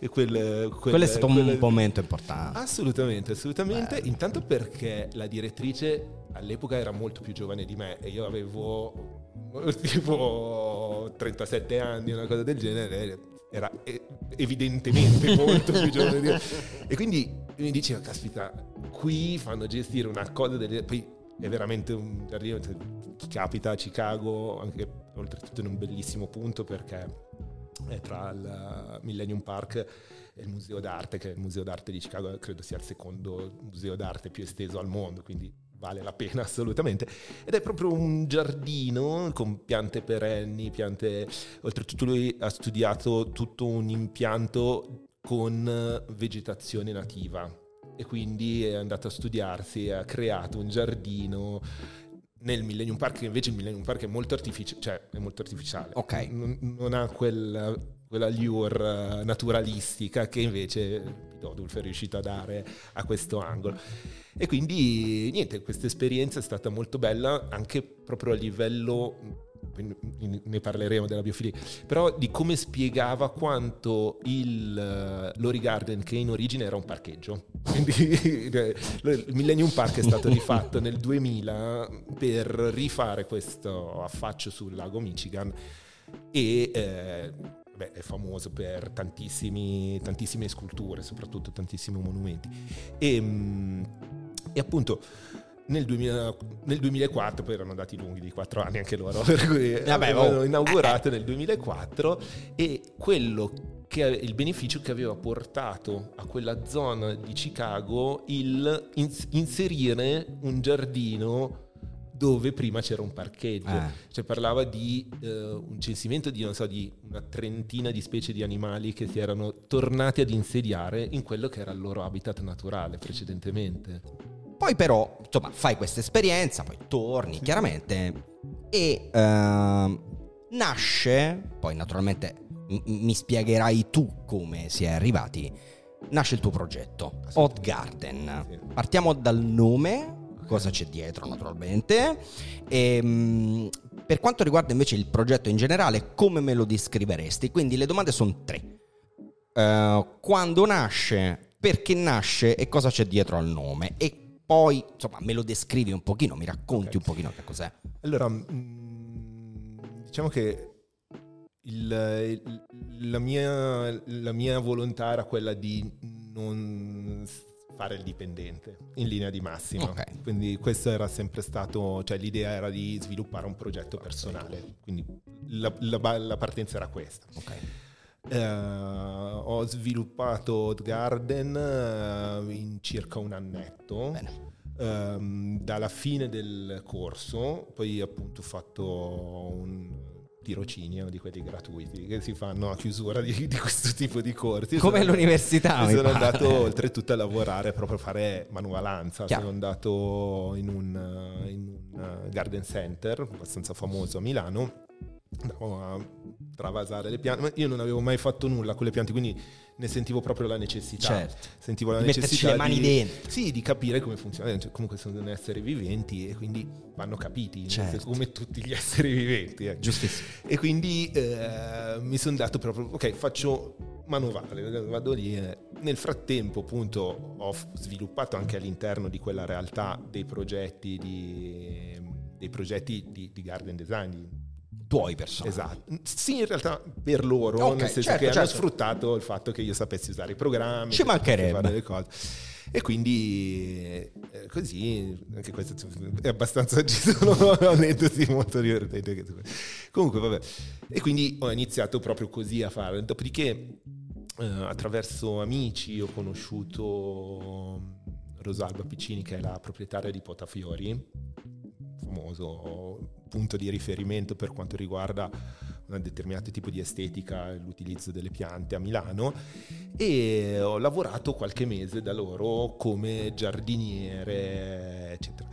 quel, 0.09 0.69
quel, 0.79 0.93
stato 1.19 1.25
un 1.27 1.57
momento 1.59 1.99
importante. 1.99 2.57
Assolutamente, 2.57 3.31
assolutamente. 3.33 4.01
Beh. 4.01 4.07
Intanto 4.07 4.41
perché 4.41 5.09
la 5.13 5.27
direttrice 5.27 6.25
all'epoca 6.33 6.77
era 6.77 6.91
molto 6.91 7.21
più 7.21 7.33
giovane 7.33 7.65
di 7.65 7.75
me 7.75 7.97
e 7.99 8.09
io 8.09 8.25
avevo 8.25 9.27
tipo 9.81 11.13
37 11.17 11.79
anni, 11.79 12.11
una 12.11 12.27
cosa 12.27 12.43
del 12.43 12.57
genere, 12.57 13.19
era 13.51 13.69
evidentemente 14.35 15.33
molto 15.35 15.71
più 15.71 15.89
giovane 15.89 16.19
di 16.21 16.27
me. 16.27 16.39
E 16.87 16.95
quindi 16.95 17.33
mi 17.57 17.71
diceva, 17.71 17.99
caspita, 17.99 18.51
qui 18.91 19.37
fanno 19.37 19.67
gestire 19.67 20.07
una 20.07 20.29
cosa 20.31 20.57
del... 20.57 20.83
Poi 20.83 21.17
è 21.39 21.47
veramente 21.47 21.93
un 21.93 22.27
giardino, 22.27 22.59
chi 23.17 23.27
capita 23.27 23.71
a 23.71 23.75
Chicago, 23.75 24.59
anche 24.59 24.87
oltretutto 25.15 25.61
in 25.61 25.67
un 25.67 25.77
bellissimo 25.77 26.27
punto 26.27 26.63
perché 26.63 27.05
è 27.87 27.99
tra 28.01 28.31
il 28.31 28.99
Millennium 29.03 29.39
Park 29.39 29.85
e 30.39 30.43
il 30.43 30.49
Museo 30.49 30.79
d'Arte, 30.79 31.17
che 31.17 31.31
è 31.31 31.33
il 31.33 31.39
Museo 31.39 31.63
d'Arte 31.63 31.91
di 31.91 31.99
Chicago 31.99 32.37
credo 32.39 32.61
sia 32.61 32.77
il 32.77 32.83
secondo 32.83 33.57
museo 33.61 33.95
d'arte 33.95 34.29
più 34.29 34.43
esteso 34.43 34.79
al 34.79 34.87
mondo, 34.87 35.21
quindi 35.21 35.51
vale 35.79 36.01
la 36.01 36.13
pena 36.13 36.43
assolutamente. 36.43 37.07
Ed 37.45 37.53
è 37.53 37.61
proprio 37.61 37.91
un 37.91 38.27
giardino 38.27 39.31
con 39.33 39.65
piante 39.65 40.01
perenni, 40.01 40.69
piante... 40.71 41.27
Oltretutto 41.61 42.05
lui 42.05 42.35
ha 42.39 42.49
studiato 42.49 43.31
tutto 43.31 43.65
un 43.65 43.89
impianto 43.89 45.07
con 45.21 46.05
vegetazione 46.11 46.91
nativa 46.91 47.53
e 47.97 48.05
quindi 48.05 48.65
è 48.65 48.75
andato 48.75 49.07
a 49.07 49.11
studiarsi 49.11 49.87
e 49.87 49.91
ha 49.91 50.05
creato 50.05 50.59
un 50.59 50.69
giardino 50.69 51.61
nel 52.41 52.63
Millennium 52.63 52.95
Park, 52.95 53.19
che 53.19 53.25
invece 53.25 53.49
il 53.49 53.57
Millennium 53.57 53.83
Park 53.83 54.03
è 54.03 54.07
molto, 54.07 54.33
artifici- 54.33 54.79
cioè, 54.79 55.09
è 55.11 55.17
molto 55.17 55.41
artificiale. 55.41 55.91
Ok. 55.95 56.29
Non, 56.29 56.57
non 56.61 56.93
ha 56.93 57.07
quel, 57.07 57.98
quella 58.09 58.27
lure 58.27 59.23
naturalistica 59.23 60.27
che 60.27 60.41
invece 60.41 61.27
Pidodulf 61.33 61.77
è 61.77 61.81
riuscito 61.81 62.17
a 62.17 62.21
dare 62.21 62.65
a 62.93 63.05
questo 63.05 63.39
angolo. 63.39 63.77
E 64.35 64.47
quindi, 64.47 65.29
niente, 65.31 65.61
questa 65.61 65.85
esperienza 65.85 66.39
è 66.39 66.41
stata 66.41 66.69
molto 66.69 66.97
bella 66.97 67.47
anche 67.49 67.83
proprio 67.83 68.33
a 68.33 68.35
livello 68.35 69.47
ne 69.79 70.59
parleremo 70.59 71.05
della 71.05 71.21
biofilia, 71.21 71.53
però 71.85 72.17
di 72.17 72.31
come 72.31 72.55
spiegava 72.55 73.29
quanto 73.29 74.19
il 74.23 75.31
uh, 75.35 75.39
Lori 75.39 75.59
Garden, 75.59 76.03
che 76.03 76.15
in 76.15 76.29
origine 76.29 76.65
era 76.65 76.75
un 76.75 76.83
parcheggio, 76.83 77.45
quindi 77.63 77.91
il 77.93 79.25
Millennium 79.33 79.69
Park 79.69 79.99
è 79.99 80.01
stato 80.01 80.27
rifatto 80.27 80.81
nel 80.81 80.97
2000 80.97 81.89
per 82.17 82.47
rifare 82.47 83.25
questo 83.25 84.01
affaccio 84.01 84.49
sul 84.49 84.75
lago 84.75 84.99
Michigan 84.99 85.53
e 86.31 86.71
eh, 86.73 87.33
beh, 87.79 87.93
è 87.93 88.01
famoso 88.01 88.49
per 88.51 88.89
tantissime 88.89 90.49
sculture, 90.49 91.01
soprattutto 91.01 91.51
tantissimi 91.51 92.01
monumenti. 92.01 92.49
E, 92.97 93.21
mm, 93.21 93.83
e 94.51 94.59
appunto 94.59 95.01
nel, 95.67 95.85
2000, 95.85 96.35
nel, 96.65 96.79
2004, 96.79 97.43
poi 97.45 97.53
erano 97.53 97.73
dati 97.75 97.95
lunghi 97.95 98.19
di 98.19 98.31
4 98.31 98.61
anni 98.61 98.79
anche 98.79 98.97
loro, 98.97 99.21
per 99.23 99.47
cui 99.47 99.71
Vabbè, 99.71 99.89
avevano 99.89 100.39
oh. 100.39 100.43
inaugurato 100.43 101.09
nel 101.09 101.23
2004 101.23 102.21
e 102.55 102.81
quello 102.97 103.85
che 103.87 104.01
il 104.01 104.33
beneficio 104.33 104.81
che 104.81 104.91
aveva 104.91 105.15
portato 105.15 106.11
a 106.17 106.25
quella 106.25 106.65
zona 106.65 107.15
di 107.15 107.31
Chicago 107.31 108.23
il 108.27 108.89
inserire 109.29 110.37
un 110.41 110.59
giardino 110.59 111.68
dove 112.19 112.51
prima 112.51 112.81
c'era 112.81 113.01
un 113.01 113.13
parcheggio, 113.13 113.69
eh. 113.69 113.91
cioè 114.11 114.25
parlava 114.25 114.65
di 114.65 115.09
uh, 115.21 115.27
un 115.27 115.77
censimento 115.79 116.29
di, 116.29 116.43
non 116.43 116.53
so, 116.53 116.67
di 116.67 116.91
una 117.07 117.21
trentina 117.21 117.91
di 117.91 118.01
specie 118.01 118.33
di 118.33 118.43
animali 118.43 118.91
che 118.91 119.07
si 119.07 119.19
erano 119.19 119.65
tornati 119.67 120.19
ad 120.19 120.29
insediare 120.29 121.07
in 121.09 121.23
quello 121.23 121.47
che 121.47 121.61
era 121.61 121.71
il 121.71 121.79
loro 121.79 122.03
habitat 122.03 122.41
naturale 122.41 122.97
precedentemente. 122.97 124.01
Poi 124.57 124.75
però, 124.75 125.17
insomma, 125.23 125.49
fai 125.51 125.77
questa 125.77 126.01
esperienza, 126.01 126.63
poi 126.63 126.77
torni 126.89 127.35
sì. 127.35 127.41
chiaramente 127.41 128.25
e 128.69 129.09
uh, 129.13 130.47
nasce, 130.51 131.41
poi 131.57 131.73
naturalmente 131.73 132.47
m- 132.67 132.81
mi 132.85 133.13
spiegherai 133.13 133.87
tu 133.89 134.25
come 134.25 134.67
si 134.67 134.83
è 134.83 134.89
arrivati, 134.89 135.49
nasce 136.09 136.35
il 136.35 136.41
tuo 136.41 136.51
progetto, 136.51 137.21
Hot 137.35 137.61
Garden. 137.61 138.45
Sì. 138.49 138.59
Partiamo 138.73 139.13
dal 139.13 139.41
nome, 139.41 140.18
cosa 140.49 140.71
c'è 140.71 140.85
dietro 140.85 141.27
naturalmente, 141.27 142.17
e, 142.67 142.95
ehm, 142.95 143.69
per 144.07 144.19
quanto 144.19 144.43
riguarda 144.43 144.71
invece 144.71 144.95
il 144.95 145.05
progetto 145.05 145.47
in 145.47 145.55
generale, 145.55 146.15
come 146.15 146.41
me 146.41 146.55
lo 146.55 146.65
descriveresti? 146.65 147.51
Quindi 147.51 147.77
le 147.77 147.85
domande 147.85 148.11
sono 148.11 148.43
tre. 148.43 148.77
Uh, 149.53 150.19
quando 150.19 150.65
nasce, 150.65 151.53
perché 151.59 151.93
nasce 151.93 152.55
e 152.55 152.67
cosa 152.67 152.89
c'è 152.89 153.05
dietro 153.05 153.37
al 153.37 153.45
nome? 153.45 153.93
E 153.97 154.41
poi, 154.43 154.83
insomma, 154.93 155.19
me 155.21 155.33
lo 155.33 155.43
descrivi 155.43 155.91
un 155.91 156.01
pochino, 156.01 156.35
mi 156.35 156.45
racconti 156.45 156.97
okay. 156.97 156.97
un 156.97 157.03
pochino 157.03 157.31
che 157.35 157.43
cos'è. 157.43 157.71
Allora, 158.01 158.27
mm, 158.27 159.79
diciamo 160.05 160.29
che 160.29 160.69
il, 161.63 162.41
il, 162.41 163.11
la, 163.11 163.19
mia, 163.19 164.01
la, 164.05 164.31
mia, 164.31 164.57
volontà 164.57 165.11
era 165.11 165.23
quella 165.25 165.53
di 165.53 165.87
non 166.33 167.27
fare 167.79 167.95
il 167.95 168.03
dipendente 168.03 168.77
in 168.95 169.07
linea 169.07 169.29
di 169.29 169.39
massima. 169.39 169.85
Okay. 169.85 170.19
Quindi 170.21 170.57
questo 170.57 170.89
era 170.89 171.07
sempre 171.07 171.41
stato, 171.41 172.03
cioè 172.03 172.17
l'idea 172.17 172.49
era 172.49 172.69
di 172.69 172.99
sviluppare 173.01 173.45
un 173.45 173.55
progetto 173.55 173.95
personale. 173.95 174.75
Quindi 174.81 175.05
la, 175.47 175.73
la, 175.79 176.17
la 176.17 176.35
partenza 176.35 176.75
era 176.75 176.89
questa. 176.89 177.25
Okay. 177.35 177.57
Uh, 178.37 179.43
ho 179.45 179.65
sviluppato 179.65 180.75
Garden 180.83 181.55
uh, 181.55 182.49
in 182.49 182.79
circa 182.81 183.19
un 183.19 183.31
annetto. 183.31 184.11
ehm, 184.77 185.59
dalla 185.61 185.89
fine 185.89 186.27
del 186.27 186.81
corso, 186.83 187.71
poi 187.73 188.01
appunto 188.01 188.41
ho 188.41 188.43
fatto 188.43 189.51
un 189.53 190.08
tirocinio 190.49 191.09
di 191.09 191.19
quelli 191.19 191.43
gratuiti 191.43 192.07
che 192.07 192.21
si 192.21 192.33
fanno 192.33 192.71
a 192.71 192.75
chiusura 192.75 193.21
di, 193.21 193.47
di 193.47 193.57
questo 193.57 193.93
tipo 193.93 194.19
di 194.19 194.33
corsi. 194.33 194.77
Come 194.77 194.99
sono, 194.99 195.11
l'università. 195.11 195.87
Sono 195.87 196.01
pare. 196.01 196.13
andato 196.13 196.61
oltretutto 196.61 197.13
a 197.13 197.15
lavorare 197.15 197.71
proprio 197.71 197.97
a 197.97 198.01
fare 198.01 198.47
manualanza. 198.49 199.25
Chiaro. 199.25 199.43
Sono 199.43 199.53
andato 199.53 200.53
in 200.55 200.69
un, 200.69 201.45
in 201.47 201.77
un 201.91 202.29
garden 202.31 202.63
center 202.63 203.19
abbastanza 203.19 203.73
famoso 203.75 204.17
a 204.17 204.21
Milano 204.21 204.87
andavo 205.41 205.81
a 205.81 206.07
travasare 206.55 207.09
le 207.09 207.19
piante, 207.19 207.41
ma 207.41 207.51
io 207.55 207.67
non 207.67 207.79
avevo 207.79 208.01
mai 208.01 208.17
fatto 208.17 208.47
nulla 208.47 208.73
con 208.73 208.85
le 208.85 208.91
piante, 208.91 209.11
quindi 209.11 209.39
ne 209.79 209.87
sentivo 209.87 210.19
proprio 210.19 210.47
la 210.47 210.57
necessità. 210.57 211.07
Certo. 211.07 211.47
Sentivo 211.57 211.91
la 211.91 211.99
di 212.01 212.07
necessità 212.07 212.51
le 212.51 212.57
mani 212.57 212.75
di, 212.75 212.81
dentro. 212.81 213.29
Sì, 213.29 213.51
di 213.51 213.61
capire 213.61 214.01
come 214.01 214.17
funziona. 214.17 214.57
Cioè, 214.57 214.71
comunque 214.71 214.97
sono 214.97 215.27
esseri 215.29 215.61
viventi 215.61 216.27
e 216.27 216.35
quindi 216.35 216.67
vanno 216.95 217.15
capiti, 217.15 217.67
certo. 217.69 218.05
come 218.05 218.31
tutti 218.31 218.63
gli 218.63 218.73
esseri 218.73 219.13
viventi. 219.13 219.65
Ecco. 219.65 219.79
Giustissimo. 219.79 220.27
E 220.47 220.57
quindi 220.57 221.09
eh, 221.11 221.97
mi 222.01 222.17
sono 222.17 222.35
dato 222.35 222.59
proprio, 222.59 222.89
ok, 222.91 223.11
faccio 223.11 224.03
manovale, 224.07 224.81
vado 224.81 225.13
lì. 225.13 225.37
Eh. 225.37 225.57
Nel 225.79 225.95
frattempo, 225.95 226.59
appunto, 226.59 227.35
ho 227.37 227.55
sviluppato 227.75 228.35
anche 228.35 228.57
all'interno 228.57 229.07
di 229.07 229.19
quella 229.19 229.45
realtà 229.45 229.97
dei 230.09 230.25
progetti 230.25 230.97
di, 230.97 231.97
dei 232.37 232.49
progetti 232.49 233.05
di, 233.07 233.31
di 233.31 233.41
garden 233.41 233.77
design, 233.77 234.25
tuoi 234.89 235.15
personali. 235.15 235.53
Esatto. 235.53 235.99
Sì, 236.03 236.39
in 236.39 236.47
realtà 236.47 236.81
per 237.03 237.23
loro, 237.23 237.63
okay, 237.63 237.77
nel 237.77 237.89
senso 237.89 238.09
certo, 238.09 238.17
che 238.17 238.25
certo. 238.25 238.39
hanno 238.39 238.47
sfruttato 238.49 239.15
il 239.15 239.21
fatto 239.21 239.51
che 239.51 239.61
io 239.61 239.73
sapessi 239.73 240.09
usare 240.09 240.31
i 240.31 240.35
programmi, 240.35 240.91
ci 240.91 241.03
mancherebbe 241.03 241.71
le 241.71 241.83
cose. 241.83 242.07
E 242.71 242.81
quindi 242.81 243.81
eh, 243.81 244.11
così, 244.47 245.17
anche 245.33 245.51
questo 245.51 245.75
è 246.21 246.27
abbastanza, 246.27 246.83
ci 246.85 247.13
sono 247.13 247.51
aneddoti 247.51 248.25
molto 248.29 248.59
divertenti. 248.61 249.25
Comunque, 249.91 250.19
vabbè. 250.19 250.39
E 250.89 250.99
quindi 251.01 251.37
ho 251.39 251.51
iniziato 251.51 251.99
proprio 251.99 252.29
così 252.29 252.63
a 252.63 252.71
fare. 252.71 253.05
Dopodiché, 253.05 253.49
eh, 254.39 254.45
attraverso 254.45 255.39
amici, 255.39 256.01
ho 256.01 256.07
conosciuto 256.07 257.81
Rosalba 258.41 258.83
Piccini, 258.83 259.21
che 259.21 259.37
è 259.37 259.41
la 259.41 259.59
proprietaria 259.59 260.09
di 260.09 260.21
Potafiori, 260.21 261.07
famoso 262.03 263.18
punto 263.29 263.55
di 263.55 263.69
riferimento 263.69 264.35
per 264.35 264.51
quanto 264.51 264.75
riguarda 264.75 265.29
un 265.85 266.01
determinato 266.01 266.51
tipo 266.51 266.69
di 266.69 266.79
estetica, 266.79 267.53
l'utilizzo 267.53 268.11
delle 268.11 268.29
piante 268.29 268.75
a 268.75 268.79
Milano 268.79 269.33
e 269.95 270.59
ho 270.61 270.77
lavorato 270.77 271.33
qualche 271.33 271.65
mese 271.65 272.01
da 272.01 272.13
loro 272.13 272.75
come 272.77 273.33
giardiniere, 273.33 275.11
eccetera. 275.13 275.47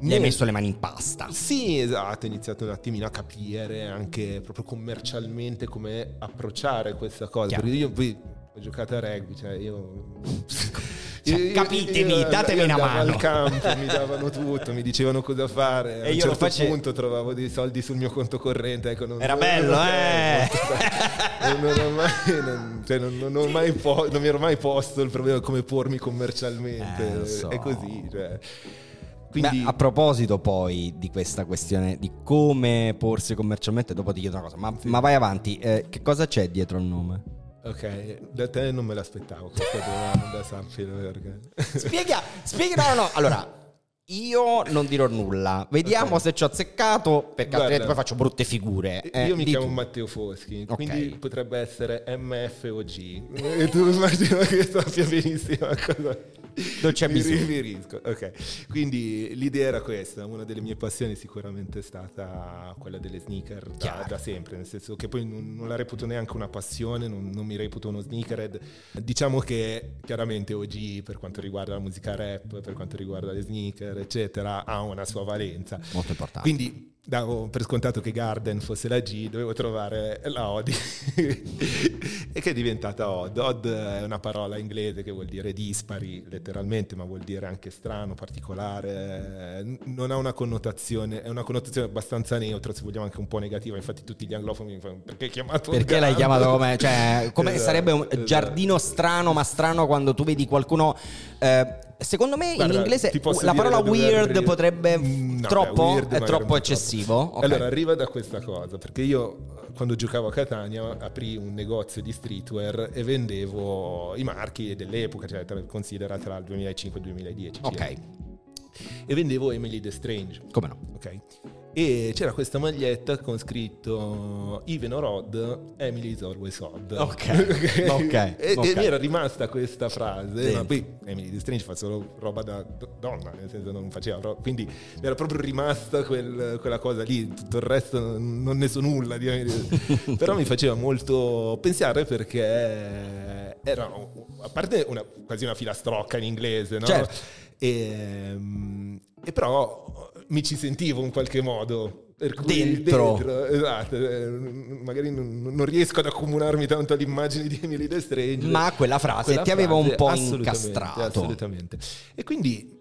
Mi 0.00 0.14
hai 0.14 0.20
messo 0.20 0.44
le 0.44 0.50
mani 0.50 0.68
in 0.68 0.78
pasta. 0.78 1.30
Sì, 1.30 1.78
esatto, 1.78 2.24
ho 2.24 2.28
iniziato 2.28 2.64
un 2.64 2.70
attimino 2.70 3.04
a 3.04 3.10
capire 3.10 3.86
anche 3.86 4.40
proprio 4.40 4.64
commercialmente 4.64 5.66
come 5.66 6.14
approcciare 6.18 6.94
questa 6.94 7.28
cosa. 7.28 7.48
Chiaro. 7.48 7.64
Perché 7.64 7.78
io 7.78 7.90
poi 7.90 8.16
ho 8.54 8.60
giocato 8.60 8.96
a 8.96 9.00
rugby, 9.00 9.36
cioè 9.36 9.52
io 9.52 10.20
cioè, 11.30 11.52
capitemi, 11.52 12.18
io, 12.18 12.28
datemi 12.28 12.62
una 12.62 12.76
mano. 12.76 13.12
al 13.12 13.16
campo, 13.16 13.76
mi 13.78 13.86
davano 13.86 14.30
tutto, 14.30 14.72
mi 14.72 14.82
dicevano 14.82 15.22
cosa 15.22 15.48
fare. 15.48 16.02
A 16.02 16.06
e 16.06 16.12
un 16.12 16.18
certo 16.18 16.36
face... 16.36 16.66
punto 16.66 16.92
trovavo 16.92 17.32
dei 17.32 17.48
soldi 17.48 17.82
sul 17.82 17.96
mio 17.96 18.10
conto 18.10 18.38
corrente. 18.38 18.90
Ecco, 18.90 19.06
non, 19.06 19.22
Era 19.22 19.34
non, 19.34 19.40
bello, 19.40 19.74
non, 19.74 19.86
eh! 19.86 20.48
Non, 21.40 21.74
non, 21.76 21.94
mai, 21.94 22.10
cioè, 22.84 22.98
non, 22.98 24.20
mi 24.20 24.26
ero 24.26 24.38
mai 24.38 24.56
posto 24.56 25.00
il 25.02 25.10
problema 25.10 25.38
di 25.38 25.44
come 25.44 25.62
pormi 25.62 25.98
commercialmente. 25.98 27.22
Eh, 27.22 27.26
so. 27.26 27.48
È 27.48 27.58
così, 27.58 28.06
cioè. 28.10 28.38
Quindi... 29.30 29.60
Beh, 29.60 29.68
a 29.68 29.72
proposito 29.72 30.38
poi 30.40 30.94
di 30.96 31.08
questa 31.08 31.44
questione 31.44 31.96
di 31.98 32.10
come 32.24 32.94
porsi 32.98 33.34
commercialmente, 33.34 33.94
dopo 33.94 34.12
ti 34.12 34.20
chiedo 34.20 34.36
una 34.36 34.44
cosa, 34.44 34.56
ma, 34.56 34.74
sì. 34.78 34.88
ma 34.88 34.98
vai 34.98 35.14
avanti, 35.14 35.58
eh, 35.58 35.86
che 35.88 36.02
cosa 36.02 36.26
c'è 36.26 36.50
dietro 36.50 36.78
il 36.78 36.84
nome? 36.84 37.22
Ok, 37.62 38.32
da 38.32 38.48
te 38.48 38.72
non 38.72 38.86
me 38.86 38.94
l'aspettavo 38.94 39.50
questa 39.50 39.78
domanda, 39.78 40.42
sappilo 40.42 40.96
perché. 40.96 41.38
Spiega, 41.78 42.22
spiega, 42.42 42.94
no, 42.94 43.02
no, 43.02 43.10
allora, 43.12 43.60
io 44.06 44.62
non 44.68 44.86
dirò 44.86 45.06
nulla, 45.06 45.66
vediamo 45.70 46.16
okay. 46.16 46.20
se 46.20 46.32
ci 46.32 46.42
ho 46.42 46.46
azzeccato, 46.46 47.32
perché 47.34 47.50
Guarda, 47.50 47.56
altrimenti 47.58 47.86
poi 47.86 47.94
faccio 47.94 48.14
brutte 48.14 48.44
figure. 48.44 49.02
Eh, 49.10 49.26
io 49.26 49.36
mi 49.36 49.44
chiamo 49.44 49.66
tu. 49.66 49.72
Matteo 49.72 50.06
Foschi, 50.06 50.66
okay. 50.66 50.74
quindi 50.74 51.18
potrebbe 51.18 51.58
essere 51.58 52.04
MFOG. 52.16 53.22
e 53.34 53.68
tu 53.68 53.86
immagino 53.86 54.38
che 54.38 54.64
sappia 54.64 55.04
benissimo 55.04 55.68
cosa 55.84 56.38
non 56.82 56.92
c'è 56.92 57.08
bisogno. 57.08 57.34
Mi 57.34 57.60
riferisco. 57.60 58.00
Ok, 58.04 58.66
quindi 58.68 59.34
l'idea 59.34 59.68
era 59.68 59.80
questa. 59.82 60.26
Una 60.26 60.44
delle 60.44 60.60
mie 60.60 60.76
passioni 60.76 61.16
sicuramente 61.16 61.80
è 61.80 61.82
stata 61.82 62.74
quella 62.78 62.98
delle 62.98 63.18
sneaker 63.18 63.68
da, 63.70 64.04
da 64.06 64.18
sempre, 64.18 64.56
nel 64.56 64.66
senso 64.66 64.96
che 64.96 65.08
poi 65.08 65.24
non, 65.24 65.54
non, 65.54 65.68
la 65.68 65.76
reputo 65.76 66.06
neanche 66.06 66.34
una 66.34 66.48
passione, 66.48 67.08
non, 67.08 67.30
non, 67.30 67.46
mi 67.46 67.56
reputo 67.56 67.88
uno 67.88 68.00
sneakerhead. 68.00 68.60
Diciamo 68.92 69.38
che 69.40 69.96
chiaramente 70.04 70.54
OG 70.54 71.02
per 71.02 71.18
quanto 71.18 71.40
riguarda 71.40 71.74
la 71.74 71.80
musica 71.80 72.14
rap, 72.14 72.60
per 72.60 72.72
quanto 72.72 72.96
riguarda 72.96 73.32
le 73.32 73.42
sneaker, 73.42 73.98
eccetera, 73.98 74.64
ha 74.64 74.80
una 74.82 75.04
sua 75.04 75.24
valenza. 75.24 75.80
Molto 75.92 76.10
importante. 76.12 76.48
Quindi 76.48 76.98
davo 77.04 77.48
per 77.48 77.62
scontato 77.62 78.00
che 78.00 78.12
Garden 78.12 78.60
fosse 78.60 78.88
la 78.88 79.00
G, 79.00 79.28
dovevo 79.28 79.52
trovare 79.52 80.20
la 80.24 80.48
Od 80.48 80.68
e 81.16 82.40
che 82.40 82.50
è 82.50 82.52
diventata 82.52 83.10
Odd. 83.10 83.36
Odd 83.38 83.66
è 83.66 84.02
una 84.02 84.18
parola 84.18 84.58
inglese 84.58 85.02
che 85.02 85.10
vuol 85.10 85.26
dire 85.26 85.52
dispari 85.52 86.24
letteralmente, 86.28 86.94
ma 86.96 87.04
vuol 87.04 87.20
dire 87.20 87.46
anche 87.46 87.70
strano, 87.70 88.14
particolare, 88.14 89.78
non 89.84 90.10
ha 90.10 90.16
una 90.16 90.32
connotazione, 90.32 91.22
è 91.22 91.28
una 91.28 91.42
connotazione 91.42 91.86
abbastanza 91.86 92.38
neutra, 92.38 92.72
se 92.72 92.82
vogliamo 92.82 93.04
anche 93.04 93.18
un 93.18 93.28
po' 93.28 93.38
negativa, 93.38 93.76
infatti 93.76 94.04
tutti 94.04 94.26
gli 94.26 94.34
anglofoni 94.34 94.74
mi 94.74 94.80
fanno 94.80 95.00
perché 95.04 95.24
hai 95.24 95.30
chiamato 95.30 95.70
Perché 95.70 96.00
l'hai 96.00 96.14
chiamato 96.14 96.50
come, 96.50 96.76
cioè, 96.76 97.30
come 97.32 97.50
esatto, 97.54 97.64
sarebbe 97.64 97.92
un 97.92 98.06
esatto. 98.08 98.24
giardino 98.24 98.78
strano, 98.78 99.32
ma 99.32 99.42
strano 99.42 99.86
quando 99.86 100.14
tu 100.14 100.24
vedi 100.24 100.46
qualcuno... 100.46 100.96
Eh, 101.38 101.88
Secondo 102.00 102.36
me 102.36 102.54
Guarda, 102.54 102.72
in 102.72 102.78
inglese 102.80 103.12
la 103.42 103.54
parola 103.54 103.78
weird 103.78 104.30
arri- 104.30 104.42
potrebbe 104.42 104.96
no, 104.96 105.46
troppo, 105.46 105.84
beh, 105.84 105.90
weird 105.90 106.14
è 106.14 106.20
troppo 106.22 106.56
eccessivo. 106.56 107.36
Okay. 107.36 107.44
Allora 107.44 107.66
arriva 107.66 107.94
da 107.94 108.06
questa 108.06 108.40
cosa, 108.40 108.78
perché 108.78 109.02
io 109.02 109.58
quando 109.74 109.94
giocavo 109.94 110.28
a 110.28 110.30
Catania 110.30 110.96
aprì 110.98 111.36
un 111.36 111.52
negozio 111.52 112.00
di 112.02 112.12
streetwear 112.12 112.90
e 112.92 113.02
vendevo 113.04 114.16
i 114.16 114.24
marchi 114.24 114.74
dell'epoca, 114.74 115.26
cioè 115.26 115.44
considera 115.66 116.18
tra 116.18 116.36
il 116.38 116.44
2005 116.44 117.00
e 117.00 117.02
il 117.02 117.12
2010. 117.12 117.60
Ok. 117.62 117.76
Circa. 117.76 118.02
E 119.06 119.14
vendevo 119.14 119.50
Emily 119.50 119.80
the 119.80 119.90
Strange. 119.90 120.40
Come 120.50 120.68
no? 120.68 120.78
Ok 120.94 121.59
e 121.72 122.12
c'era 122.14 122.32
questa 122.32 122.58
maglietta 122.58 123.18
con 123.18 123.38
scritto 123.38 124.62
Even 124.66 124.92
or 124.92 125.04
Odd, 125.04 125.58
Emily 125.76 126.12
is 126.12 126.22
always 126.22 126.58
odd. 126.60 126.92
Ok, 126.92 127.46
okay. 127.50 127.88
okay. 127.88 128.34
E, 128.38 128.54
okay. 128.56 128.72
e, 128.72 128.76
mi 128.76 128.84
era 128.84 128.96
rimasta 128.96 129.48
questa 129.48 129.88
frase, 129.88 130.50
sì. 130.50 130.54
ma 130.54 130.64
poi 130.64 130.84
Emily 131.04 131.30
the 131.30 131.38
Strange 131.38 131.64
fa 131.64 131.74
solo 131.74 132.14
roba 132.18 132.42
da 132.42 132.64
donna, 132.98 133.32
nel 133.38 133.48
senso 133.48 133.70
non 133.70 133.90
faceva 133.90 134.18
roba, 134.20 134.40
quindi 134.40 134.64
mi 134.64 135.00
era 135.00 135.14
proprio 135.14 135.40
rimasta 135.40 136.02
quel, 136.02 136.58
quella 136.60 136.78
cosa 136.78 137.02
lì, 137.02 137.28
tutto 137.28 137.58
il 137.58 137.62
resto 137.62 138.18
non 138.18 138.58
ne 138.58 138.68
so 138.68 138.80
nulla 138.80 139.16
di 139.16 139.28
Emily. 139.28 139.68
però 140.18 140.34
mi 140.34 140.44
faceva 140.44 140.74
molto 140.74 141.58
pensare 141.60 142.04
perché 142.04 143.56
era, 143.62 143.84
a 144.40 144.48
parte 144.48 144.84
una, 144.88 145.04
quasi 145.26 145.44
una 145.44 145.54
filastrocca 145.54 146.16
in 146.16 146.24
inglese, 146.24 146.78
no? 146.78 146.86
Certo. 146.86 147.14
E, 147.58 147.90
ehm, 147.92 149.00
e 149.22 149.32
però 149.32 150.09
mi 150.30 150.42
ci 150.42 150.56
sentivo 150.56 151.02
in 151.02 151.10
qualche 151.10 151.40
modo. 151.40 152.06
Dentro. 152.20 152.44
dentro. 152.44 153.46
esatto, 153.46 153.96
eh, 153.96 154.28
magari 154.84 155.10
non, 155.10 155.40
non, 155.40 155.64
riesco 155.64 156.00
ad 156.00 156.06
accomunarmi 156.06 156.66
tanto 156.66 156.92
all'immagine 156.92 157.48
di 157.48 157.58
Emily 157.62 157.86
The 157.86 157.98
Strange. 157.98 158.46
Ma 158.46 158.70
quella 158.76 158.98
frase 158.98 159.24
quella 159.24 159.42
ti 159.42 159.50
aveva 159.50 159.74
un 159.74 159.94
po' 159.96 160.08
assolutamente, 160.08 160.36
incastrato. 160.50 161.00
Assolutamente. 161.00 161.78
E 162.14 162.22
quindi 162.22 162.78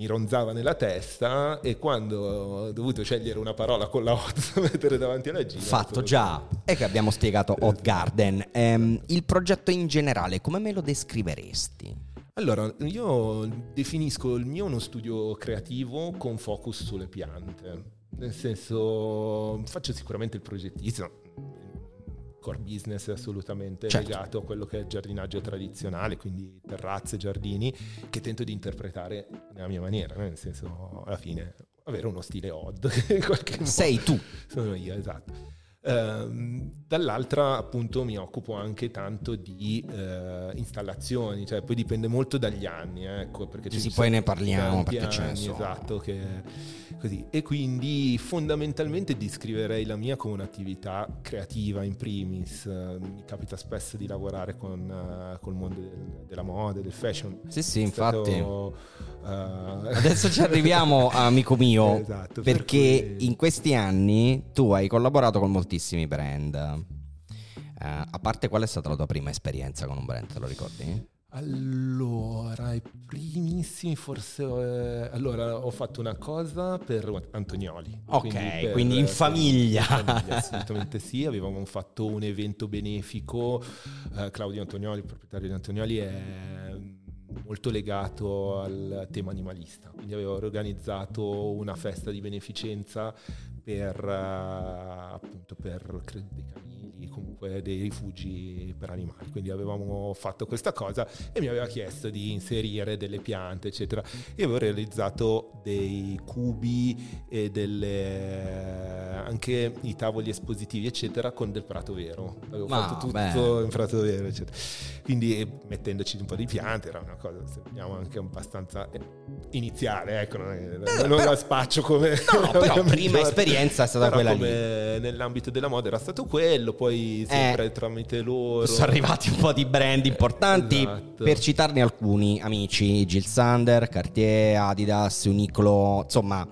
mi 0.00 0.06
ronzava 0.06 0.52
nella 0.54 0.72
testa 0.76 1.60
e 1.60 1.76
quando 1.76 2.20
ho 2.20 2.72
dovuto 2.72 3.04
scegliere 3.04 3.38
una 3.38 3.52
parola 3.52 3.88
con 3.88 4.02
la 4.02 4.14
hot 4.14 4.54
da 4.54 4.60
mettere 4.62 4.96
davanti 4.96 5.28
alla 5.28 5.42
G. 5.42 5.58
Fatto 5.58 6.02
già, 6.02 6.42
è 6.64 6.74
che 6.74 6.84
abbiamo 6.84 7.10
spiegato 7.10 7.54
Hot 7.60 7.82
Garden. 7.82 8.48
Ehm, 8.50 8.98
il 9.08 9.24
progetto 9.24 9.70
in 9.70 9.88
generale, 9.88 10.40
come 10.40 10.58
me 10.58 10.72
lo 10.72 10.80
descriveresti? 10.80 11.94
Allora, 12.34 12.72
io 12.80 13.46
definisco 13.74 14.36
il 14.36 14.46
mio 14.46 14.66
uno 14.66 14.78
studio 14.78 15.34
creativo 15.34 16.12
con 16.12 16.38
focus 16.38 16.84
sulle 16.84 17.08
piante. 17.08 17.98
Nel 18.16 18.32
senso, 18.32 19.62
faccio 19.66 19.92
sicuramente 19.92 20.36
il 20.36 20.42
progettista, 20.42 21.04
il 21.04 22.36
core 22.40 22.58
business 22.58 23.08
è 23.08 23.12
assolutamente 23.12 23.88
certo. 23.88 24.08
legato 24.08 24.38
a 24.38 24.44
quello 24.44 24.66
che 24.66 24.78
è 24.78 24.80
il 24.80 24.86
giardinaggio 24.86 25.40
tradizionale, 25.40 26.16
quindi 26.16 26.60
terrazze, 26.66 27.16
giardini, 27.16 27.74
che 28.08 28.20
tento 28.20 28.44
di 28.44 28.52
interpretare 28.52 29.28
nella 29.54 29.68
mia 29.68 29.80
maniera, 29.80 30.14
nel 30.16 30.36
senso, 30.36 31.02
alla 31.06 31.16
fine, 31.16 31.54
avere 31.84 32.06
uno 32.06 32.20
stile 32.20 32.50
odd. 32.50 32.86
Sei 33.64 34.02
tu. 34.02 34.18
Sono 34.46 34.74
io, 34.74 34.94
esatto. 34.94 35.58
Ehm, 35.82 36.72
dall'altra 36.86 37.56
appunto 37.56 38.04
mi 38.04 38.18
occupo 38.18 38.54
anche 38.54 38.90
tanto 38.90 39.34
di 39.34 39.82
uh, 39.88 40.54
installazioni, 40.54 41.46
cioè 41.46 41.62
poi 41.62 41.74
dipende 41.74 42.06
molto 42.06 42.36
dagli 42.36 42.66
anni, 42.66 43.06
ecco, 43.06 43.46
perché 43.46 43.70
sì, 43.70 43.90
poi 43.90 44.10
ne 44.10 44.22
parliamo 44.22 44.82
perché 44.82 45.22
anni, 45.22 45.36
sono. 45.36 45.54
Esatto, 45.54 45.98
che 45.98 46.42
così. 47.00 47.24
E 47.30 47.42
quindi 47.42 48.18
fondamentalmente 48.18 49.16
descriverei 49.16 49.84
la 49.86 49.96
mia 49.96 50.16
come 50.16 50.34
un'attività 50.34 51.08
creativa 51.22 51.82
in 51.82 51.96
primis, 51.96 52.64
uh, 52.64 52.98
mi 53.00 53.24
capita 53.24 53.56
spesso 53.56 53.96
di 53.96 54.06
lavorare 54.06 54.56
con 54.56 54.88
uh, 54.88 55.40
col 55.40 55.54
mondo 55.54 55.80
del, 55.80 56.24
della 56.26 56.42
moda, 56.42 56.80
del 56.80 56.92
fashion. 56.92 57.40
Sì, 57.48 57.62
sì, 57.62 57.80
È 57.80 57.84
infatti. 57.84 58.32
Stato, 58.32 58.76
Adesso 59.22 60.30
ci 60.30 60.40
arriviamo, 60.40 61.08
amico 61.12 61.56
mio, 61.56 61.98
esatto, 61.98 62.42
perché 62.42 63.00
per 63.02 63.16
cui... 63.16 63.26
in 63.26 63.36
questi 63.36 63.74
anni 63.74 64.50
tu 64.52 64.70
hai 64.70 64.88
collaborato 64.88 65.38
con 65.38 65.50
molti 65.50 65.70
moltissimi 65.70 66.06
brand. 66.06 66.54
Uh, 66.54 68.04
a 68.10 68.18
parte 68.20 68.48
qual 68.48 68.62
è 68.62 68.66
stata 68.66 68.90
la 68.90 68.96
tua 68.96 69.06
prima 69.06 69.30
esperienza 69.30 69.86
con 69.86 69.96
un 69.96 70.04
brand, 70.04 70.26
te 70.30 70.38
lo 70.38 70.46
ricordi? 70.46 71.08
Allora, 71.30 72.74
i 72.74 72.82
primissimi 73.60 73.94
forse... 73.96 74.42
Eh, 74.42 75.10
allora, 75.12 75.56
ho 75.56 75.70
fatto 75.70 76.00
una 76.00 76.16
cosa 76.16 76.78
per 76.78 77.28
Antonioli. 77.32 78.02
Ok, 78.06 78.20
quindi, 78.20 78.38
per, 78.38 78.72
quindi 78.72 78.98
in 78.98 79.06
famiglia. 79.06 79.80
In 79.80 80.04
famiglia. 80.04 80.36
Assolutamente 80.36 80.98
sì, 80.98 81.26
avevamo 81.26 81.64
fatto 81.66 82.06
un 82.06 82.22
evento 82.22 82.66
benefico. 82.66 83.62
Uh, 84.12 84.30
Claudio 84.30 84.62
Antonioli, 84.62 85.00
il 85.00 85.04
proprietario 85.04 85.48
di 85.48 85.54
Antonioli, 85.54 85.96
è 85.98 86.22
molto 87.44 87.70
legato 87.70 88.60
al 88.60 89.06
tema 89.10 89.30
animalista. 89.30 89.90
Quindi 89.90 90.14
avevo 90.14 90.34
organizzato 90.34 91.50
una 91.52 91.74
festa 91.74 92.10
di 92.10 92.20
beneficenza 92.20 93.14
per, 93.62 94.02
uh, 94.02 95.14
appunto 95.14 95.54
per 95.54 96.00
credo 96.04 96.28
dei 96.32 96.46
canili, 96.50 97.08
comunque 97.08 97.29
dei 97.48 97.82
rifugi 97.82 98.74
per 98.78 98.90
animali. 98.90 99.30
Quindi 99.30 99.50
avevamo 99.50 100.12
fatto 100.14 100.46
questa 100.46 100.72
cosa 100.72 101.08
e 101.32 101.40
mi 101.40 101.46
aveva 101.46 101.66
chiesto 101.66 102.10
di 102.10 102.32
inserire 102.32 102.96
delle 102.96 103.20
piante, 103.20 103.68
eccetera. 103.68 104.02
E 104.34 104.42
avevo 104.42 104.58
realizzato 104.58 105.60
dei 105.62 106.18
cubi 106.24 107.24
e 107.28 107.50
delle, 107.50 109.22
anche 109.24 109.74
i 109.82 109.94
tavoli 109.94 110.30
espositivi, 110.30 110.86
eccetera, 110.86 111.32
con 111.32 111.52
del 111.52 111.64
prato 111.64 111.94
vero. 111.94 112.36
Avevo 112.48 112.66
Ma, 112.66 112.82
fatto 112.82 113.06
tutto 113.06 113.12
beh. 113.12 113.62
in 113.62 113.68
prato 113.70 114.00
vero, 114.00 114.26
eccetera. 114.26 114.56
Quindi 115.02 115.48
mettendoci 115.68 116.16
un 116.18 116.26
po' 116.26 116.36
di 116.36 116.46
piante 116.46 116.88
era 116.88 117.00
una 117.00 117.16
cosa, 117.16 117.46
se 117.46 117.60
vogliamo, 117.64 117.96
anche 117.96 118.18
abbastanza 118.18 118.88
iniziale, 119.50 120.20
ecco, 120.20 120.38
non, 120.38 120.52
eh, 120.52 120.78
non 121.06 121.16
però, 121.16 121.30
la 121.30 121.36
spaccio 121.36 121.82
come... 121.82 122.10
No, 122.32 122.50
però 122.58 122.82
prima 122.84 123.20
esperienza 123.20 123.84
è 123.84 123.86
stata 123.86 124.10
quella 124.10 124.32
lì. 124.32 124.40
Nell'ambito 124.40 125.50
della 125.50 125.68
moda 125.68 125.88
era 125.88 125.98
stato 125.98 126.24
quello, 126.24 126.72
poi 126.72 127.26
sempre 127.30 127.64
eh, 127.66 127.72
tramite 127.72 128.20
loro... 128.20 128.66
Sono 128.66 128.86
arrivati 128.86 129.30
un 129.30 129.36
po' 129.36 129.52
di 129.52 129.64
brand 129.64 130.04
importanti, 130.06 130.78
esatto. 130.80 131.24
per 131.24 131.38
citarne 131.38 131.80
alcuni, 131.80 132.40
amici, 132.40 133.04
Jill 133.06 133.22
Sander, 133.22 133.88
Cartier, 133.88 134.58
Adidas, 134.58 135.24
Uniqlo, 135.24 136.02
insomma... 136.04 136.46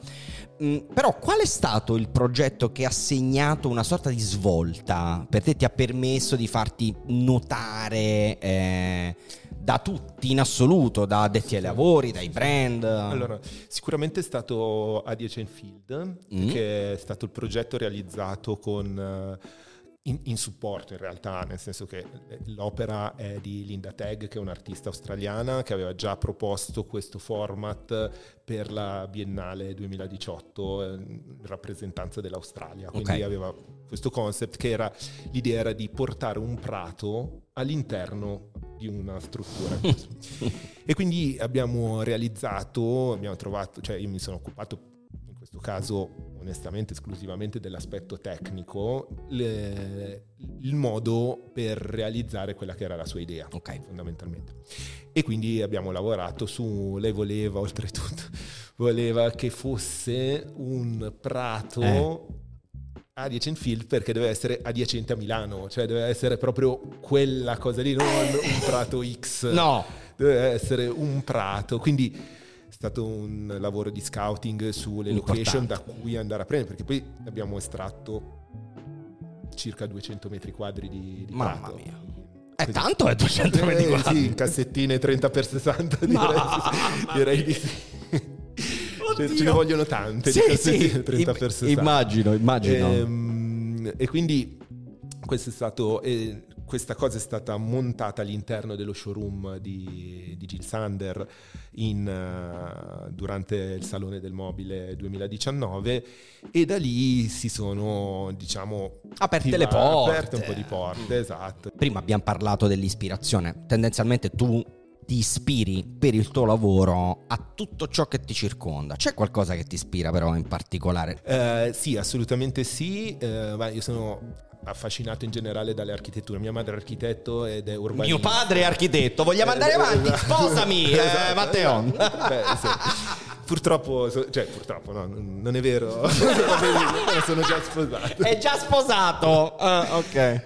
Mm, 0.60 0.78
però 0.92 1.16
qual 1.16 1.38
è 1.38 1.46
stato 1.46 1.94
il 1.94 2.08
progetto 2.08 2.72
che 2.72 2.84
ha 2.84 2.90
segnato 2.90 3.68
una 3.68 3.84
sorta 3.84 4.10
di 4.10 4.18
svolta 4.18 5.24
per 5.28 5.40
te? 5.40 5.54
Ti 5.54 5.64
ha 5.64 5.68
permesso 5.68 6.34
di 6.34 6.48
farti 6.48 6.92
notare 7.06 8.38
eh, 8.40 9.14
da 9.56 9.78
tutti 9.78 10.32
in 10.32 10.40
assoluto, 10.40 11.06
da 11.06 11.22
addetti 11.22 11.54
ai 11.54 11.62
lavori, 11.62 12.10
dai 12.10 12.28
brand? 12.28 12.82
Allora, 12.82 13.38
sicuramente 13.68 14.18
è 14.18 14.22
stato 14.24 15.02
Adiacent 15.02 15.48
Field, 15.48 16.16
mm. 16.34 16.48
che 16.48 16.92
è 16.94 16.96
stato 16.96 17.24
il 17.24 17.30
progetto 17.30 17.76
realizzato 17.76 18.56
con... 18.56 19.38
In, 20.08 20.20
in, 20.24 20.36
supporto 20.36 20.94
in 20.94 20.98
realtà, 20.98 21.42
nel 21.42 21.58
senso 21.58 21.86
che 21.86 21.98
eh, 21.98 22.38
l'opera 22.46 23.14
è 23.14 23.38
di 23.40 23.64
Linda 23.64 23.92
Tagg, 23.92 24.26
che 24.28 24.38
è 24.38 24.40
un'artista 24.40 24.88
australiana 24.88 25.62
che 25.62 25.74
aveva 25.74 25.94
già 25.94 26.16
proposto 26.16 26.84
questo 26.84 27.18
format 27.18 28.10
per 28.42 28.72
la 28.72 29.06
Biennale 29.06 29.74
2018 29.74 30.82
eh, 30.82 30.94
in 30.94 31.36
rappresentanza 31.42 32.20
dell'Australia. 32.20 32.88
Quindi 32.88 33.10
okay. 33.10 33.22
aveva 33.22 33.54
questo 33.86 34.10
concept 34.10 34.56
che 34.56 34.70
era 34.70 34.92
l'idea 35.32 35.60
era 35.60 35.72
di 35.72 35.88
portare 35.88 36.38
un 36.38 36.58
prato 36.58 37.48
all'interno 37.54 38.50
di 38.78 38.86
una 38.86 39.18
struttura. 39.20 39.78
e 40.84 40.94
quindi 40.94 41.36
abbiamo 41.38 42.02
realizzato, 42.02 43.12
abbiamo 43.12 43.36
trovato, 43.36 43.80
cioè 43.80 43.96
io 43.96 44.08
mi 44.08 44.18
sono 44.18 44.36
occupato 44.36 44.96
questo 45.58 45.60
caso 45.60 46.10
onestamente 46.40 46.92
esclusivamente 46.94 47.60
dell'aspetto 47.60 48.18
tecnico, 48.18 49.08
le, 49.30 50.28
il 50.60 50.74
modo 50.74 51.50
per 51.52 51.76
realizzare 51.76 52.54
quella 52.54 52.74
che 52.74 52.84
era 52.84 52.96
la 52.96 53.04
sua 53.04 53.20
idea, 53.20 53.48
okay. 53.50 53.80
fondamentalmente. 53.84 54.54
E 55.12 55.22
quindi 55.22 55.60
abbiamo 55.60 55.90
lavorato 55.90 56.46
su, 56.46 56.96
lei 56.98 57.12
voleva 57.12 57.58
oltretutto, 57.58 58.22
voleva 58.76 59.30
che 59.30 59.50
fosse 59.50 60.50
un 60.54 61.12
prato... 61.20 61.82
Eh 61.82 62.46
adiacent 63.18 63.56
field 63.56 63.86
perché 63.86 64.12
deve 64.12 64.28
essere 64.28 64.60
adiacente 64.62 65.12
a 65.12 65.16
Milano, 65.16 65.68
cioè 65.68 65.86
deve 65.86 66.02
essere 66.04 66.36
proprio 66.36 66.78
quella 67.00 67.58
cosa 67.58 67.82
lì, 67.82 67.92
non 67.92 68.06
un 68.06 68.60
prato 68.64 69.02
X. 69.02 69.50
No. 69.50 69.84
Deve 70.14 70.52
essere 70.52 70.86
un 70.86 71.24
prato, 71.24 71.80
quindi 71.80 72.16
stato 72.78 73.04
un 73.04 73.56
lavoro 73.58 73.90
di 73.90 74.00
scouting 74.00 74.68
sulle 74.68 75.10
location 75.10 75.66
da 75.66 75.80
cui 75.80 76.16
andare 76.16 76.42
a 76.42 76.44
prendere, 76.44 76.76
perché 76.76 76.84
poi 76.84 77.04
abbiamo 77.26 77.56
estratto 77.56 78.36
circa 79.56 79.84
200 79.84 80.28
metri 80.28 80.52
quadri 80.52 80.88
di, 80.88 81.24
di 81.26 81.34
Mamma 81.34 81.58
prato. 81.58 81.74
mia. 81.74 82.00
È 82.54 82.62
eh, 82.62 82.70
tanto 82.70 83.08
è 83.08 83.16
200 83.16 83.64
metri 83.64 83.82
eh, 83.82 83.88
quadri? 83.88 84.22
Sì, 84.22 84.34
cassettine 84.34 84.98
30 85.00 85.28
x 85.28 85.48
60 85.48 86.06
direi, 86.06 86.40
direi 87.14 87.42
di 87.42 87.52
sì. 87.52 87.68
Cioè, 89.16 89.34
ce 89.34 89.42
ne 89.42 89.50
vogliono 89.50 89.84
tante 89.84 90.30
sì, 90.30 90.40
sì. 90.56 91.02
30 91.02 91.34
x 91.34 91.46
60. 91.46 91.80
Immagino, 91.80 92.32
immagino. 92.32 92.86
E, 92.92 92.98
ehm, 92.98 93.92
e 93.96 94.06
quindi 94.06 94.56
questo 95.26 95.50
è 95.50 95.52
stato... 95.52 96.00
Eh, 96.02 96.44
questa 96.68 96.94
cosa 96.94 97.16
è 97.16 97.20
stata 97.20 97.56
montata 97.56 98.20
all'interno 98.20 98.76
dello 98.76 98.92
showroom 98.92 99.56
di, 99.56 100.36
di 100.38 100.46
Jill 100.46 100.60
Sander 100.60 101.26
in, 101.76 102.06
uh, 102.06 103.10
durante 103.10 103.56
il 103.56 103.84
Salone 103.84 104.20
del 104.20 104.32
Mobile 104.32 104.94
2019 104.94 106.04
e 106.52 106.64
da 106.66 106.76
lì 106.76 107.26
si 107.28 107.48
sono, 107.48 108.32
diciamo, 108.36 109.00
aperte 109.16 109.56
le 109.56 109.66
porte. 109.66 110.10
Aperte 110.10 110.36
un 110.36 110.42
po' 110.44 110.52
di 110.52 110.64
porte, 110.64 111.16
mm. 111.16 111.20
esatto. 111.20 111.70
Prima 111.74 111.98
abbiamo 111.98 112.22
parlato 112.22 112.66
dell'ispirazione. 112.66 113.64
Tendenzialmente 113.66 114.28
tu 114.30 114.62
ti 115.08 115.16
ispiri 115.16 115.82
per 115.98 116.14
il 116.14 116.28
tuo 116.28 116.44
lavoro 116.44 117.20
a 117.28 117.40
tutto 117.54 117.88
ciò 117.88 118.04
che 118.08 118.20
ti 118.20 118.34
circonda. 118.34 118.94
C'è 118.94 119.14
qualcosa 119.14 119.54
che 119.54 119.64
ti 119.64 119.76
ispira 119.76 120.10
però 120.10 120.36
in 120.36 120.46
particolare? 120.46 121.22
Eh, 121.24 121.70
sì, 121.72 121.96
assolutamente 121.96 122.62
sì. 122.62 123.16
Eh, 123.16 123.70
io 123.72 123.80
sono 123.80 124.20
affascinato 124.64 125.24
in 125.24 125.30
generale 125.30 125.72
dalle 125.72 125.92
architetture. 125.92 126.38
Mia 126.38 126.52
madre 126.52 126.74
è 126.74 126.76
architetto 126.76 127.46
ed 127.46 127.68
è 127.68 127.74
urbanista. 127.74 128.04
Mio 128.04 128.18
padre 128.18 128.60
è 128.60 128.64
architetto. 128.64 129.24
Vogliamo 129.24 129.52
andare 129.52 129.72
avanti? 129.72 130.12
Sposami, 130.14 130.90
eh, 130.90 130.98
esatto. 130.98 131.34
Matteo. 131.34 131.82
Beh, 131.84 132.42
sì. 132.60 132.68
Purtroppo, 133.46 134.10
cioè 134.10 134.44
purtroppo 134.44 134.92
no, 134.92 135.06
non 135.08 135.56
è 135.56 135.60
vero. 135.62 136.06
sono 137.24 137.40
già 137.40 137.62
sposato. 137.62 138.22
È 138.22 138.36
già 138.36 138.58
sposato. 138.58 139.56
Uh, 139.58 139.94
ok. 139.96 140.42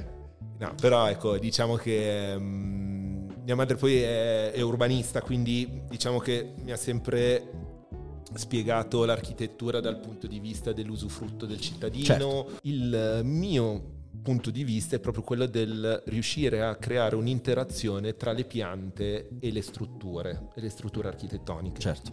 No, 0.59 0.73
però 0.81 1.09
ecco, 1.09 1.37
diciamo 1.39 1.75
che 1.75 2.35
um, 2.37 2.82
mia 3.45 3.57
madre 3.57 3.77
poi 3.77 3.97
è, 3.97 4.53
è 4.53 4.61
urbanista, 4.61 5.21
quindi 5.21 5.83
diciamo 5.89 6.19
che 6.19 6.55
mi 6.63 6.73
ha 6.73 6.77
sempre 6.77 7.71
spiegato 8.35 9.05
l'architettura 9.05 9.81
dal 9.81 9.99
punto 10.01 10.27
di 10.27 10.39
vista 10.39 10.73
dell'usufrutto 10.73 11.47
del 11.47 11.61
cittadino. 11.61 12.05
Certo. 12.05 12.59
Il 12.63 13.21
mio 13.25 14.01
punto 14.23 14.51
di 14.51 14.65
vista 14.65 14.97
è 14.97 15.01
proprio 15.01 15.25
quello 15.25 15.47
del 15.47 16.03
riuscire 16.07 16.63
a 16.63 16.77
creare 16.77 17.17
un'interazione 17.17 18.17
tra 18.17 18.33
le 18.33 18.45
piante 18.45 19.31
e 19.41 19.51
le 19.51 19.63
strutture, 19.63 20.49
e 20.55 20.61
le 20.61 20.69
strutture 20.71 21.09
architettoniche. 21.09 21.81
Certo. 21.81 22.11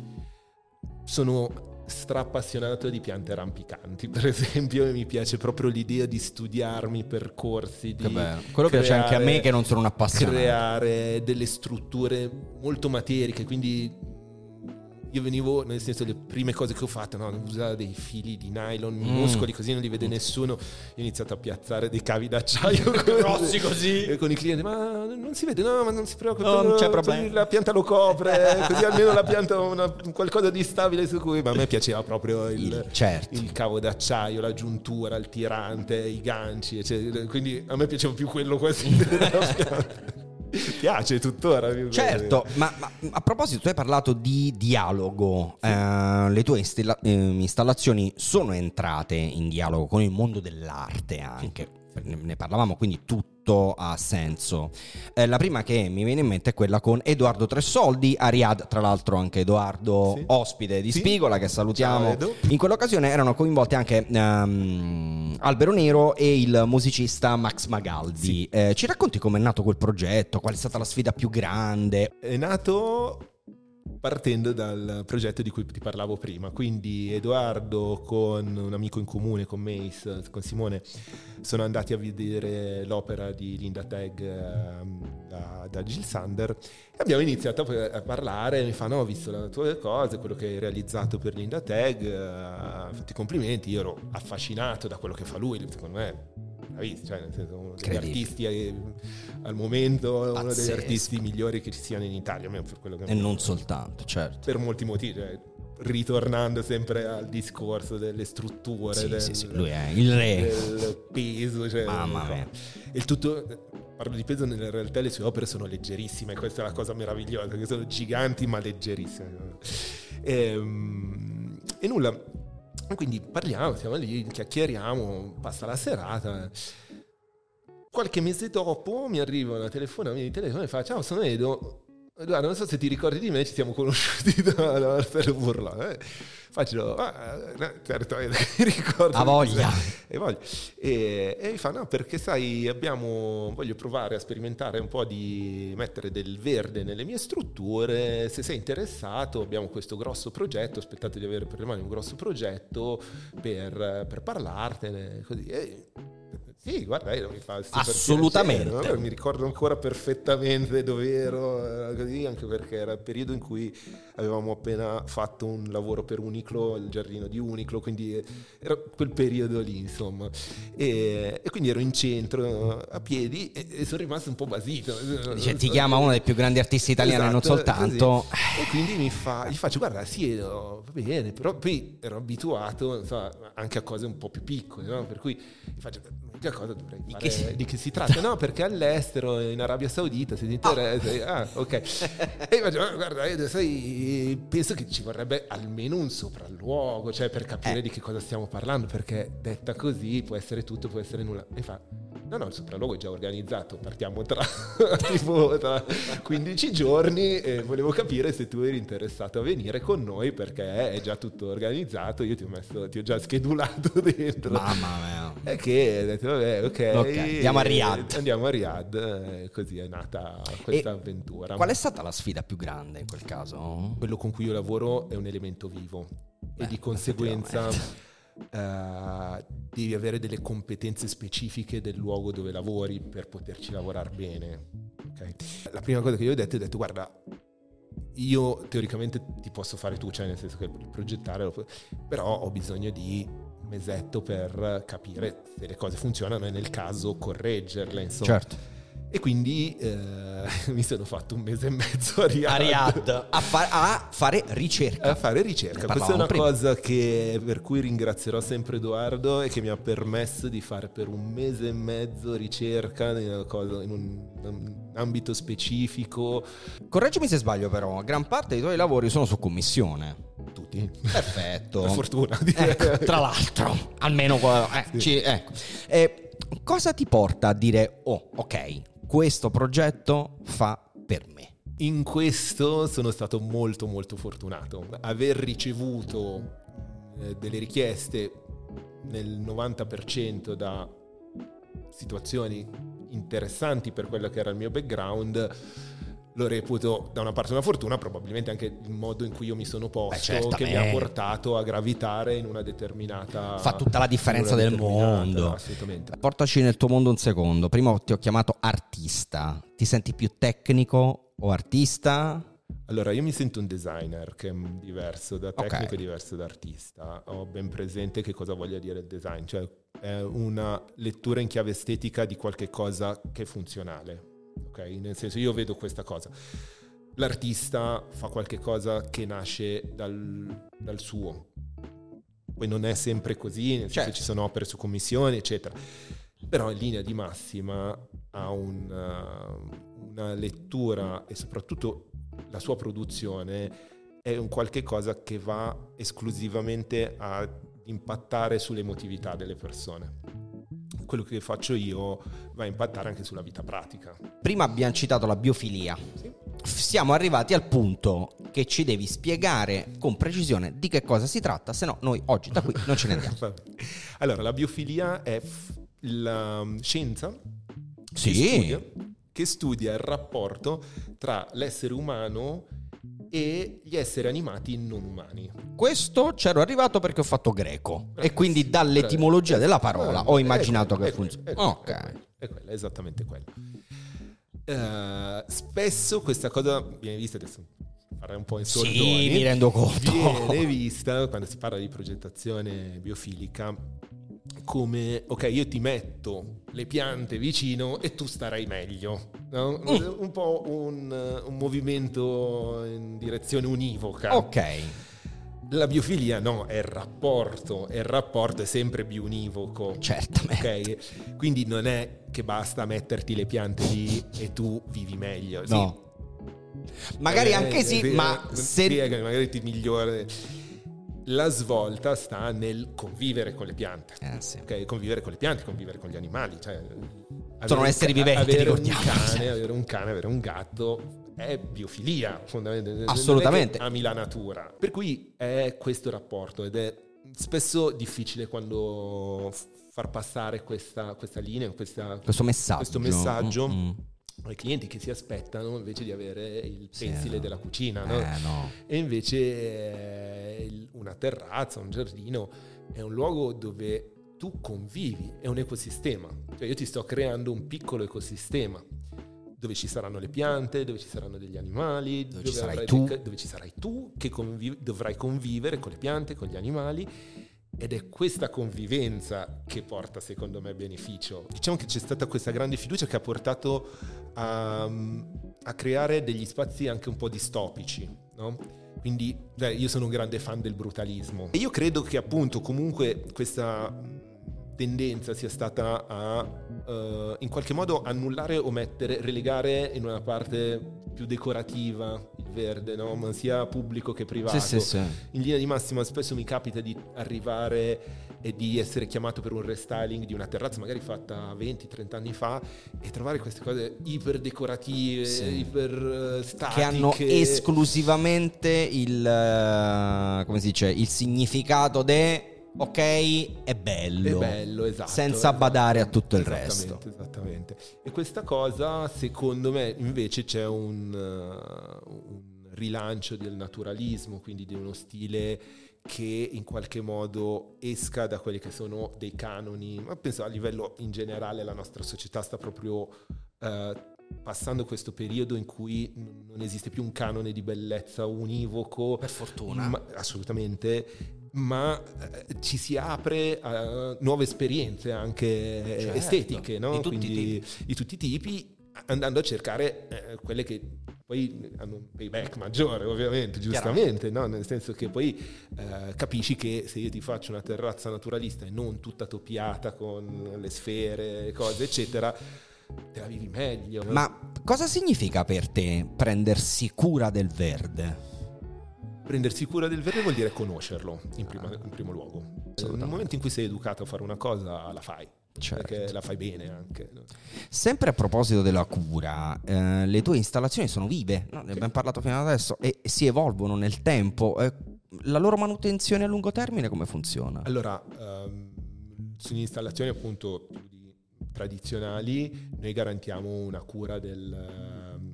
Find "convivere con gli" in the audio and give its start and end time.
425.64-426.16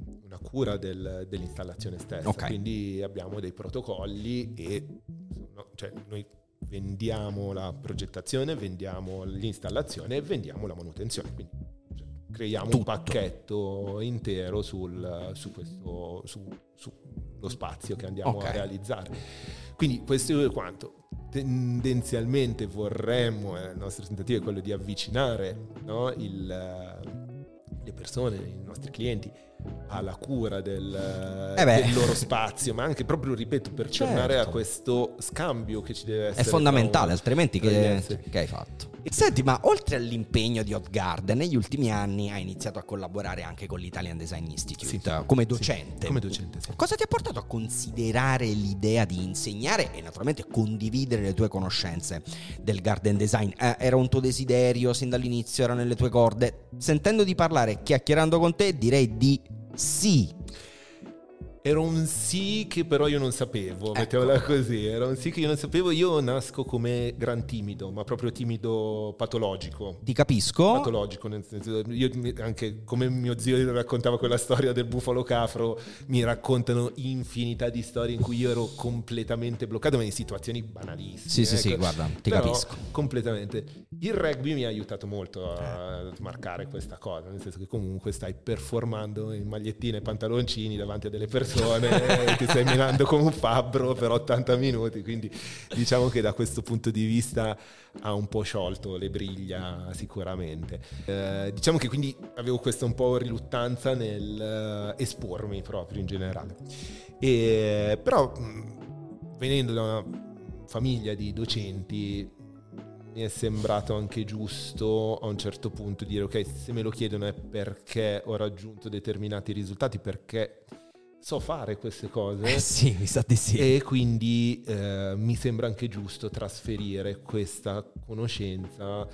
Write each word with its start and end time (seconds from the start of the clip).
cura 0.50 0.78
del- 0.78 1.26
dell'installazione 1.28 1.98
stessa. 2.00 2.28
Ok. 2.28 2.46
Quindi 2.46 3.02
abbiamo 3.04 3.39
dei 3.39 3.54
protocolli 3.54 4.54
e 4.56 4.86
no, 5.54 5.70
cioè, 5.76 5.91
noi 6.08 6.26
vendiamo 6.68 7.52
la 7.54 7.74
progettazione, 7.74 8.56
vendiamo 8.56 9.24
l'installazione 9.24 10.18
e 10.18 10.22
vendiamo 10.22 10.68
la 10.68 10.76
manutenzione. 10.76 11.34
Quindi 11.34 11.52
cioè, 11.96 12.08
creiamo 12.32 12.66
Tutto. 12.66 12.78
un 12.78 12.84
pacchetto 12.84 14.00
intero 14.02 14.62
sul, 14.62 15.32
su 15.34 15.52
questo, 15.52 16.22
su, 16.26 16.48
su 16.74 16.91
lo 17.39 17.50
spazio 17.50 17.96
che 17.96 18.06
andiamo 18.06 18.38
okay. 18.38 18.50
a 18.50 18.52
realizzare. 18.54 19.16
Quindi 19.76 20.04
questo 20.04 20.43
è 20.43 20.52
quanto. 20.52 21.04
Tendenzialmente 21.30 22.66
vorremmo, 22.66 23.58
eh, 23.58 23.72
il 23.72 23.78
nostro 23.78 24.06
tentativo 24.06 24.39
è 24.39 24.41
quello 24.41 24.62
di 24.62 24.72
avvicinare 24.72 25.68
no, 25.84 26.10
il, 26.12 26.46
le 26.46 27.93
persone, 27.93 28.38
i 28.38 28.64
nostri 28.64 28.89
clienti 28.89 29.32
alla 29.88 30.16
cura 30.16 30.61
del, 30.61 31.53
eh 31.57 31.63
del, 31.63 31.93
loro 31.93 32.13
spazio, 32.13 32.74
ma 32.74 32.84
anche 32.84 33.05
proprio, 33.05 33.34
ripeto, 33.34 33.72
per 33.72 33.89
certo. 33.89 34.13
tornare 34.13 34.39
a 34.39 34.45
questo 34.45 35.16
scambio 35.20 35.82
che 35.82 35.93
ci 35.93 36.05
deve 36.05 36.28
essere. 36.28 36.41
È 36.41 36.45
fondamentale, 36.45 37.11
altrimenti 37.11 37.59
che, 37.59 38.03
che, 38.30 38.39
hai 38.39 38.47
fatto? 38.47 38.95
Senti, 39.10 39.43
ma 39.43 39.60
oltre 39.64 39.95
all'impegno 39.97 40.64
di 40.64 40.74
Hot 40.74 40.89
Garden, 40.89 41.38
negli 41.38 41.56
ultimi 41.56 41.91
anni 41.91 42.32
hai 42.32 42.41
iniziato 42.41 42.80
a 42.80 42.84
collaborare 42.84 43.43
anche 43.43 43.68
con 43.68 43.80
l'Italian 43.80 44.18
Design 44.18 44.49
Institute 44.49 44.86
sì. 44.86 44.99
come 45.26 45.45
docente. 45.45 46.01
Sì. 46.01 46.08
Come 46.08 46.20
docente, 46.20 46.60
sì. 46.60 46.72
Cosa 46.76 46.95
ti 46.95 47.03
ha 47.03 47.08
portato 47.08 47.39
a 47.39 47.43
considerare 47.43 48.45
l'idea 48.45 49.06
di 49.06 49.24
insegnare 49.24 49.93
e 49.93 50.01
naturalmente 50.01 50.45
condividere 50.47 51.22
le 51.22 51.34
tue 51.34 51.47
conoscenze 51.47 52.24
del 52.62 52.82
garden 52.82 53.18
design? 53.18 53.51
Eh, 53.58 53.76
era 53.80 53.95
un 53.95 54.10
tuo 54.10 54.20
desiderio 54.20 54.93
sin 54.93 55.10
dall'inizio, 55.10 55.64
era 55.64 55.74
nelle 55.74 55.95
tue 55.95 56.10
corde? 56.10 56.68
Sentendo 56.78 57.24
di 57.24 57.36
parlare, 57.36 57.84
chiacchierando 57.84 58.39
con 58.39 58.56
te, 58.56 58.78
direi 58.78 59.18
di 59.18 59.39
sì. 59.76 60.34
Era 61.68 61.80
un 61.80 62.05
sì 62.05 62.68
che 62.70 62.86
però 62.86 63.07
io 63.07 63.18
non 63.18 63.32
sapevo, 63.32 63.88
ecco. 63.88 63.99
mettiamola 63.99 64.39
così, 64.39 64.86
era 64.86 65.07
un 65.07 65.16
sì 65.16 65.32
che 65.32 65.39
io 65.39 65.47
non 65.47 65.57
sapevo, 65.57 65.89
io 65.89 66.20
nasco 66.20 66.63
come 66.63 67.16
gran 67.18 67.47
timido, 67.47 67.89
ma 67.89 68.03
proprio 68.03 68.32
timido 68.32 69.16
patologico. 69.18 69.97
Ti 70.03 70.13
capisco. 70.13 70.74
Patologico, 70.74 71.28
nel 71.28 71.43
senso, 71.43 71.82
io 71.88 72.11
anche 72.38 72.84
come 72.84 73.09
mio 73.09 73.39
zio 73.39 73.72
raccontava 73.72 74.20
quella 74.20 74.38
storia 74.38 74.74
del 74.74 74.86
bufalo 74.86 75.24
cafro, 75.24 75.80
mi 76.09 76.24
raccontano 76.24 76.91
infinità 76.97 77.70
di 77.70 77.82
storie 77.82 78.13
in 78.13 78.22
cui 78.22 78.38
io 78.38 78.51
ero 78.51 78.70
completamente 78.76 79.66
bloccato, 79.66 79.97
ma 79.97 80.03
in 80.03 80.11
situazioni 80.11 80.61
banalissime. 80.61 81.32
Sì, 81.32 81.45
sì, 81.45 81.55
ecco. 81.55 81.61
sì, 81.61 81.76
guarda, 81.78 82.07
ti 82.22 82.30
però, 82.30 82.43
capisco. 82.43 82.76
Completamente. 82.91 83.88
Il 84.01 84.13
rugby 84.13 84.53
mi 84.53 84.66
ha 84.66 84.68
aiutato 84.68 85.07
molto 85.07 85.51
a 85.51 86.11
smarcare 86.13 86.68
questa 86.68 86.99
cosa, 86.99 87.32
nel 87.32 87.41
senso 87.41 87.57
che 87.57 87.66
comunque 87.66 88.11
stai 88.11 88.36
performando 88.36 89.34
in 89.34 89.47
magliettine 89.47 89.97
e 89.97 90.01
pantaloncini 90.01 90.78
davanti 90.78 91.07
a 91.07 91.09
delle 91.09 91.26
persone 91.26 91.53
persone, 91.56 92.36
ti 92.38 92.45
stai 92.45 92.64
menando 92.66 93.06
come 93.06 93.24
un 93.24 93.32
fabbro 93.32 93.93
per 93.93 94.12
80 94.12 94.56
minuti, 94.58 95.01
quindi 95.01 95.32
diciamo 95.74 96.10
che 96.10 96.22
da 96.22 96.34
questo 96.34 96.62
punto 96.62 96.91
di 96.91 97.06
vista 97.06 97.58
ha 98.01 98.14
un 98.14 98.28
po' 98.28 98.41
sciolto 98.41 98.97
le 98.97 99.10
briglia 99.10 99.89
sicuramente. 99.93 100.82
Eh, 101.06 101.51
diciamo 101.53 101.78
che 101.78 101.88
quindi 101.88 102.16
avevo 102.36 102.58
questa 102.58 102.86
un 102.86 102.93
po' 102.93 103.18
riluttanza 103.18 103.93
nel 103.93 104.93
uh, 104.95 105.01
espormi 105.01 105.62
proprio 105.62 106.01
in 106.01 106.06
generale. 106.06 106.56
E, 107.20 107.97
però 108.01 108.34
venendo 109.38 109.74
da 109.74 109.82
una 109.82 110.06
famiglia 110.68 111.14
di 111.14 111.32
docenti 111.32 112.30
mi 113.14 113.22
è 113.22 113.30
sembrato 113.30 113.95
anche 113.95 114.26
giusto 114.26 115.18
a 115.22 115.28
un 115.28 115.38
certo 115.38 115.70
punto 115.70 116.03
dire 116.03 116.24
ok 116.24 116.45
se 116.45 116.74
me 116.74 116.82
lo 116.82 116.89
chiedono 116.89 117.26
è 117.26 117.34
perché 117.34 118.22
ho 118.26 118.36
raggiunto 118.36 118.89
determinati 118.89 119.53
risultati 119.53 119.99
perché 119.99 120.66
so 121.26 121.40
fare 121.40 121.78
queste 121.78 122.08
cose. 122.08 122.44
Eh 122.54 122.60
sì, 122.60 122.96
mi 123.00 123.08
sa 123.08 123.24
di 123.26 123.36
sì. 123.36 123.58
E 123.58 123.82
quindi 123.82 124.64
eh, 124.68 125.16
mi 125.18 125.34
sembra 125.36 125.66
anche 125.66 125.88
giusto 125.88 126.30
trasferire 126.30 127.22
questa 127.22 127.84
conoscenza 128.06 129.08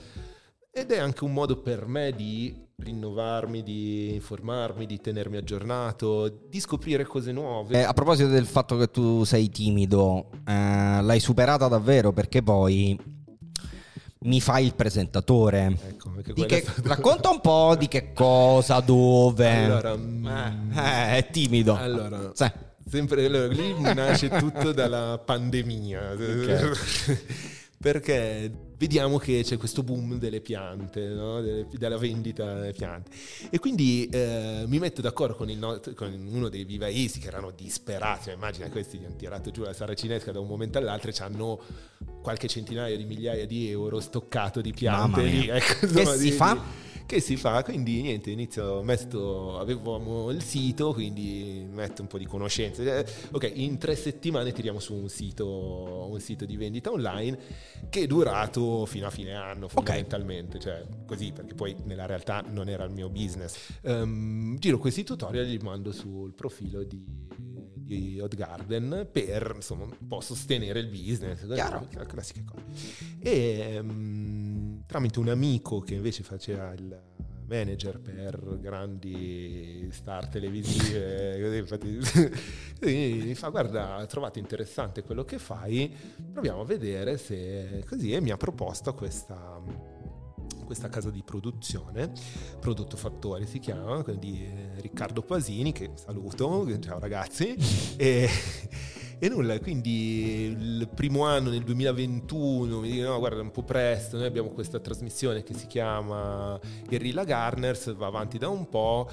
ed 0.74 0.92
è 0.92 0.98
anche 0.98 1.24
un 1.24 1.32
modo 1.32 1.62
per 1.62 1.86
me 1.86 2.12
di 2.12 2.54
rinnovarmi, 2.76 3.64
di 3.64 4.14
informarmi, 4.14 4.86
di 4.86 5.00
tenermi 5.00 5.38
aggiornato, 5.38 6.48
di 6.50 6.60
scoprire 6.60 7.06
cose 7.06 7.32
nuove. 7.32 7.80
Eh, 7.80 7.84
a 7.84 7.94
proposito 7.94 8.28
del 8.28 8.46
fatto 8.46 8.76
che 8.76 8.92
tu 8.92 9.24
sei 9.24 9.50
timido, 9.50 10.32
eh, 10.46 11.02
l'hai 11.02 11.20
superata 11.22 11.70
davvero 11.70 12.12
perché 12.12 12.44
poi 12.44 12.98
mi 14.24 14.42
fai 14.42 14.66
il 14.66 14.76
presentatore. 14.76 15.78
Ecco, 15.88 16.12
che, 16.46 16.66
racconta 16.84 17.30
un 17.30 17.42
po' 17.42 17.76
di 17.78 17.88
che 17.88 18.12
cosa, 18.14 18.80
dove. 18.80 19.64
Allora, 19.64 19.96
mm, 19.96 20.26
eh, 20.76 21.18
è 21.18 21.28
timido. 21.32 21.76
Allora, 21.76 22.32
sì. 22.34 22.52
sempre 22.88 23.26
allora, 23.26 23.48
lì 23.48 23.80
nasce 23.80 24.30
tutto 24.30 24.72
dalla 24.72 25.20
pandemia. 25.24 26.12
Okay. 26.14 26.72
perché 27.82 28.52
vediamo 28.82 29.20
che 29.20 29.42
c'è 29.44 29.58
questo 29.58 29.84
boom 29.84 30.18
delle 30.18 30.42
piante, 30.42 31.10
no? 31.10 31.40
delle, 31.40 31.68
della 31.72 32.00
vendita 32.00 32.56
delle 32.56 32.72
piante. 32.72 33.12
E 33.52 33.60
quindi 33.60 34.10
eh, 34.12 34.64
mi 34.66 34.80
metto 34.80 35.02
d'accordo 35.02 35.36
con, 35.36 35.52
il, 35.52 35.94
con, 35.96 36.12
uno 36.32 36.50
dei 36.50 36.64
vivaisi 36.64 37.20
che 37.20 37.28
erano 37.28 37.52
disperati, 37.52 38.26
cioè, 38.26 38.34
immagina 38.34 38.70
questi 38.70 38.98
gli 38.98 39.06
hanno 39.06 39.18
tirato 39.18 39.52
giù 39.52 39.62
la 39.62 39.74
saracinesca 39.74 40.32
da 40.32 40.40
un 40.40 40.48
momento 40.48 40.80
all'altro 40.80 41.12
e 41.12 41.14
hanno 41.20 41.62
qualche 42.24 42.48
centinaio 42.48 42.98
di 42.98 43.06
migliaia 43.06 43.46
di 43.46 43.70
euro 43.70 44.00
stoccato 44.00 44.62
di 44.62 44.74
piante 44.74 45.22
lì. 45.22 45.48
Ecco, 45.48 45.86
che 45.86 46.06
si 46.06 46.18
di, 46.18 46.32
fa? 46.32 46.60
Che 47.12 47.20
si 47.20 47.36
fa, 47.36 47.62
quindi 47.62 48.02
niente, 48.02 48.32
inizio, 48.32 48.82
mesto, 48.84 49.60
avevamo 49.60 50.32
il 50.32 50.42
sito, 50.42 50.94
quindi 50.94 51.68
metto 51.70 52.02
un 52.02 52.08
po' 52.08 52.18
di 52.18 52.26
conoscenze. 52.26 53.00
Eh, 53.00 53.06
ok, 53.32 53.52
in 53.56 53.78
tre 53.78 53.98
settimane 53.98 54.54
tiriamo 54.54 54.80
su 54.80 54.94
un 54.94 55.10
sito, 55.10 56.08
un 56.10 56.20
sito 56.22 56.46
di 56.46 56.56
vendita 56.56 56.90
online 56.90 57.38
che 57.90 58.04
è 58.04 58.08
durato 58.08 58.86
fino 58.86 59.08
a 59.08 59.10
fine 59.10 59.34
anno 59.34 59.68
fondamentalmente, 59.68 60.56
okay. 60.56 60.62
cioè 60.62 60.88
così 61.06 61.34
perché 61.34 61.54
poi 61.54 61.76
nella 61.84 62.06
realtà 62.06 62.46
non 62.48 62.70
era 62.70 62.86
il 62.86 62.92
mio 62.92 63.10
business. 63.10 63.58
Um, 63.82 64.58
giro 64.58 64.78
questi 64.78 65.04
tutorial 65.04 65.44
e 65.44 65.50
li 65.50 65.58
mando 65.58 65.92
sul 65.92 66.34
profilo 66.34 66.82
di, 66.86 67.06
di 67.76 68.22
Hot 68.22 68.36
Garden 68.36 69.10
per 69.12 69.52
insomma 69.56 69.84
un 69.84 70.08
po' 70.08 70.22
sostenere 70.22 70.80
il 70.80 70.88
business, 70.88 71.46
Chiaro. 71.46 71.86
classiche 72.08 72.46
cose. 72.46 72.64
E 73.20 73.80
um, 73.82 74.84
tramite 74.86 75.20
un 75.20 75.28
amico 75.28 75.82
che 75.82 75.96
invece 75.96 76.24
faceva 76.24 76.72
il 76.72 77.01
manager 77.48 78.00
per 78.00 78.60
grandi 78.62 79.90
star 79.92 80.28
televisive, 80.28 81.58
infatti 81.58 82.00
mi 82.82 83.36
fa 83.36 83.50
guarda, 83.50 84.06
trovate 84.08 84.40
interessante 84.40 85.04
quello 85.04 85.26
che 85.26 85.38
fai, 85.38 85.94
proviamo 86.32 86.62
a 86.62 86.66
vedere 86.66 87.18
se 87.18 87.84
così 87.88 88.14
e 88.14 88.22
mi 88.22 88.32
ha 88.32 88.38
proposto 88.38 88.94
questa 88.94 90.00
questa 90.72 90.88
casa 90.88 91.10
di 91.10 91.22
produzione, 91.22 92.14
Prodotto 92.62 92.96
Fattori 92.96 93.46
si 93.46 93.60
chiama, 93.60 94.02
di 94.18 94.48
Riccardo 94.76 95.22
Pasini, 95.22 95.74
che 95.74 95.92
saluto, 95.96 96.80
ciao 96.80 96.98
ragazzi, 96.98 97.58
e, 97.98 98.30
e 99.24 99.30
nulla, 99.30 99.60
quindi 99.60 100.46
il 100.46 100.90
primo 100.92 101.26
anno 101.26 101.52
nel 101.52 101.62
2021 101.62 102.80
mi 102.80 102.90
dicono 102.90 103.12
no 103.12 103.20
guarda 103.20 103.38
è 103.38 103.44
un 103.44 103.52
po' 103.52 103.62
presto, 103.62 104.18
noi 104.18 104.26
abbiamo 104.26 104.50
questa 104.50 104.80
trasmissione 104.80 105.44
che 105.44 105.54
si 105.54 105.68
chiama 105.68 106.60
Guerrilla 106.88 107.24
Garners, 107.24 107.94
va 107.94 108.08
avanti 108.08 108.40
da 108.40 108.50
un 108.50 108.68
po', 108.68 109.08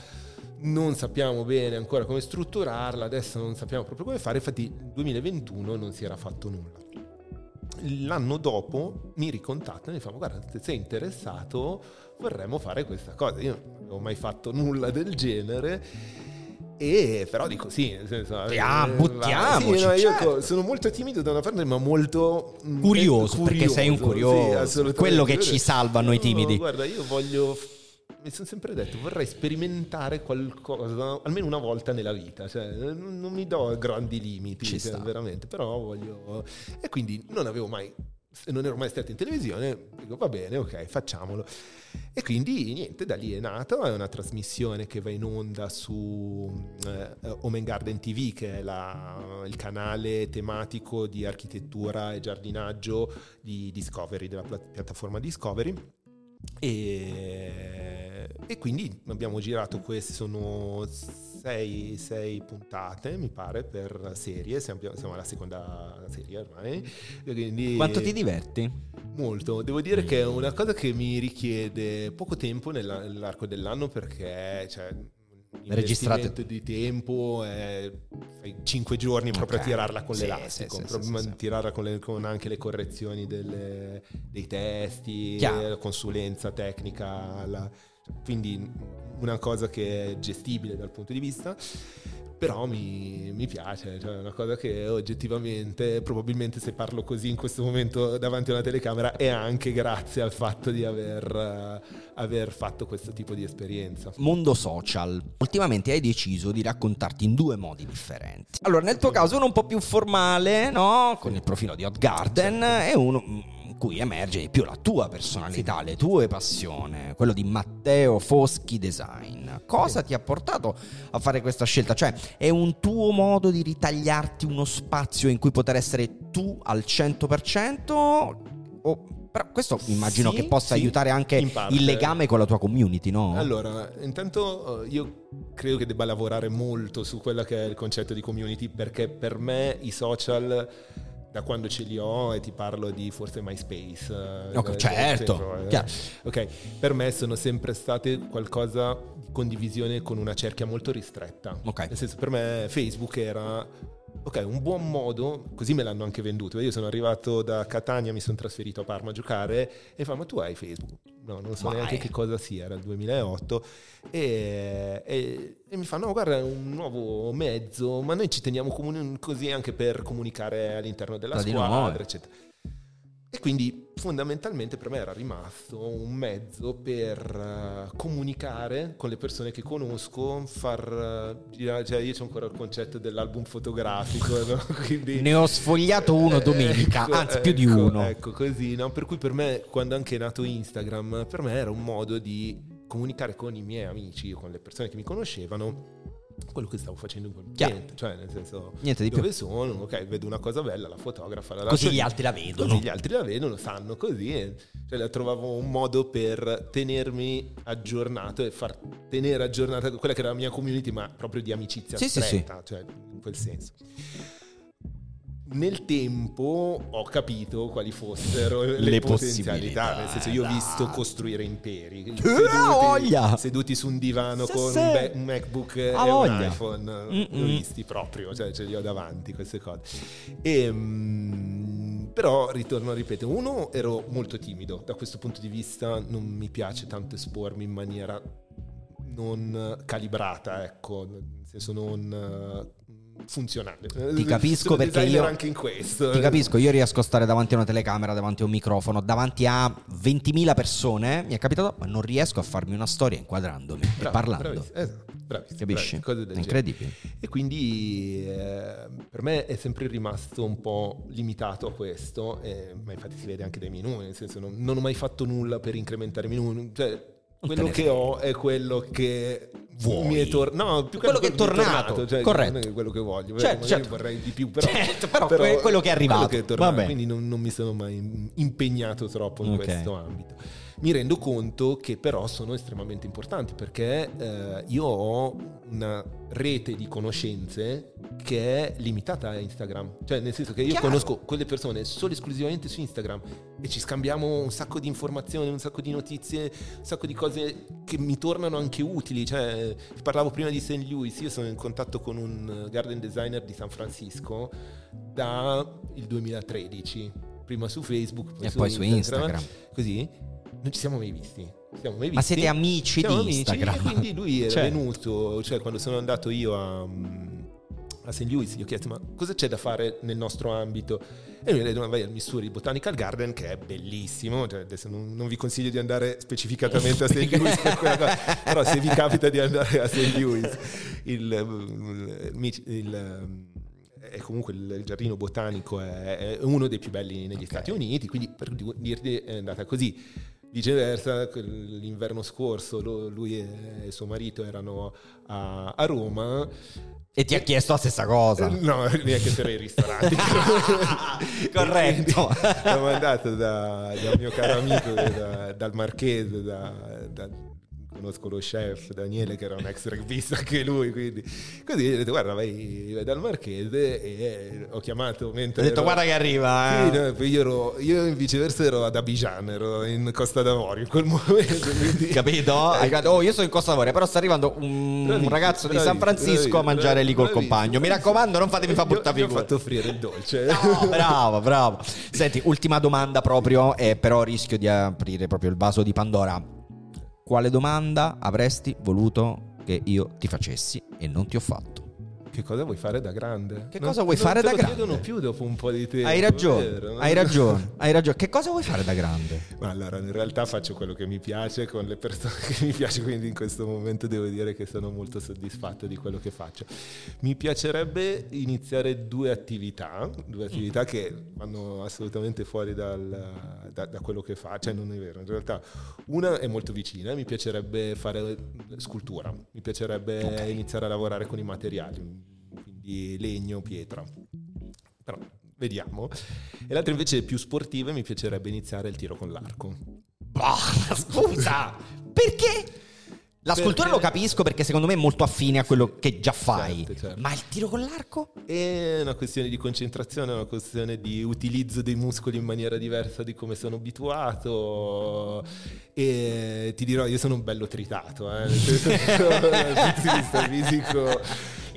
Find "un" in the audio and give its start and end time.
23.89-23.99, 109.47-109.53, 122.49-122.81, 154.45-154.61, 166.43-166.71, 175.87-176.15, 191.71-191.85, 205.57-205.71, 223.89-223.99, 224.79-224.93, 225.15-225.25, 226.37-226.43, 248.45-248.51, 260.45-260.61, 294.41-294.53, 295.49-295.59, 296.79-296.85, 302.17-302.69, 359.57-359.67, 374.59-375.07, 395.43-395.57, 447.35-447.45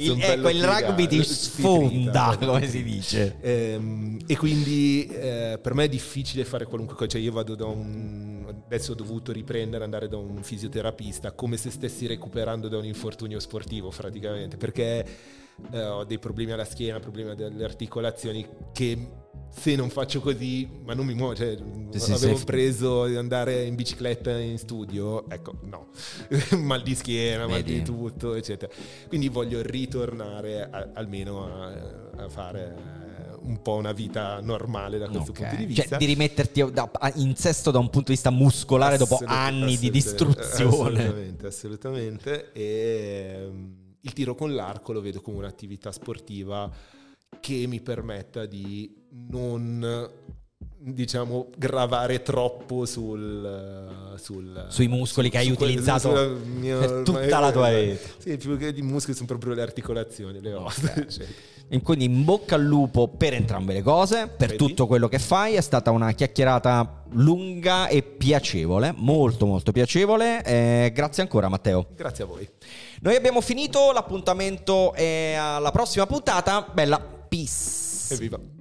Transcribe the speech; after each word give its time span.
Il, 0.06 0.22
ecco, 0.22 0.50
il 0.50 0.64
rugby 0.64 1.08
ti 1.08 1.24
sfonda, 1.24 2.38
come 2.40 2.68
si 2.68 2.84
dice. 2.84 3.38
E, 3.40 3.52
ehm, 3.74 4.20
e 4.26 4.38
quindi 4.38 5.06
eh, 5.06 5.60
per 5.62 5.74
me 5.74 5.86
è 5.86 5.90
difficile 5.90 6.44
fare 6.46 6.66
qualunque 6.66 6.96
cosa. 6.96 7.10
Cioè, 7.10 7.22
io 7.22 7.32
vado 7.32 7.56
da 7.56 7.66
un. 7.66 8.54
Adesso 8.66 8.94
ho 8.94 8.96
dovuto 8.96 9.32
riprendere, 9.32 9.84
andare 9.84 10.08
da 10.08 10.18
un 10.18 10.42
fisioterapista 10.42 11.32
come 11.34 11.58
se 11.58 11.70
stessi 11.70 12.08
recuperando 12.08 12.68
da 12.68 12.78
un 12.78 12.86
infortunio 12.86 13.40
sportivo, 13.40 13.90
praticamente. 13.90 14.58
Perché 14.58 15.06
eh, 15.72 15.84
ho 15.84 16.04
dei 16.04 16.20
problemi 16.20 16.52
alla 16.52 16.66
schiena, 16.66 17.00
problemi 17.00 17.36
delle 17.36 17.64
articolazioni 17.64 18.48
che 18.72 19.21
se 19.54 19.76
non 19.76 19.90
faccio 19.90 20.22
così, 20.22 20.68
ma 20.84 20.94
non 20.94 21.06
mi 21.06 21.14
muovo, 21.14 21.36
cioè, 21.36 21.58
sì, 21.92 22.12
avevo 22.14 22.38
sì, 22.38 22.46
preso 22.46 23.06
di 23.06 23.18
andare 23.18 23.64
in 23.64 23.76
bicicletta 23.76 24.38
in 24.40 24.58
studio, 24.58 25.30
ecco, 25.30 25.56
no, 25.64 25.90
mal 26.58 26.82
di 26.82 26.96
schiena, 26.96 27.46
Vedi. 27.46 27.52
mal 27.52 27.64
di 27.64 27.82
tutto, 27.84 28.34
eccetera. 28.36 28.72
Quindi 29.08 29.28
voglio 29.28 29.62
ritornare 29.62 30.70
a, 30.70 30.92
almeno 30.94 31.46
a, 31.46 32.24
a, 32.24 32.30
fare 32.30 33.00
un 33.42 33.62
po' 33.62 33.76
una 33.76 33.92
vita 33.92 34.40
normale 34.40 34.98
da 34.98 35.10
questo 35.10 35.32
okay. 35.32 35.50
punto 35.50 35.56
di 35.58 35.66
vista. 35.66 35.84
Cioè 35.84 35.98
di 35.98 36.06
rimetterti 36.06 36.64
in 37.16 37.36
sesto 37.36 37.72
da 37.72 37.80
un 37.80 37.90
punto 37.90 38.08
di 38.08 38.14
vista 38.14 38.30
muscolare 38.30 38.98
dopo 38.98 39.20
anni 39.26 39.78
di 39.78 39.90
distruzione. 39.90 41.02
Assolutamente, 41.02 41.48
assolutamente. 41.48 42.52
E 42.54 43.48
um, 43.50 43.76
il 44.00 44.14
tiro 44.14 44.34
con 44.34 44.56
l'arco 44.56 44.94
lo 44.94 45.02
vedo 45.02 45.22
come 45.22 45.38
un'attività 45.38 45.92
sportiva 45.92 47.00
che 47.40 47.66
mi 47.68 47.82
permetta 47.82 48.46
di 48.46 48.94
non 49.30 50.10
diciamo 50.84 51.50
gravare 51.58 52.22
troppo 52.24 52.86
sul, 52.86 54.16
sul 54.18 54.66
sui 54.70 54.88
muscoli 54.88 55.28
su, 55.28 55.32
che 55.32 55.38
hai 55.38 55.52
utilizzato 55.52 56.40
mia, 56.44 56.78
per 56.78 57.02
tutta 57.04 57.40
la 57.40 57.52
tua 57.52 57.72
vita 57.72 58.08
sì 58.18 58.38
più 58.38 58.58
che 58.58 58.74
i 58.76 58.82
muscoli 58.82 59.14
sono 59.14 59.28
proprio 59.28 59.54
le 59.54 59.62
articolazioni 59.62 60.42
le 60.42 60.54
ossa 60.54 60.92
okay. 60.92 61.06
E 61.74 61.82
quindi 61.82 62.04
in 62.04 62.26
bocca 62.26 62.56
al 62.56 62.64
lupo 62.64 63.08
per 63.08 63.34
entrambe 63.34 63.72
le 63.72 63.82
cose, 63.82 64.28
per 64.28 64.50
Vedi? 64.50 64.58
tutto 64.58 64.88
quello 64.88 65.08
che 65.08 65.20
fai. 65.20 65.54
È 65.54 65.62
stata 65.62 65.90
una 65.92 66.12
chiacchierata 66.12 67.06
lunga 67.12 67.88
e 67.88 68.02
piacevole, 68.04 68.94
molto 68.94 69.46
molto 69.46 69.72
piacevole. 69.72 70.44
Eh, 70.44 70.92
grazie 70.94 71.24
ancora 71.24 71.48
Matteo. 71.48 71.88
Grazie 71.96 72.26
a 72.26 72.28
voi. 72.28 72.46
Noi 73.00 73.16
abbiamo 73.16 73.40
finito, 73.40 73.94
l'appuntamento 73.94 74.92
è 74.92 75.36
alla 75.38 75.72
prossima 75.72 76.06
puntata. 76.06 76.68
Bella, 76.74 77.21
Peace. 77.32 78.14
Viva. 78.20 78.61